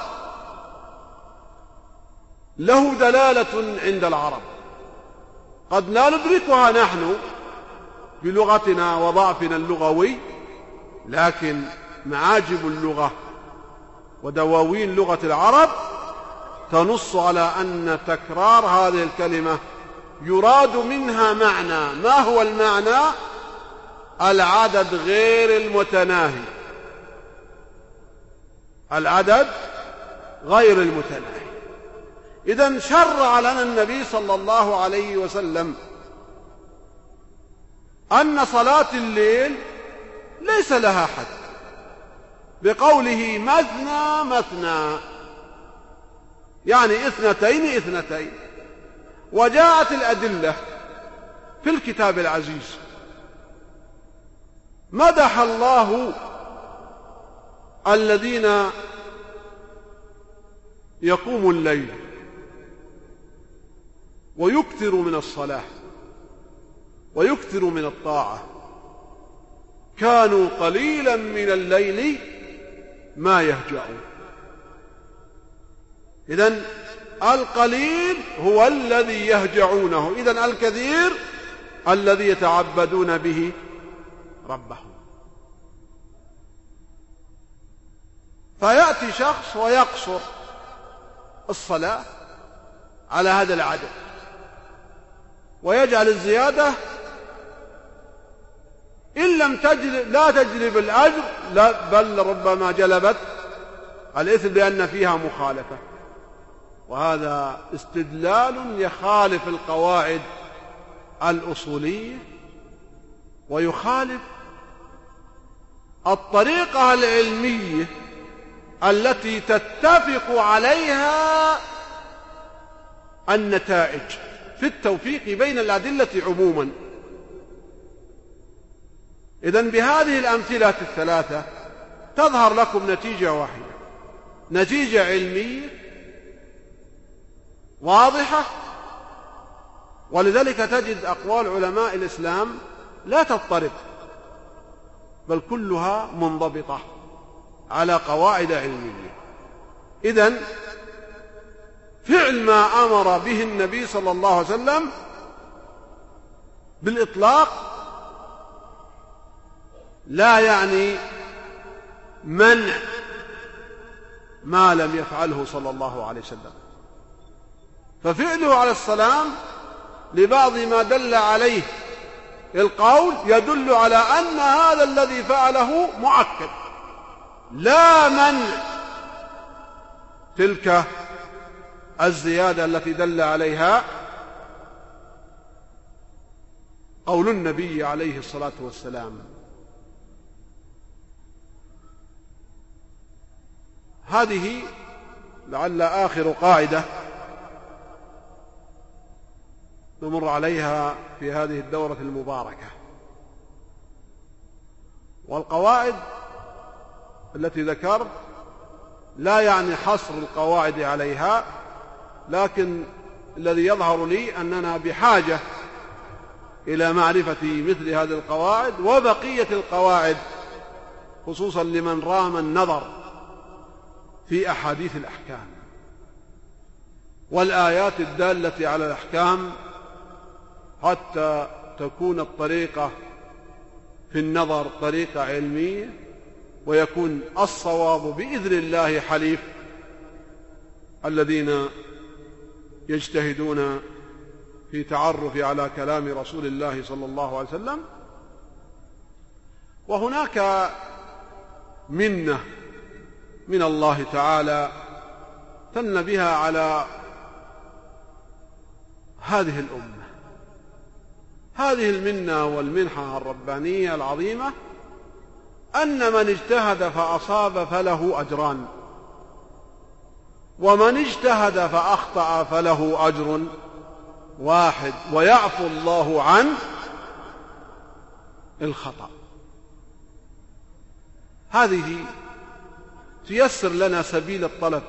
له 2.58 2.94
دلالة 2.94 3.80
عند 3.82 4.04
العرب. 4.04 4.42
قد 5.70 5.88
لا 5.88 6.10
ندركها 6.10 6.72
نحن 6.72 7.16
بلغتنا 8.22 8.96
وضعفنا 8.96 9.56
اللغوي 9.56 10.18
لكن 11.08 11.62
معاجب 12.06 12.66
اللغة 12.66 13.12
ودواوين 14.22 14.94
لغة 14.94 15.18
العرب 15.24 15.70
تنص 16.72 17.16
على 17.16 17.50
أن 17.60 17.98
تكرار 18.06 18.66
هذه 18.66 19.02
الكلمة 19.02 19.58
يراد 20.22 20.76
منها 20.76 21.32
معنى. 21.32 21.94
ما 22.02 22.20
هو 22.20 22.42
المعنى؟ 22.42 23.00
العدد 24.20 24.94
غير 24.94 25.56
المتناهي. 25.56 26.44
العدد 28.92 29.46
غير 30.44 30.82
المتناهي. 30.82 31.44
إذا 32.46 32.78
شرع 32.78 33.40
لنا 33.40 33.62
النبي 33.62 34.04
صلى 34.04 34.34
الله 34.34 34.82
عليه 34.82 35.16
وسلم 35.16 35.74
أن 38.12 38.44
صلاة 38.44 38.92
الليل 38.94 39.56
ليس 40.40 40.72
لها 40.72 41.06
حد. 41.06 41.43
بقوله 42.64 43.38
مثنى 43.38 44.24
مثنى. 44.24 44.98
يعني 46.66 47.08
اثنتين 47.08 47.64
اثنتين. 47.64 48.32
وجاءت 49.32 49.92
الأدلة 49.92 50.54
في 51.64 51.70
الكتاب 51.70 52.18
العزيز. 52.18 52.76
مدح 54.90 55.38
الله 55.38 56.12
الذين 57.86 58.70
يقوموا 61.02 61.52
الليل 61.52 61.94
ويكثر 64.36 64.94
من 64.94 65.14
الصلاة 65.14 65.64
ويكثر 67.14 67.64
من 67.64 67.84
الطاعة. 67.84 68.44
كانوا 69.96 70.48
قليلا 70.48 71.16
من 71.16 71.48
الليل 71.50 72.33
ما 73.16 73.42
يهجعون. 73.42 74.00
إذن 76.28 76.62
القليل 77.22 78.16
هو 78.40 78.66
الذي 78.66 79.26
يهجعونه. 79.26 80.14
إذن 80.16 80.38
الكثير 80.38 81.12
الذي 81.88 82.28
يتعبدون 82.28 83.18
به 83.18 83.52
ربهم. 84.48 84.94
فيأتي 88.60 89.12
شخص 89.12 89.56
ويقصر 89.56 90.20
الصلاة 91.50 92.04
على 93.10 93.28
هذا 93.28 93.54
العدد. 93.54 93.90
ويجعل 95.62 96.08
الزيادة 96.08 96.72
إن 99.16 99.38
لم 99.38 99.56
تجلب 99.56 100.12
لا 100.12 100.30
تجلب 100.30 100.78
الأجر 100.78 101.22
لا 101.54 101.88
بل 101.90 102.18
ربما 102.18 102.72
جلبت. 102.72 103.16
الإثم 104.18 104.54
لأن 104.54 104.86
فيها 104.86 105.16
مخالفة. 105.16 105.78
وهذا 106.88 107.60
استدلال 107.74 108.80
يخالف 108.80 109.48
القواعد 109.48 110.20
الأصولية 111.22 112.16
ويخالف 113.48 114.20
الطريقة 116.06 116.94
العلمية 116.94 117.86
التي 118.84 119.40
تتفق 119.40 120.40
عليها 120.40 121.58
النتائج. 123.30 124.00
في 124.60 124.66
التوفيق 124.66 125.38
بين 125.38 125.58
الأدلة 125.58 126.08
عموما. 126.26 126.70
إذا 129.44 129.60
بهذه 129.60 130.18
الأمثلة 130.18 130.68
الثلاثة 130.68 131.44
تظهر 132.16 132.54
لكم 132.54 132.90
نتيجة 132.90 133.32
واحدة. 133.32 133.64
نتيجة 134.52 135.06
علمية 135.06 135.68
واضحة 137.80 138.44
ولذلك 140.10 140.56
تجد 140.56 141.04
أقوال 141.04 141.48
علماء 141.48 141.94
الإسلام 141.94 142.58
لا 143.06 143.22
تضطرب 143.22 143.70
بل 145.28 145.42
كلها 145.50 146.10
منضبطة 146.14 146.80
على 147.70 147.94
قواعد 147.94 148.52
علمية. 148.52 149.14
إذن 150.04 150.40
فعل 152.04 152.42
ما 152.42 152.84
أمر 152.84 153.18
به 153.18 153.42
النبي 153.42 153.86
صلى 153.86 154.10
الله 154.10 154.36
عليه 154.36 154.46
وسلم 154.46 154.90
بالإطلاق 156.82 157.73
لا 160.06 160.38
يعني 160.38 160.96
منع 162.24 162.74
ما 164.44 164.74
لم 164.74 164.96
يفعله 164.96 165.44
صلى 165.44 165.70
الله 165.70 166.06
عليه 166.06 166.20
وسلم. 166.20 166.52
ففعله 168.04 168.54
عليه 168.54 168.70
السلام 168.70 169.26
لبعض 170.14 170.56
ما 170.56 170.82
دل 170.82 171.14
عليه 171.14 171.62
القول 172.54 173.14
يدل 173.26 173.74
على 173.74 173.96
أن 173.96 174.38
هذا 174.38 174.84
الذي 174.84 175.22
فعله 175.22 175.88
مؤكد. 175.98 176.50
لا 177.52 178.08
منع 178.08 178.46
تلك 180.36 180.84
الزيادة 182.00 182.64
التي 182.64 182.92
دل 182.92 183.20
عليها 183.20 183.84
قول 187.06 187.28
النبي 187.28 187.84
عليه 187.84 188.18
الصلاة 188.18 188.52
والسلام. 188.60 189.33
هذه 194.14 194.62
لعل 195.48 195.82
آخر 195.82 196.32
قاعدة 196.32 196.82
نمر 200.02 200.28
عليها 200.28 200.94
في 201.20 201.32
هذه 201.32 201.60
الدورة 201.60 201.96
المباركة. 202.00 202.66
والقواعد 205.28 205.94
التي 207.36 207.62
ذكرت 207.62 208.06
لا 209.18 209.40
يعني 209.40 209.76
حصر 209.76 210.14
القواعد 210.14 210.80
عليها 210.80 211.44
لكن 212.28 212.84
الذي 213.36 213.66
يظهر 213.66 214.06
لي 214.06 214.36
أننا 214.36 214.76
بحاجة 214.76 215.38
إلى 216.68 216.92
معرفة 216.92 217.42
مثل 217.42 217.88
هذه 217.88 218.02
القواعد 218.04 218.80
وبقية 218.80 219.48
القواعد 219.50 220.16
خصوصا 221.26 221.62
لمن 221.62 222.00
رام 222.00 222.36
النظر. 222.36 223.03
في 224.28 224.50
أحاديث 224.50 224.96
الأحكام. 224.96 225.46
والآيات 227.30 228.00
الدالة 228.00 228.68
على 228.68 228.86
الأحكام 228.86 229.52
حتى 230.82 231.48
تكون 231.78 232.20
الطريقة 232.20 232.90
في 234.12 234.18
النظر 234.18 234.66
طريقة 234.80 235.22
علمية 235.22 235.90
ويكون 236.66 237.20
الصواب 237.38 238.16
بإذن 238.16 238.58
الله 238.58 239.00
حليف 239.00 239.40
الذين 241.04 241.68
يجتهدون 242.88 243.80
في 244.70 244.84
تعرف 244.84 245.36
على 245.36 245.70
كلام 245.76 246.18
رسول 246.18 246.46
الله 246.46 246.82
صلى 246.82 247.04
الله 247.04 247.38
عليه 247.38 247.48
وسلم. 247.48 247.80
وهناك 249.88 250.70
منة 251.88 252.40
من 253.48 253.62
الله 253.62 254.06
تعالى 254.12 254.70
تن 255.74 256.02
بها 256.02 256.36
على 256.36 256.84
هذه 259.20 259.58
الأمة. 259.60 260.04
هذه 261.54 261.90
المنة 261.90 262.44
والمنحة 262.44 263.16
الربانية 263.16 263.94
العظيمة 263.94 264.52
أن 265.76 266.12
من 266.12 266.28
اجتهد 266.28 266.88
فأصاب 266.88 267.64
فله 267.64 268.20
أجران 268.20 268.66
ومن 270.58 270.96
اجتهد 270.96 271.66
فأخطأ 271.66 272.44
فله 272.44 273.08
أجر 273.08 273.40
واحد 274.40 274.92
ويعفو 275.12 275.66
الله 275.66 276.22
عنه 276.22 276.54
الخطأ. 278.62 279.10
هذه 281.50 282.04
تيسر 283.28 283.68
لنا 283.68 284.02
سبيل 284.02 284.44
الطلب. 284.44 284.82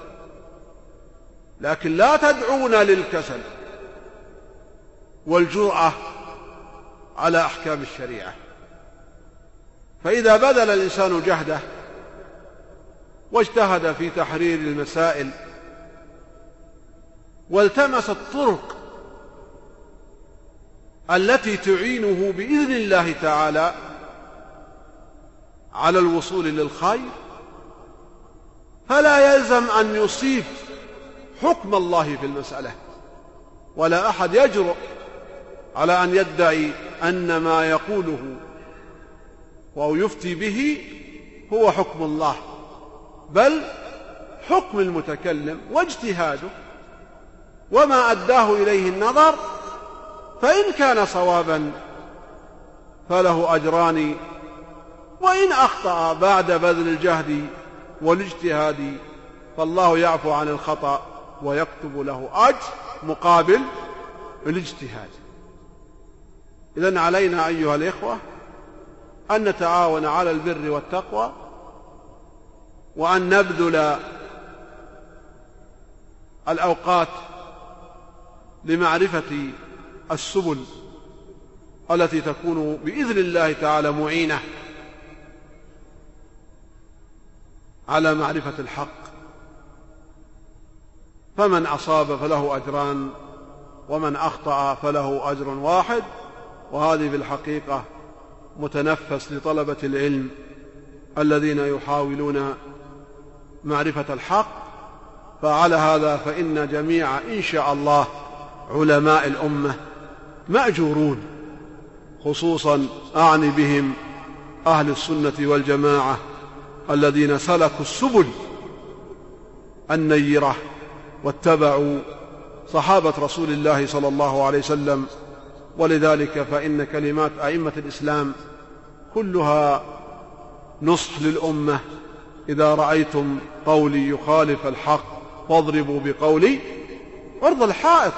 لكن 1.61 1.97
لا 1.97 2.17
تدعونا 2.17 2.83
للكسل 2.83 3.39
والجرأة 5.25 5.93
على 7.17 7.41
أحكام 7.41 7.81
الشريعة. 7.81 8.33
فإذا 10.03 10.37
بذل 10.37 10.69
الإنسان 10.69 11.21
جهده 11.21 11.59
واجتهد 13.31 13.91
في 13.91 14.09
تحرير 14.09 14.59
المسائل 14.59 15.29
والتمس 17.49 18.09
الطرق 18.09 18.75
التي 21.11 21.57
تعينه 21.57 22.31
بإذن 22.31 22.71
الله 22.71 23.11
تعالى 23.21 23.73
على 25.73 25.99
الوصول 25.99 26.45
للخير 26.45 27.09
فلا 28.89 29.35
يلزم 29.35 29.69
أن 29.79 29.95
يصيب 29.95 30.43
حكم 31.41 31.75
الله 31.75 32.15
في 32.15 32.25
المسألة. 32.25 32.71
ولا 33.75 34.09
أحد 34.09 34.33
يجرؤ 34.35 34.75
على 35.75 36.03
أن 36.03 36.15
يدعي 36.15 36.71
أن 37.03 37.37
ما 37.37 37.69
يقوله 37.69 38.35
أو 39.77 39.95
يفتي 39.95 40.35
به 40.35 40.87
هو 41.53 41.71
حكم 41.71 42.03
الله. 42.03 42.35
بل 43.29 43.61
حكم 44.49 44.79
المتكلم 44.79 45.59
واجتهاده 45.71 46.47
وما 47.71 48.11
أداه 48.11 48.53
إليه 48.53 48.89
النظر 48.89 49.35
فإن 50.41 50.71
كان 50.77 51.05
صوابا 51.05 51.71
فله 53.09 53.55
أجران 53.55 54.15
وإن 55.21 55.51
أخطأ 55.51 56.13
بعد 56.13 56.51
بذل 56.51 56.87
الجهد 56.87 57.47
والاجتهاد 58.05 58.97
فالله 59.57 59.97
يعفو 59.97 60.31
عن 60.31 60.47
الخطأ 60.47 61.05
ويكتب 61.43 61.99
له 61.99 62.29
أجر 62.33 62.57
مقابل 63.03 63.59
الاجتهاد. 64.45 65.09
إذن 66.77 66.97
علينا 66.97 67.47
أيها 67.47 67.75
الإخوة 67.75 68.17
أن 69.31 69.43
نتعاون 69.43 70.05
على 70.05 70.31
البر 70.31 70.69
والتقوى 70.69 71.33
وأن 72.95 73.29
نبذل 73.29 73.99
الأوقات 76.47 77.07
لمعرفة 78.65 79.49
السبل 80.11 80.63
التي 81.91 82.21
تكون 82.21 82.75
بإذن 82.75 83.17
الله 83.17 83.53
تعالى 83.53 83.91
معينة. 83.91 84.39
على 87.89 88.13
معرفة 88.13 88.53
الحق. 88.59 89.05
فمن 91.37 91.65
أصاب 91.65 92.15
فله 92.15 92.57
أجران 92.57 93.09
ومن 93.89 94.15
أخطأ 94.15 94.75
فله 94.75 95.31
أجر 95.31 95.49
واحد. 95.49 96.03
وهذه 96.71 97.09
في 97.09 97.15
الحقيقة 97.15 97.83
متنفس 98.59 99.31
لطلبة 99.31 99.77
العلم 99.83 100.29
الذين 101.17 101.59
يحاولون 101.59 102.53
معرفة 103.63 104.13
الحق. 104.13 104.65
فعلى 105.41 105.75
هذا 105.75 106.17
فإن 106.17 106.67
جميع 106.71 107.17
إن 107.17 107.41
شاء 107.41 107.73
الله 107.73 108.07
علماء 108.71 109.27
الأمة 109.27 109.75
مأجورون 110.49 111.23
خصوصا 112.23 112.87
أعني 113.15 113.49
بهم 113.49 113.93
أهل 114.67 114.89
السنة 114.89 115.33
والجماعة 115.39 116.17
الذين 116.89 117.37
سلكوا 117.37 117.81
السبل 117.81 118.25
النيرة 119.91 120.55
واتبعوا 121.23 121.99
صحابة 122.73 123.13
رسول 123.19 123.49
الله 123.49 123.85
صلى 123.85 124.07
الله 124.07 124.43
عليه 124.43 124.59
وسلم. 124.59 125.05
ولذلك 125.77 126.47
فإن 126.51 126.83
كلمات 126.83 127.31
أئمة 127.43 127.71
الإسلام 127.77 128.33
كلها 129.13 129.83
نصح 130.81 131.21
للأمة. 131.21 131.79
إذا 132.49 132.75
رأيتم 132.75 133.37
قولي 133.65 134.09
يخالف 134.09 134.67
الحق 134.67 135.05
فاضربوا 135.49 135.99
بقولي 136.05 136.59
عرض 137.43 137.63
الحائط. 137.63 138.13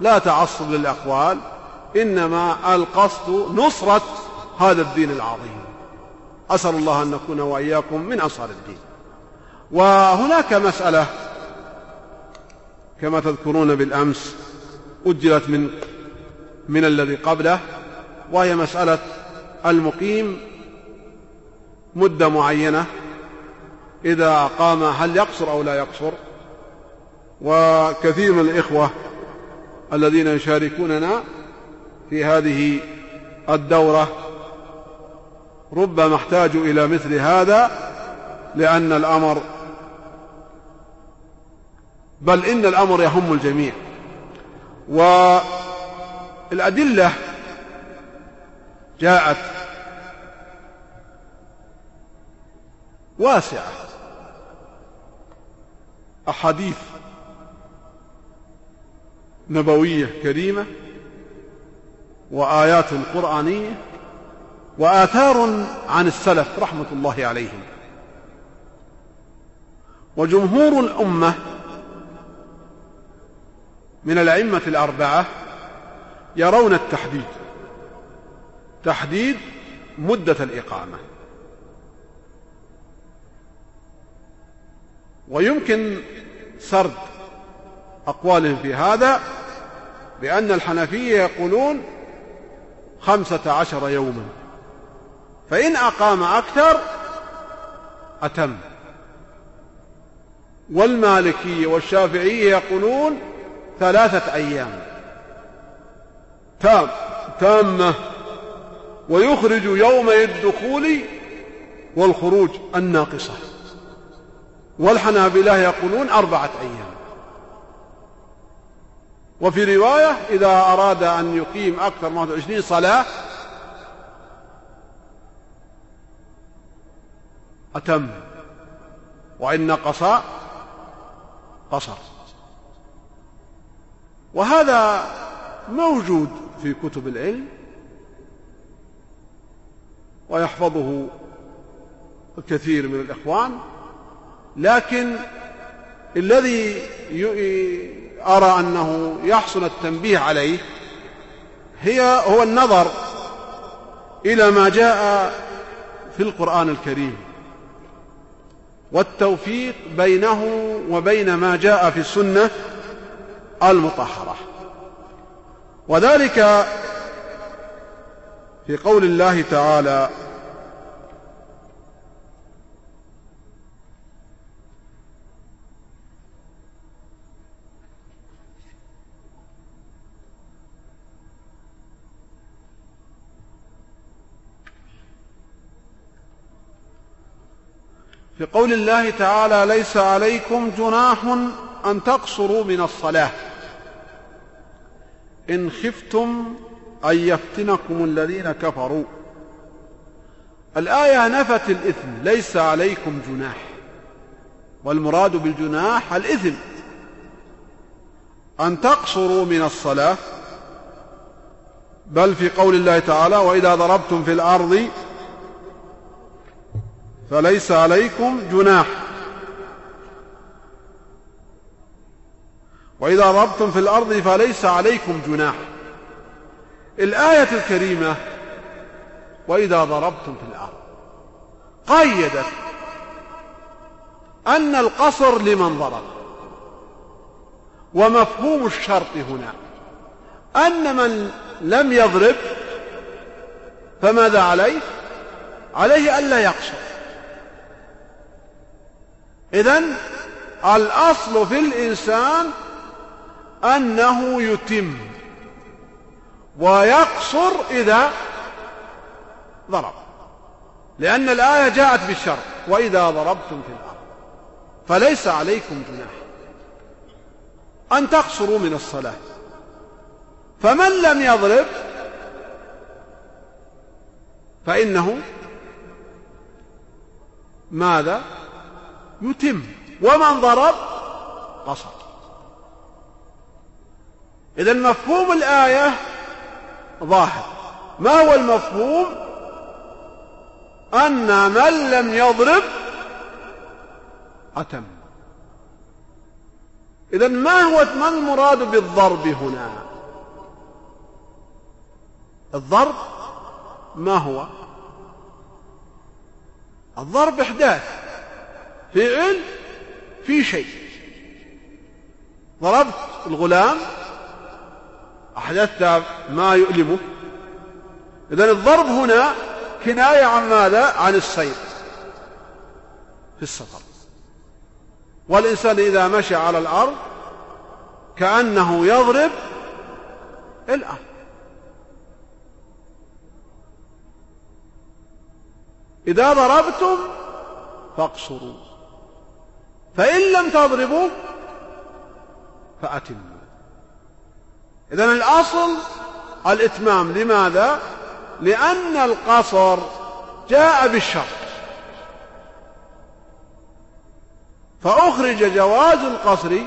لا 0.00 0.18
تعصب 0.18 0.70
للأقوال 0.70 1.38
إنما 1.96 2.74
القصد 2.74 3.58
نصرة 3.58 4.02
هذا 4.58 4.82
الدين 4.82 5.10
العظيم. 5.10 5.64
أسأل 6.54 6.74
الله 6.74 7.02
أن 7.02 7.10
نكون 7.10 7.40
وإياكم 7.40 8.00
من 8.00 8.20
أنصار 8.20 8.50
الدين. 8.50 8.78
وهناك 9.72 10.52
مسألة 10.52 11.06
كما 13.00 13.20
تذكرون 13.20 13.74
بالأمس 13.74 14.36
أجلت 15.06 15.48
من 15.48 15.70
من 16.68 16.84
الذي 16.84 17.14
قبله 17.14 17.60
وهي 18.32 18.56
مسألة 18.56 18.98
المقيم 19.66 20.38
مدة 21.94 22.28
معينة. 22.28 22.84
إذا 24.04 24.30
أقام 24.30 24.82
هل 24.82 25.16
يقصر 25.16 25.50
أو 25.50 25.62
لا 25.62 25.74
يقصر؟ 25.74 26.10
وكثير 27.40 28.32
من 28.32 28.40
الإخوة 28.40 28.90
الذين 29.92 30.26
يشاركوننا 30.26 31.22
في 32.10 32.24
هذه 32.24 32.78
الدورة 33.50 34.08
ربما 35.76 36.16
احتاجوا 36.16 36.64
إلى 36.64 36.86
مثل 36.86 37.14
هذا 37.14 37.70
لأن 38.54 38.92
الأمر 38.92 39.42
بل 42.20 42.44
إن 42.44 42.66
الأمر 42.66 43.02
يهم 43.02 43.32
الجميع. 43.32 43.72
والأدلة 46.48 47.12
جاءت 49.00 49.36
واسعة. 53.18 53.72
أحاديث 56.28 56.78
نبوية 59.50 60.22
كريمة 60.22 60.66
وآيات 62.30 62.90
قرآنية 63.14 63.76
وآثار 64.78 65.66
عن 65.88 66.06
السلف 66.06 66.58
رحمة 66.58 66.86
الله 66.92 67.26
عليهم. 67.26 67.60
وجمهور 70.16 70.80
الأمة 70.80 71.34
من 74.04 74.18
الأئمة 74.18 74.62
الأربعة 74.66 75.26
يرون 76.36 76.74
التحديد. 76.74 77.24
تحديد 78.84 79.36
مدة 79.98 80.36
الإقامة. 80.40 80.98
ويمكن 85.28 85.96
سرد 86.58 86.92
أقوالهم 88.06 88.56
في 88.56 88.74
هذا 88.74 89.20
بأن 90.20 90.50
الحنفية 90.50 91.22
يقولون 91.22 91.82
خمسة 93.00 93.52
عشر 93.52 93.88
يوما. 93.88 94.24
فإن 95.50 95.76
أقام 95.76 96.22
أكثر 96.22 96.80
أتم. 98.22 98.56
والمالكية 100.72 101.66
والشافعية 101.66 102.50
يقولون 102.50 103.18
ثلاثة 103.80 104.34
أيام. 104.34 104.82
تام 106.60 106.88
تامة. 107.40 107.94
ويخرج 109.08 109.64
يوم 109.64 110.10
الدخول 110.10 111.00
والخروج 111.96 112.50
الناقصة. 112.74 113.32
والحنابلة 114.78 115.56
يقولون 115.56 116.08
أربعة 116.08 116.50
أيام. 116.60 116.94
وفي 119.40 119.76
رواية 119.76 120.16
إذا 120.30 120.46
أراد 120.46 121.02
أن 121.02 121.36
يقيم 121.36 121.80
أكثر 121.80 122.08
من 122.08 122.16
21 122.16 122.62
صلاة 122.62 123.04
أتم. 127.76 128.08
وإن 129.40 129.66
نقص 129.66 130.04
قصر. 131.70 131.96
وهذا 134.34 135.04
موجود 135.72 136.28
في 136.62 136.74
كتب 136.74 137.08
العلم 137.08 137.46
ويحفظه 140.28 141.06
الكثير 142.38 142.88
من 142.88 143.00
الإخوان 143.00 143.58
لكن 144.56 145.16
الذي 146.16 146.82
أرى 148.26 148.60
أنه 148.60 149.18
يحسن 149.24 149.64
التنبيه 149.64 150.18
عليه 150.18 150.58
هي 151.80 152.00
هو 152.26 152.42
النظر 152.42 152.86
إلى 154.26 154.50
ما 154.50 154.68
جاء 154.68 155.32
في 156.16 156.22
القرآن 156.22 156.68
الكريم. 156.68 157.16
والتوفيق 158.94 159.74
بينه 159.96 160.44
وبين 160.90 161.34
ما 161.34 161.56
جاء 161.56 161.90
في 161.90 162.00
السنة 162.00 162.50
المطهرة. 163.62 164.36
وذلك 165.88 166.66
في 168.66 168.76
قول 168.76 169.04
الله 169.04 169.44
تعالى 169.50 170.08
في 188.38 188.46
قول 188.52 188.72
الله 188.72 189.10
تعالى 189.10 189.74
ليس 189.76 189.96
عليكم 189.96 190.70
جناح 190.78 191.18
أن 191.86 192.04
تقصروا 192.04 192.64
من 192.64 192.80
الصلاة. 192.80 193.30
إن 195.50 195.70
خفتم 195.70 196.54
أن 197.04 197.18
يفتنكم 197.18 198.04
الذين 198.04 198.52
كفروا. 198.52 199.04
الآية 200.76 201.28
نفت 201.28 201.70
الإثم 201.70 202.08
ليس 202.22 202.56
عليكم 202.56 203.20
جناح. 203.28 203.56
والمراد 204.84 205.36
بالجناح 205.36 206.12
الإثم. 206.12 206.54
أن 208.60 208.80
تقصروا 208.80 209.44
من 209.44 209.62
الصلاة. 209.62 210.16
بل 212.06 212.34
في 212.34 212.48
قول 212.48 212.74
الله 212.74 212.98
تعالى 212.98 213.36
وإذا 213.36 213.74
ضربتم 213.74 214.24
في 214.24 214.32
الأرض 214.32 214.88
فليس 217.30 217.72
عليكم 217.72 218.40
جناح. 218.52 218.86
وإذا 223.00 223.32
ضربتم 223.32 223.70
في 223.70 223.78
الأرض 223.78 224.12
فليس 224.12 224.64
عليكم 224.64 225.20
جناح. 225.26 225.54
الآية 226.98 227.48
الكريمة 227.52 228.14
وإذا 229.48 229.84
ضربتم 229.84 230.34
في 230.34 230.46
الأرض 230.52 230.74
قيدت 231.86 232.46
أن 234.46 234.74
القصر 234.74 235.42
لمن 235.42 235.78
ضرب. 235.78 236.02
ومفهوم 237.94 238.66
الشرط 238.66 239.16
هنا 239.16 239.52
أن 240.66 240.96
من 240.96 241.30
لم 241.60 241.92
يضرب 241.92 242.34
فماذا 244.02 244.42
عليه؟ 244.42 244.80
عليه 245.74 246.18
ألا 246.18 246.40
يقصر. 246.40 246.93
إذن 249.54 249.96
الأصل 250.64 251.46
في 251.46 251.58
الإنسان 251.58 252.50
أنه 253.64 254.42
يتم 254.42 254.96
ويقصر 256.58 257.50
إذا 257.70 258.10
ضرب 259.70 259.94
لأن 260.98 261.28
الآية 261.28 261.68
جاءت 261.68 262.00
بالشرط 262.06 262.38
وإذا 262.68 263.10
ضربتم 263.10 263.62
في 263.62 263.68
الأرض 263.68 263.96
فليس 264.88 265.28
عليكم 265.28 265.82
جناح 265.88 266.24
أن 267.92 268.10
تقصروا 268.10 268.58
من 268.58 268.74
الصلاة. 268.74 269.14
فمن 270.62 271.02
لم 271.02 271.20
يضرب 271.20 271.66
فإنه 274.66 275.18
ماذا؟ 277.70 278.22
يتم. 279.24 279.62
ومن 280.02 280.40
ضرب 280.40 280.74
قصر 281.66 281.88
إذا 284.58 284.72
مفهوم 284.72 285.32
الآية 285.32 285.94
ظاهر. 287.04 287.44
ما 287.98 288.10
هو 288.10 288.34
المفهوم؟ 288.34 289.06
أن 290.94 291.50
من 291.50 291.90
لم 291.90 292.14
يضرب 292.14 292.62
أتم. 294.56 294.84
إذا 297.12 297.28
ما 297.28 297.60
هو 297.60 297.84
ما 297.96 298.08
المراد 298.08 298.70
بالضرب 298.70 299.26
هنا؟ 299.26 299.70
الضرب 302.54 302.94
ما 303.96 304.16
هو؟ 304.16 304.46
الضرب 306.98 307.40
إحداث. 307.40 308.03
فعل 308.94 309.40
في 310.26 310.44
شيء. 310.44 310.66
ضربت 312.62 312.94
الغلام 313.26 313.76
أحدثت 315.36 316.02
ما 316.30 316.54
يؤلمه. 316.54 316.98
إذن 318.32 318.50
الضرب 318.50 318.86
هنا 318.86 319.34
كناية 319.84 320.24
عن 320.24 320.48
ماذا؟ 320.48 320.84
عن 320.84 321.14
السير 321.14 321.54
في 323.36 323.42
السفر. 323.42 323.80
والإنسان 325.28 325.78
إذا 325.78 326.08
مشى 326.08 326.34
على 326.34 326.58
الأرض 326.58 326.94
كأنه 328.16 328.86
يضرب 328.86 329.30
الأرض. 330.68 331.04
إذا 336.06 336.32
ضربتم 336.32 336.98
فاقصروا. 337.96 338.63
فإن 339.96 340.32
لم 340.32 340.50
تضربوا 340.50 341.08
فأتموا. 342.82 343.34
إذن 344.92 345.12
الأصل 345.12 345.70
الإتمام. 346.46 347.12
لماذا؟ 347.12 347.78
لأن 348.40 348.96
القصر 348.96 349.78
جاء 350.48 350.88
بالشرط. 350.88 351.24
فأخرج 354.82 355.54
جواز 355.54 355.98
القصر 355.98 356.58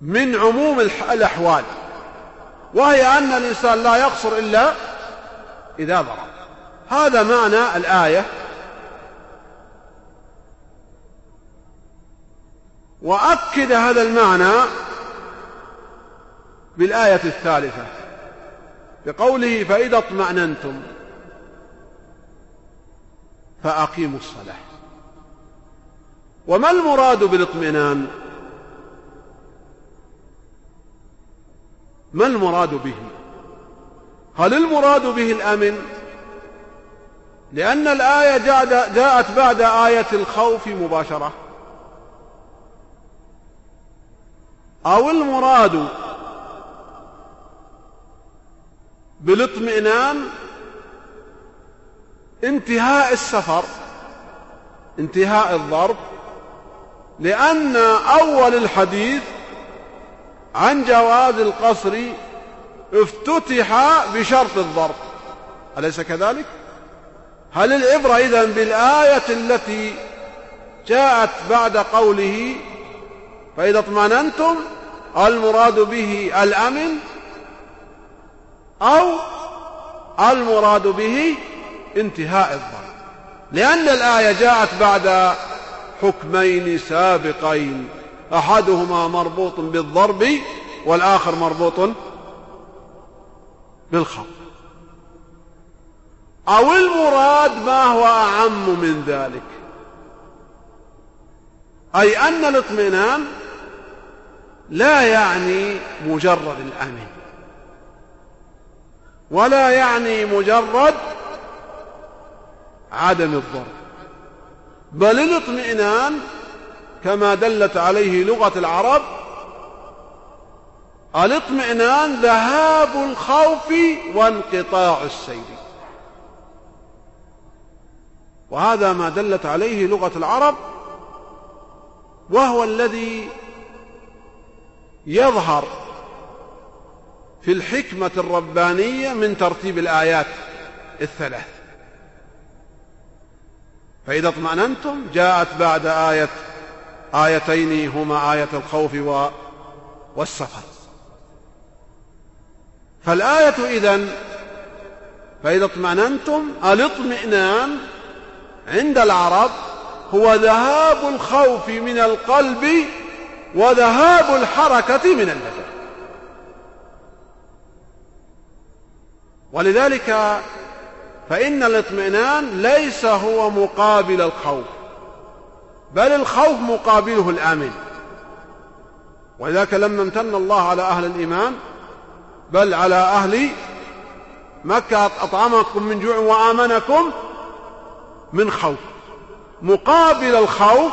من 0.00 0.36
عموم 0.36 0.80
الأحوال. 1.10 1.64
وهي 2.74 3.18
أن 3.18 3.32
الإنسان 3.32 3.82
لا 3.82 3.96
يقصر 3.96 4.28
إلا 4.28 4.72
إذا 5.78 6.00
ضرب. 6.00 6.26
هذا 6.88 7.22
معنى 7.22 7.76
الآية 7.76 8.24
وأكد 13.06 13.72
هذا 13.72 14.02
المعنى 14.02 14.68
بالآية 16.76 17.20
الثالثة 17.24 17.86
بقوله 19.06 19.64
فإذا 19.64 19.98
اطمأننتم 19.98 20.82
فأقيموا 23.62 24.18
الصلاة. 24.18 24.56
وما 26.46 26.70
المراد 26.70 27.24
بالاطمئنان؟ 27.24 28.06
ما 32.12 32.26
المراد 32.26 32.70
به؟ 32.70 32.94
هل 34.36 34.54
المراد 34.54 35.06
به 35.06 35.32
الأمن؟ 35.32 35.78
لأن 37.52 37.88
الآية 37.88 38.38
جاءت 38.94 39.30
بعد 39.36 39.60
آية 39.60 40.06
الخوف 40.12 40.66
مباشرة. 40.66 41.45
أو 44.86 45.10
المراد 45.10 45.88
بالاطمئنان 49.20 50.28
انتهاء 52.44 53.12
السفر 53.12 53.64
انتهاء 54.98 55.56
الضرب 55.56 55.96
لأن 57.20 57.76
أول 58.20 58.54
الحديث 58.54 59.22
عن 60.54 60.84
جواز 60.84 61.34
القصر 61.34 61.98
افتتح 62.92 64.00
بشرط 64.14 64.56
الضرب 64.56 64.94
أليس 65.78 66.00
كذلك؟ 66.00 66.44
هل 67.52 67.72
العبرة 67.72 68.16
إذن 68.16 68.52
بالآية 68.52 69.22
التي 69.28 69.94
جاءت 70.86 71.30
بعد 71.50 71.76
قوله 71.76 72.54
فإذا 73.56 73.78
اطمأننتم 73.78 74.56
المراد 75.16 75.80
به 75.80 76.42
الأمن 76.42 76.98
أو 78.82 79.08
المراد 80.20 80.86
به 80.86 81.34
انتهاء 81.96 82.54
الضرب 82.54 82.86
لأن 83.52 83.88
الآية 83.88 84.32
جاءت 84.32 84.68
بعد 84.80 85.34
حكمين 86.02 86.78
سابقين. 86.78 87.88
أحدهما 88.34 89.08
مربوط 89.08 89.60
بالضرب 89.60 90.28
والآخر 90.86 91.34
مربوط 91.34 91.90
بالخوف 93.92 94.26
أو 96.48 96.72
المراد 96.72 97.64
ما 97.66 97.82
هو 97.82 98.04
أعم 98.04 98.68
من 98.68 99.04
ذلك. 99.06 99.42
أي 101.96 102.18
أن 102.18 102.44
الاطمئنان 102.44 103.24
لا 104.70 105.02
يعني 105.02 105.76
مجرد 106.06 106.56
الأمن 106.60 107.06
ولا 109.30 109.70
يعني 109.70 110.24
مجرد 110.24 110.94
عدم 112.92 113.34
الضر 113.34 113.66
بل 114.92 115.18
الاطمئنان 115.20 116.18
كما 117.04 117.34
دلت 117.34 117.76
عليه 117.76 118.24
لغة 118.24 118.58
العرب 118.58 119.02
الاطمئنان 121.16 122.14
ذهاب 122.14 123.10
الخوف 123.10 123.74
وانقطاع 124.14 125.02
السير. 125.02 125.56
وهذا 128.50 128.92
ما 128.92 129.08
دلت 129.08 129.46
عليه 129.46 129.86
لغة 129.86 130.12
العرب 130.16 130.54
وهو 132.30 132.64
الذي 132.64 133.28
يظهر 135.06 135.68
في 137.42 137.52
الحكمة 137.52 138.10
الربانية 138.16 139.12
من 139.12 139.36
ترتيب 139.38 139.78
الآيات 139.78 140.26
الثلاث. 141.00 141.46
فإذا 144.06 144.28
اطمأننتم 144.28 145.06
جاءت 145.14 145.48
بعد 145.58 145.86
آية 145.86 146.28
آيتين 147.14 147.88
هما 147.88 148.32
آية 148.32 148.48
الخوف 148.52 148.94
والسفر. 150.16 150.62
فالآية 153.04 153.76
إذن 153.78 154.08
فإذا 155.42 155.64
اطمأننتم 155.64 156.52
الاطمئنان 156.64 157.78
عند 158.68 158.98
العرب 158.98 159.50
هو 160.14 160.34
ذهاب 160.34 161.14
الخوف 161.14 161.68
من 161.68 161.98
القلب 161.98 162.64
وذهاب 163.56 164.42
الحركة 164.42 165.14
من 165.14 165.20
البدن 165.20 165.66
ولذلك 169.52 170.40
فإن 171.30 171.62
الاطمئنان 171.62 172.62
ليس 172.62 173.04
هو 173.04 173.50
مقابل 173.50 174.20
الخوف 174.20 174.64
بل 175.94 176.12
الخوف 176.12 176.60
مقابله 176.60 177.30
الآمن. 177.30 177.70
ولذلك 179.38 179.74
لما 179.74 180.02
امتن 180.02 180.34
الله 180.34 180.68
على 180.68 180.82
أهل 180.82 181.04
الإيمان 181.04 181.54
بل 182.50 182.74
على 182.74 182.94
أهل 182.94 183.48
مكة 184.64 185.06
أطعمكم 185.06 185.82
من 185.82 186.00
جوع 186.00 186.16
وآمنكم 186.16 187.10
من 188.32 188.50
خوف. 188.50 188.78
مقابل 189.62 190.36
الخوف 190.36 190.92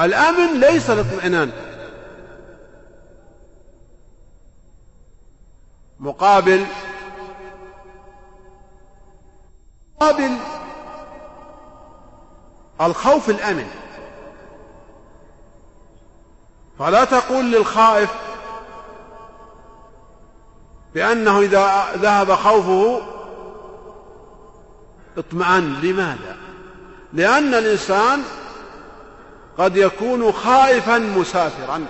الأمن 0.00 0.60
ليس 0.60 0.90
الاطمئنان. 0.90 1.52
مقابل 6.00 6.66
مقابل 9.96 10.36
الخوف 12.80 13.30
الأمن. 13.30 13.66
فلا 16.78 17.04
تقول 17.04 17.52
للخائف 17.52 18.10
بأنه 20.94 21.40
إذا 21.40 21.86
ذهب 21.96 22.34
خوفه 22.34 23.00
اطمأن 25.18 25.80
لماذا؟ 25.82 26.36
لأن 27.12 27.54
الإنسان 27.54 28.22
قد 29.58 29.76
يكون 29.76 30.32
خائفا 30.32 30.98
مسافرا. 30.98 31.84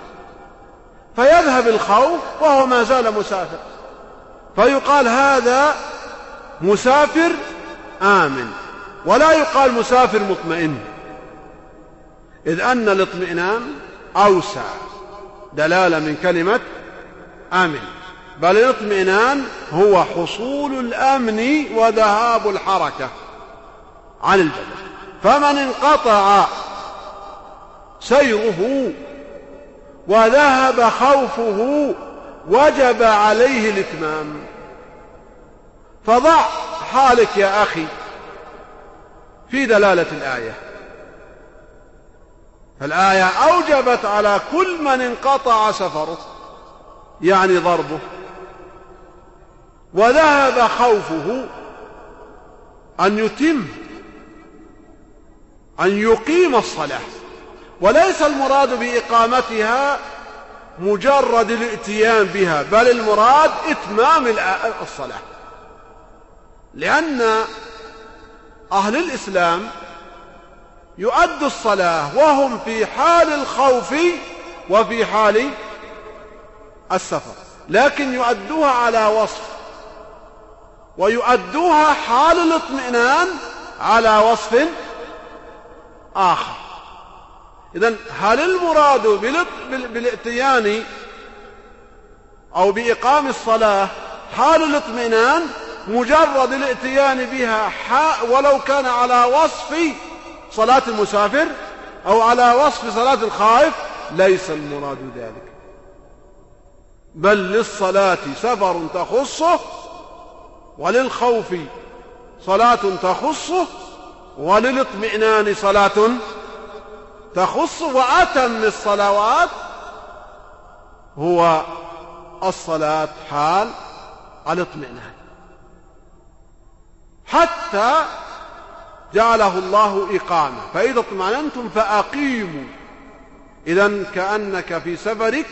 فيذهب 1.17 1.69
الخوف 1.69 2.21
وهو 2.41 2.67
ما 2.67 2.83
زال 2.83 3.15
مسافر. 3.15 3.59
فيقال 4.57 5.09
هذا 5.09 5.75
مسافر 6.61 7.31
آمن 8.03 8.51
ولا 9.07 9.33
يقال 9.33 9.73
مسافر 9.73 10.19
مطمئن. 10.19 10.79
إذ 12.47 12.61
أن 12.61 12.89
الاطمئنان 12.89 13.63
أوسع 14.17 14.65
دلالة 15.53 15.99
من 15.99 16.17
كلمة 16.23 16.61
آمن. 17.53 17.81
بل 18.43 18.57
الاطمئنان 18.57 19.45
هو 19.73 20.05
حصول 20.05 20.79
الأمن 20.79 21.67
وذهاب 21.75 22.49
الحركة 22.49 23.09
عن 24.23 24.41
البدن 24.41 24.87
فمن 25.23 25.59
انقطع 25.59 26.47
سيره 28.09 28.93
وذهب 30.09 30.81
خوفه 30.81 31.95
وجب 32.49 33.03
عليه 33.03 33.71
الإتمام. 33.71 34.47
فضع 36.07 36.37
حالك 36.93 37.37
يا 37.37 37.63
أخي 37.63 37.87
في 39.51 39.67
دلالة 39.67 40.07
الآية. 40.13 40.55
فالايه 42.81 43.25
أوجبت 43.25 44.05
على 44.05 44.41
كل 44.53 44.83
من 44.83 45.01
انقطع 45.01 45.73
سفره 45.73 46.19
يعني 47.23 47.59
ضربه. 47.59 47.99
وذهب 49.95 50.69
خوفه 50.69 51.45
أن 53.01 53.19
يتم 53.19 53.65
أن 55.81 55.99
يقيم 55.99 56.55
الصلاة. 56.55 57.01
وليس 57.81 58.23
المراد 58.23 58.79
بإقامتها 58.79 59.99
مجرد 60.79 61.51
الائتيان 61.51 62.25
بها 62.25 62.63
بل 62.63 62.91
المراد 62.91 63.51
إتمام 63.69 64.27
الصلاة. 64.83 65.21
لأن 66.75 67.45
أهل 68.73 68.97
الإسلام 68.97 69.71
يؤدوا 70.99 71.47
الصلاة 71.47 72.17
وهم 72.17 72.59
في 72.65 72.87
حال 72.87 73.33
الخوف 73.33 73.95
وفي 74.71 75.07
حال 75.07 75.51
السفر 76.93 77.35
لكن 77.69 78.15
يؤدوها 78.15 78.71
على 78.71 79.07
وصف 79.07 79.41
ويؤدوها 80.99 81.93
حال 81.93 82.39
الاطمئنان 82.39 83.29
على 83.81 84.19
وصف 84.19 84.69
آخر. 86.17 86.66
إذا 87.77 87.95
هل 88.21 88.41
المراد 88.41 89.07
بالاتيان 89.93 90.83
أو 92.57 92.73
بإقام 92.73 93.29
الصلاة 93.29 93.89
حال 94.37 94.63
الاطمئنان 94.63 95.43
مجرد 95.89 96.53
الاتيان 96.53 97.27
بها 97.27 97.73
ولو 98.31 98.59
كان 98.59 98.87
على 98.87 99.25
وصف 99.25 99.77
صلاة 100.53 100.83
المسافر 100.89 101.47
أو 102.07 102.23
على 102.23 102.55
وصف 102.55 102.95
صلاة 102.95 103.15
الخائف؟ 103.25 103.75
ليس 104.17 104.51
المراد 104.51 104.99
ذلك. 105.17 105.53
بل 107.15 107.37
للصلاة 107.37 108.19
سفر 108.43 108.87
تخصه 108.95 109.61
وللخوف 110.79 111.55
صلاة 112.47 112.79
تخصه 113.03 113.67
وللإطمئنان 114.39 115.55
صلاة 115.55 116.11
تخص 117.35 117.83
وأتم 117.83 118.65
الصلوات 118.65 119.49
هو 121.19 121.63
الصلاة 122.43 123.09
حال 123.31 123.71
الاطمئنان. 124.49 125.13
حتى 127.27 128.05
جعله 129.15 129.59
الله 129.59 130.17
إقامة. 130.17 130.61
فإذا 130.75 131.01
اطمأننتم 131.01 131.69
فأقيموا. 131.69 132.65
إذا 133.67 134.03
كأنك 134.15 134.79
في 134.79 134.97
سفرك 134.97 135.47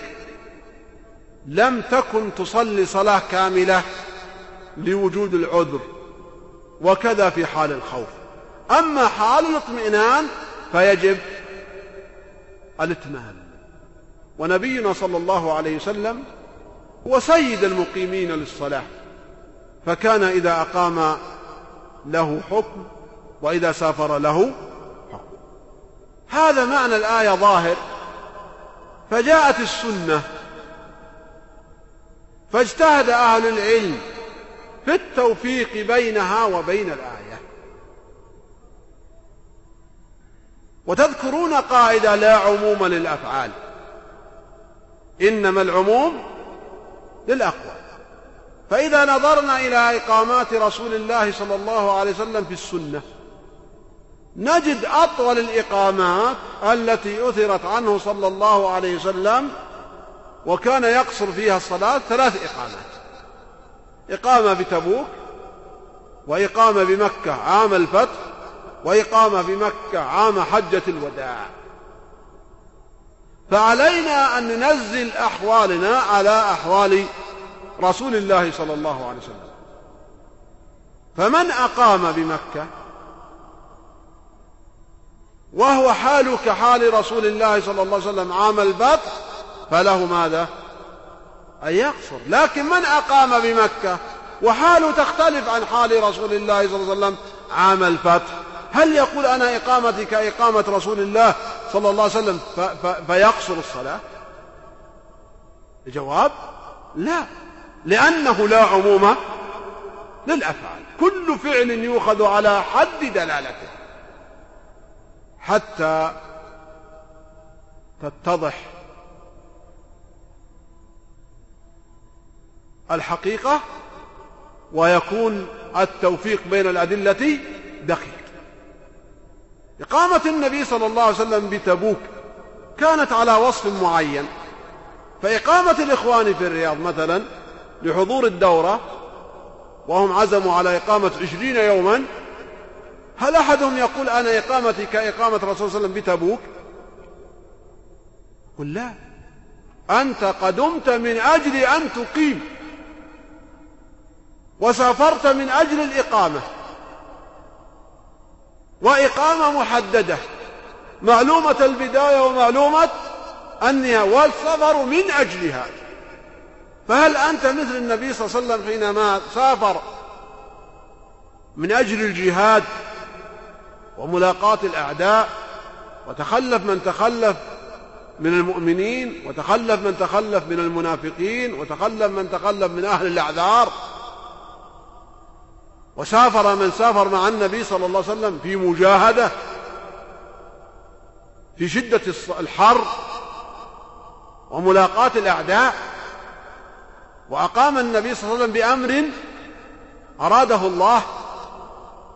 لم 1.47 1.81
تكن 1.91 2.35
تصلي 2.37 2.87
صلاة 2.87 3.23
كاملة 3.31 3.83
لوجود 4.77 5.35
العذر. 5.35 5.81
وكذا 6.81 7.31
في 7.31 7.47
حال 7.47 7.73
الخوف. 7.73 8.09
أما 8.71 9.09
حال 9.09 9.47
الاطمئنان 9.47 10.27
فيجب 10.73 11.19
الإتمام. 12.81 13.37
ونبينا 14.39 14.93
صلى 14.93 15.17
الله 15.17 15.53
عليه 15.53 15.77
وسلم 15.77 16.25
هو 17.07 17.21
سيد 17.21 17.65
المقيمين 17.65 18.31
للصلاة 18.33 18.83
فكان 19.87 20.23
إذا 20.23 20.61
أقام 20.61 21.17
له 22.07 22.41
حكم 22.51 22.85
وإذا 23.43 23.73
سافر 23.73 24.19
له 24.19 24.53
حكم. 25.13 25.37
هذا 26.29 26.65
معنى 26.65 26.97
الآية 26.97 27.35
ظاهر. 27.35 27.77
فجاءت 29.11 29.61
السنة 29.61 30.23
فاجتهد 32.53 33.09
أهل 33.09 33.47
العلم 33.47 33.99
في 34.85 34.95
التوفيق 34.95 35.87
بينها 35.87 36.45
وبين 36.45 36.93
الآية. 36.93 37.24
وتذكرون 40.86 41.55
قاعدة 41.55 42.15
لا 42.15 42.36
عموم 42.36 42.86
للأفعال. 42.86 43.51
إنما 45.23 45.62
العموم 45.62 46.23
للأقوال 47.28 47.85
فإذا 48.70 49.05
نظرنا 49.05 49.61
إلى 49.61 49.97
إقامات 49.97 50.55
رسول 50.55 50.94
الله 50.94 51.32
صلى 51.32 51.55
الله 51.55 51.98
عليه 51.98 52.11
وسلم 52.11 52.44
في 52.44 52.55
السنة 52.55 53.01
نجد 54.36 54.85
أطول 54.85 55.39
الإقامات 55.39 56.36
التي 56.62 57.28
أثرت 57.28 57.65
عنه 57.65 57.98
صلى 57.98 58.27
الله 58.27 58.70
عليه 58.70 58.97
وسلم 58.97 59.51
وكان 60.47 60.85
يقصر 60.85 61.32
فيها 61.32 61.56
الصلاة 61.56 61.98
ثلاث 61.98 62.52
إقامات. 62.52 62.94
إقامة 64.11 64.52
بتبوك 64.52 65.06
وإقامة 66.27 66.85
بمكة 66.85 67.32
عام 67.32 67.74
الفتح 67.74 68.19
وإقامة 68.85 69.43
بمكة 69.43 70.01
عام 70.01 70.40
حجة 70.40 70.82
الوداع. 70.89 71.47
فعلينا 73.51 74.39
أن 74.39 74.61
ننزل 74.61 75.11
أحوالنا 75.11 75.98
على 75.98 76.40
أحوال 76.40 77.06
رسول 77.82 78.16
الله 78.16 78.52
صلى 78.52 78.74
الله 78.74 79.09
عليه 79.09 79.19
وسلم. 79.19 79.51
فمن 81.16 81.51
أقام 81.51 82.12
بمكة؟ 82.12 82.66
وهو 85.52 85.93
حال 85.93 86.36
كحال 86.47 86.94
رسول 86.94 87.27
الله 87.27 87.61
صلى 87.61 87.82
الله 87.82 87.94
عليه 87.94 88.09
وسلم 88.09 88.32
عام 88.32 88.61
الفتح 88.61 89.12
فله 89.70 90.06
ماذا؟ 90.06 90.48
أن 91.65 91.74
يقصر. 91.74 92.19
لكن 92.28 92.65
من 92.65 92.85
أقام 92.85 93.40
بمكة؟ 93.40 93.98
وحاله 94.43 94.90
تختلف 94.90 95.48
عن 95.48 95.66
حال 95.66 96.02
رسول 96.02 96.32
الله 96.32 96.69
صلى 96.69 96.77
الله 96.77 96.90
عليه 96.90 97.06
وسلم 97.06 97.16
عام 97.52 97.82
الفتح 97.82 98.32
هل 98.75 98.93
يقول 98.93 99.27
أنا 99.27 99.57
إقامتي 99.57 100.05
كإقامة 100.05 100.65
رسول 100.69 101.01
الله 101.01 101.35
صلى 101.73 101.91
الله 101.91 102.03
عليه 102.03 102.13
وسلم 102.13 102.41
فيقصر 103.07 103.55
الصلاة؟ 103.55 104.01
الجواب 105.87 106.33
لا 106.95 107.25
لأنه 107.85 108.49
لا 108.49 108.63
عموم 108.65 109.17
للأفعال. 110.27 110.83
كل 111.01 111.39
فعل 111.39 111.71
يؤخذ 111.71 112.23
على 112.23 112.63
حد 112.63 113.05
دلالته 113.15 113.69
حتى 115.39 116.13
تتضح 118.03 118.55
الحقيقة 122.91 123.61
ويكون 124.73 125.49
التوفيق 125.77 126.41
بين 126.51 126.67
الأدلة 126.67 127.39
دقيق. 127.83 128.24
إقامة 129.81 130.21
النبي 130.27 130.65
صلى 130.65 130.87
الله 130.87 131.03
عليه 131.03 131.15
وسلم 131.15 131.51
بتبوك 131.51 131.99
كانت 132.79 133.13
على 133.13 133.35
وصف 133.35 133.83
معين. 133.83 134.27
فإقامة 135.23 135.83
الإخوان 135.83 136.35
في 136.35 136.47
الرياض 136.47 136.81
مثلا 136.81 137.23
لحضور 137.83 138.27
الدورة 138.27 138.81
وهم 139.89 140.13
عزموا 140.13 140.55
على 140.55 140.77
إقامة 140.77 141.11
عشرين 141.23 141.57
يوما 141.57 142.03
هل 143.17 143.37
أحدهم 143.37 143.77
يقول 143.79 144.09
أنا 144.09 144.39
إقامتي 144.39 144.87
كإقامة 144.87 145.37
الرسول 145.37 145.71
صلى 145.71 145.79
الله 145.79 145.79
عليه 145.79 145.89
وسلم 145.89 145.93
بتبوك؟ 145.93 146.41
قل 148.59 148.75
لا. 148.75 148.91
أنت 149.91 150.25
قدمت 150.25 150.89
من 150.89 151.17
أجل 151.17 151.57
أن 151.57 151.83
تقيم 151.93 152.41
وسافرت 154.61 155.27
من 155.27 155.49
أجل 155.49 155.81
الإقامة. 155.81 156.41
وإقامة 158.83 159.61
محددة. 159.61 160.17
معلومة 161.03 161.57
البداية 161.61 162.21
ومعلومة 162.21 162.89
النهاية 163.63 164.03
والسفر 164.03 164.85
من 164.85 165.11
أجلها. 165.11 165.67
فهل 166.89 167.17
أنت 167.17 167.47
مثل 167.47 167.77
النبي 167.77 168.13
صلى 168.13 168.27
الله 168.27 168.37
عليه 168.37 168.65
وسلم 168.65 168.73
حينما 168.73 169.21
سافر 169.35 169.81
من 171.57 171.73
أجل 171.73 172.01
الجهاد 172.01 172.65
وملاقاة 173.99 174.59
الأعداء 174.63 175.29
وتخلف 176.09 176.63
من 176.65 176.83
تخلف 176.85 177.37
من 178.21 178.35
المؤمنين 178.35 179.23
وتخلف 179.27 179.81
من 179.81 179.97
تخلف 180.01 180.45
من 180.49 180.59
المنافقين 180.59 181.55
وتخلف 181.55 182.11
من 182.13 182.31
تخلف 182.31 182.73
من 182.73 182.85
أهل 182.85 183.07
الأعذار؟ 183.07 183.73
وسافر 185.97 186.55
من 186.55 186.71
سافر 186.71 187.09
مع 187.09 187.29
النبي 187.29 187.65
صلى 187.65 187.87
الله 187.87 188.05
عليه 188.09 188.19
وسلم 188.19 188.39
في 188.43 188.57
مجاهدة 188.57 189.31
في 191.59 191.69
شدة 191.69 192.01
الحر 192.41 192.85
وملاقاة 194.51 195.11
الأعداء 195.16 195.75
وأقام 197.31 197.79
النبي 197.79 198.15
صلى 198.15 198.33
الله 198.33 198.43
عليه 198.43 198.45
وسلم 198.45 198.53
بأمر 198.53 199.11
أراده 200.21 200.66
الله 200.66 201.03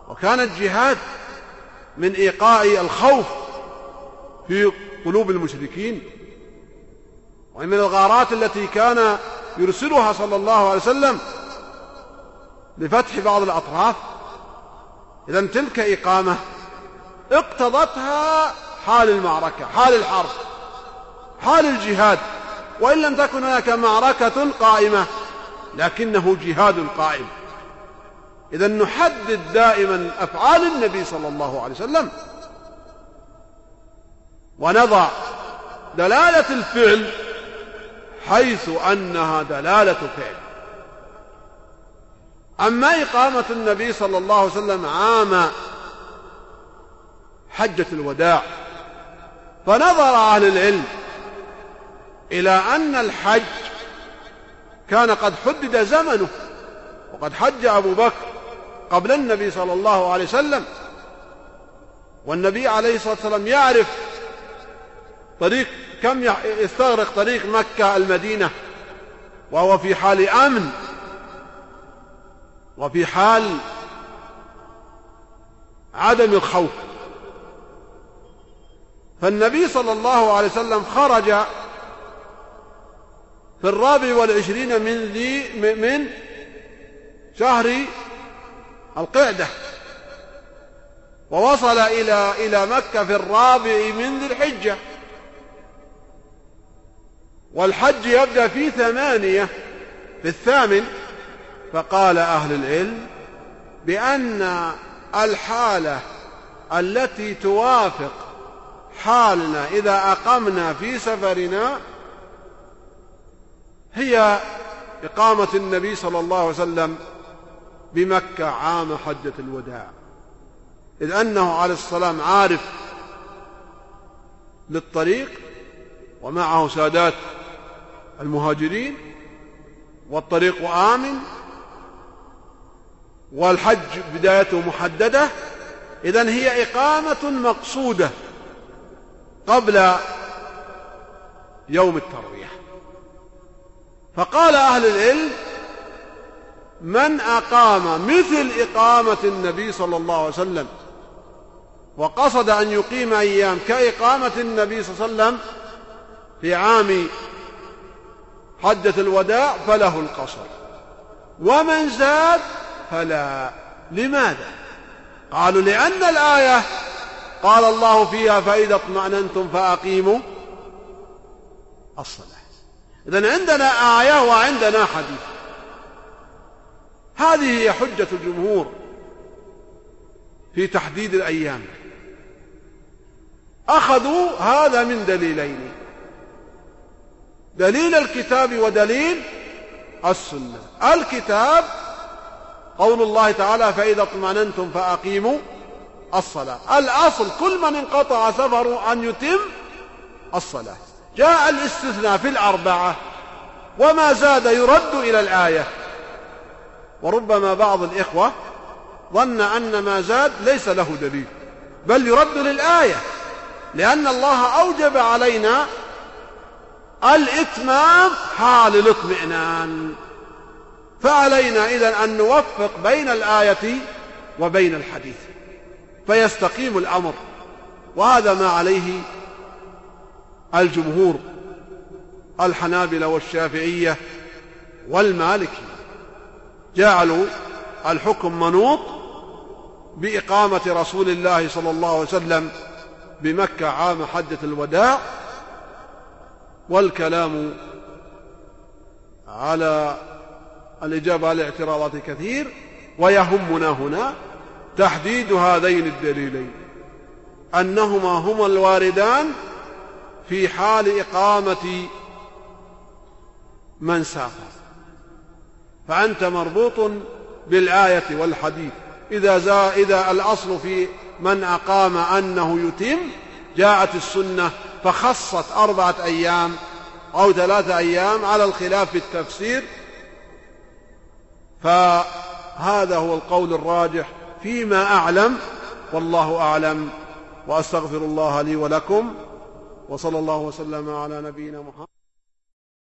وكان 0.09 0.39
الجهاد 0.39 0.97
من 1.97 2.13
إيقاع 2.13 2.63
الخوف 2.63 3.25
في 4.47 4.71
قلوب 5.05 5.31
المشركين 5.31 6.01
ومن 7.55 7.73
الغارات 7.73 8.33
التي 8.33 8.67
كان 8.67 9.17
يرسلها 9.57 10.13
صلى 10.13 10.35
الله 10.35 10.69
عليه 10.69 10.81
وسلم 10.81 11.19
لفتح 12.79 13.19
بعض 13.19 13.41
الأطراف. 13.41 13.95
إذا 15.29 15.41
تلك 15.41 15.79
إقامة 15.79 16.35
اقتضتها 17.31 18.53
حال 18.85 19.09
المعركة 19.09 19.65
حال 19.65 19.93
الحرب 19.93 20.29
حال 21.41 21.65
الجهاد. 21.65 22.19
وإن 22.79 23.01
لم 23.01 23.15
تكن 23.15 23.43
هناك 23.43 23.69
معركة 23.69 24.51
قائمة 24.59 25.05
لكنه 25.75 26.37
جهاد 26.41 26.87
قائم. 26.97 27.27
إذا 28.53 28.67
نحدد 28.67 29.39
دائما 29.53 30.11
أفعال 30.19 30.61
النبي 30.61 31.05
صلى 31.05 31.27
الله 31.27 31.63
عليه 31.63 31.75
وسلم. 31.75 32.09
ونضع 34.59 35.07
دلالة 35.97 36.49
الفعل 36.49 37.11
حيث 38.29 38.69
أنها 38.91 39.43
دلالة 39.43 39.93
فعل. 40.17 40.38
أما 42.61 43.01
إقامة 43.01 43.45
النبي 43.49 43.93
صلى 43.93 44.17
الله 44.17 44.39
عليه 44.39 44.51
وسلم 44.51 44.85
عام 44.85 45.51
حجة 47.49 47.85
الوداع 47.93 48.41
فنظر 49.65 50.15
أهل 50.15 50.43
العلم 50.43 50.83
إلى 52.31 52.49
أن 52.75 52.95
الحج 52.95 53.41
كان 54.89 55.11
قد 55.11 55.33
حدد 55.45 55.83
زمنه 55.83 56.27
وقد 57.13 57.33
حج 57.33 57.65
أبو 57.65 57.93
بكر 57.93 58.25
قبل 58.91 59.11
النبي 59.11 59.51
صلى 59.51 59.73
الله 59.73 60.13
عليه 60.13 60.23
وسلم 60.23 60.65
والنبي 62.25 62.67
عليه 62.67 62.95
الصلاة 62.95 63.13
والسلام 63.13 63.47
يعرف 63.47 63.87
طريق 65.39 65.67
كم 66.03 66.23
يستغرق 66.59 67.11
طريق 67.15 67.45
مكة 67.45 67.95
المدينة 67.95 68.49
وهو 69.51 69.77
في 69.77 69.95
حال 69.95 70.29
أمن. 70.29 70.71
وفي 72.79 73.05
حال 73.05 73.57
عدم 75.93 76.33
الخوف. 76.33 76.69
فالنبي 79.21 79.67
صلى 79.67 79.91
الله 79.91 80.33
عليه 80.37 80.47
وسلم 80.47 80.83
خرج 80.83 81.25
في 83.61 83.69
الرابع 83.69 84.15
والعشرين 84.15 84.81
من 84.81 85.05
ذي 85.13 85.59
من 85.75 86.07
شهر 87.39 87.75
القعدة 88.97 89.47
ووصل 91.31 91.79
إلى 91.79 92.33
إلى 92.45 92.65
مكة 92.65 93.05
في 93.05 93.15
الرابع 93.15 93.91
من 93.97 94.19
ذي 94.19 94.25
الحجة. 94.25 94.75
والحج 97.53 98.05
يبدأ 98.05 98.47
في 98.47 98.71
ثمانية 98.71 99.47
في 100.21 100.27
الثامن 100.27 100.85
فقال 101.73 102.17
أهل 102.17 102.53
العلم 102.53 103.07
بأن 103.85 104.71
الحالة 105.15 105.99
التي 106.73 107.33
توافق 107.33 108.11
حالنا 109.03 109.67
إذا 109.67 110.11
أقمنا 110.11 110.73
في 110.73 110.99
سفرنا 110.99 111.79
هي 113.93 114.39
إقامة 115.03 115.47
النبي 115.53 115.95
صلى 115.95 116.19
الله 116.19 116.39
عليه 116.39 116.49
وسلم 116.49 116.95
بمكة 117.93 118.45
عام 118.45 118.97
حجة 119.05 119.33
الوداع. 119.39 119.87
إذ 121.01 121.11
أنه 121.11 121.53
عليه 121.53 121.73
السلام 121.73 122.21
عارف 122.21 122.61
للطريق 124.69 125.29
ومعه 126.21 126.67
سادات 126.67 127.13
المهاجرين 128.21 128.97
والطريق 130.09 130.69
آمن 130.69 131.15
والحج 133.35 133.99
بدايته 134.15 134.59
محددة 134.67 135.29
إذن 136.05 136.29
هي 136.29 136.63
إقامة 136.63 137.29
مقصودة 137.29 138.09
قبل 139.47 139.91
يوم 141.69 141.97
التروية 141.97 142.49
فقال 144.15 144.55
أهل 144.55 144.85
العلم 144.85 145.29
من 146.81 147.21
أقام 147.21 148.07
مثل 148.07 148.49
إقامة 148.59 149.17
النبي 149.23 149.71
صلى 149.71 149.97
الله 149.97 150.17
عليه 150.17 150.27
وسلم 150.27 150.67
وقصد 151.97 152.49
أن 152.49 152.71
يقيم 152.71 153.13
أيام 153.13 153.59
كإقامة 153.67 154.31
النبي 154.37 154.83
صلى 154.83 154.93
الله 154.93 155.03
عليه 155.03 155.13
وسلم 155.13 155.37
في 156.41 156.55
عام 156.55 157.07
حجة 158.63 158.93
الوداع 158.97 159.53
فله 159.67 159.99
القصر. 159.99 160.41
ومن 161.41 161.89
زاد 161.89 162.39
فلا. 162.91 163.51
لماذا؟ 163.91 164.51
قالوا 165.31 165.61
لأن 165.61 166.03
الآية 166.03 166.61
قال 167.43 167.65
الله 167.65 168.05
فيها 168.05 168.41
فإذا 168.41 168.75
اطمأننتم 168.75 169.49
فأقيموا 169.53 170.19
الصلاة. 171.99 172.39
إذن 173.07 173.25
عندنا 173.25 174.01
آية 174.01 174.23
وعندنا 174.23 174.85
حديث. 174.85 175.21
هذه 177.15 177.61
هي 177.61 177.71
حجة 177.71 178.07
الجمهور 178.11 178.71
في 180.55 180.67
تحديد 180.67 181.13
الأيام. 181.13 181.61
أخذوا 183.69 184.29
هذا 184.39 184.83
من 184.83 185.05
دليلين. 185.05 185.71
دليل 187.57 187.95
الكتاب 187.95 188.59
ودليل 188.59 189.21
السنة. 190.05 190.61
الكتاب 190.93 191.63
قول 192.79 193.01
الله 193.01 193.31
تعالى 193.31 193.73
فإذا 193.73 194.01
اطمأننتم 194.01 194.71
فأقيموا 194.73 195.37
الصلاة. 196.15 196.59
الأصل 196.77 197.27
كل 197.39 197.57
من 197.57 197.75
انقطع 197.75 198.31
سفره 198.31 198.91
أن 198.91 199.03
يتم 199.03 199.39
الصلاة. 200.35 200.77
جاء 201.17 201.49
الاستثناء 201.49 202.17
في 202.17 202.29
الأربعة 202.29 202.95
وما 203.79 204.13
زاد 204.13 204.45
يرد 204.45 204.93
إلى 204.93 205.19
الآية. 205.19 205.67
وربما 207.01 207.53
بعض 207.53 207.83
الإخوة 207.83 208.31
ظن 209.13 209.41
أن 209.41 209.79
ما 209.79 210.01
زاد 210.01 210.31
ليس 210.41 210.67
له 210.67 210.97
دليل 211.01 211.25
بل 211.85 212.07
يرد 212.07 212.37
للآية 212.37 212.95
لأن 213.75 214.07
الله 214.07 214.61
أوجب 214.61 214.97
علينا 214.97 215.65
الإتمام 217.03 218.11
حال 218.37 218.75
الاطمئنان. 218.75 219.95
فعلينا 221.01 221.65
إذن 221.65 221.93
أن 222.03 222.17
نوفق 222.17 222.71
بين 222.83 223.09
الآية 223.09 223.75
وبين 224.39 224.75
الحديث. 224.75 225.15
فيستقيم 226.07 226.77
الأمر 226.77 227.13
وهذا 227.95 228.33
ما 228.33 228.47
عليه 228.47 229.01
الجمهور 230.55 231.15
الحنابلة 232.41 233.07
والشافعية 233.07 233.97
والمالكية. 234.89 235.69
جعلوا 236.75 237.25
الحكم 237.89 238.39
منوط 238.39 238.79
بإقامة 239.97 240.61
رسول 240.67 241.09
الله 241.09 241.47
صلى 241.47 241.69
الله 241.69 241.89
عليه 241.89 241.99
وسلم 241.99 242.49
بمكة 243.21 243.67
عام 243.67 244.05
حجة 244.05 244.37
الوداع 244.43 244.99
والكلام 246.69 247.53
على 249.27 249.97
الإجابة 250.83 251.27
على 251.27 251.41
الاعتراضات 251.41 251.91
كثير 252.07 252.47
ويهمنا 252.99 253.69
هنا 253.69 254.13
تحديد 254.77 255.33
هذين 255.33 255.87
الدليلين. 255.87 256.51
أنهما 257.55 258.09
هما 258.09 258.45
الواردان 258.45 259.27
في 260.29 260.49
حال 260.49 260.99
إقامة 260.99 261.87
من 263.81 264.03
سافر 264.03 264.49
فأنت 265.87 266.23
مربوط 266.23 266.91
بالآية 267.47 268.15
والحديث. 268.19 268.71
إذا, 269.11 269.37
زا 269.37 269.73
إذا 269.75 270.11
الأصل 270.11 270.59
في 270.59 270.87
من 271.19 271.43
أقام 271.43 271.97
أنه 271.97 272.59
يتم 272.67 272.99
جاءت 273.57 273.95
السنة 273.95 274.51
فخصت 274.83 275.51
أربعة 275.51 275.95
أيام 276.03 276.55
أو 277.15 277.33
ثلاثة 277.33 277.77
أيام 277.77 278.25
على 278.25 278.43
الخلاف 278.43 278.91
في 278.91 278.97
التفسير 278.97 279.63
فهذا 281.63 282.97
هو 282.97 283.13
القول 283.13 283.53
الراجح 283.53 284.09
فيما 284.43 284.83
أعلم 284.85 285.37
والله 285.93 286.37
أعلم 286.41 286.89
وأستغفر 287.47 287.97
الله 287.97 288.41
لي 288.41 288.55
ولكم 288.55 289.13
وصلى 289.89 290.19
الله 290.19 290.37
وسلم 290.37 290.95
على 290.95 291.21
نبينا 291.21 291.61
محمد. 291.61 291.98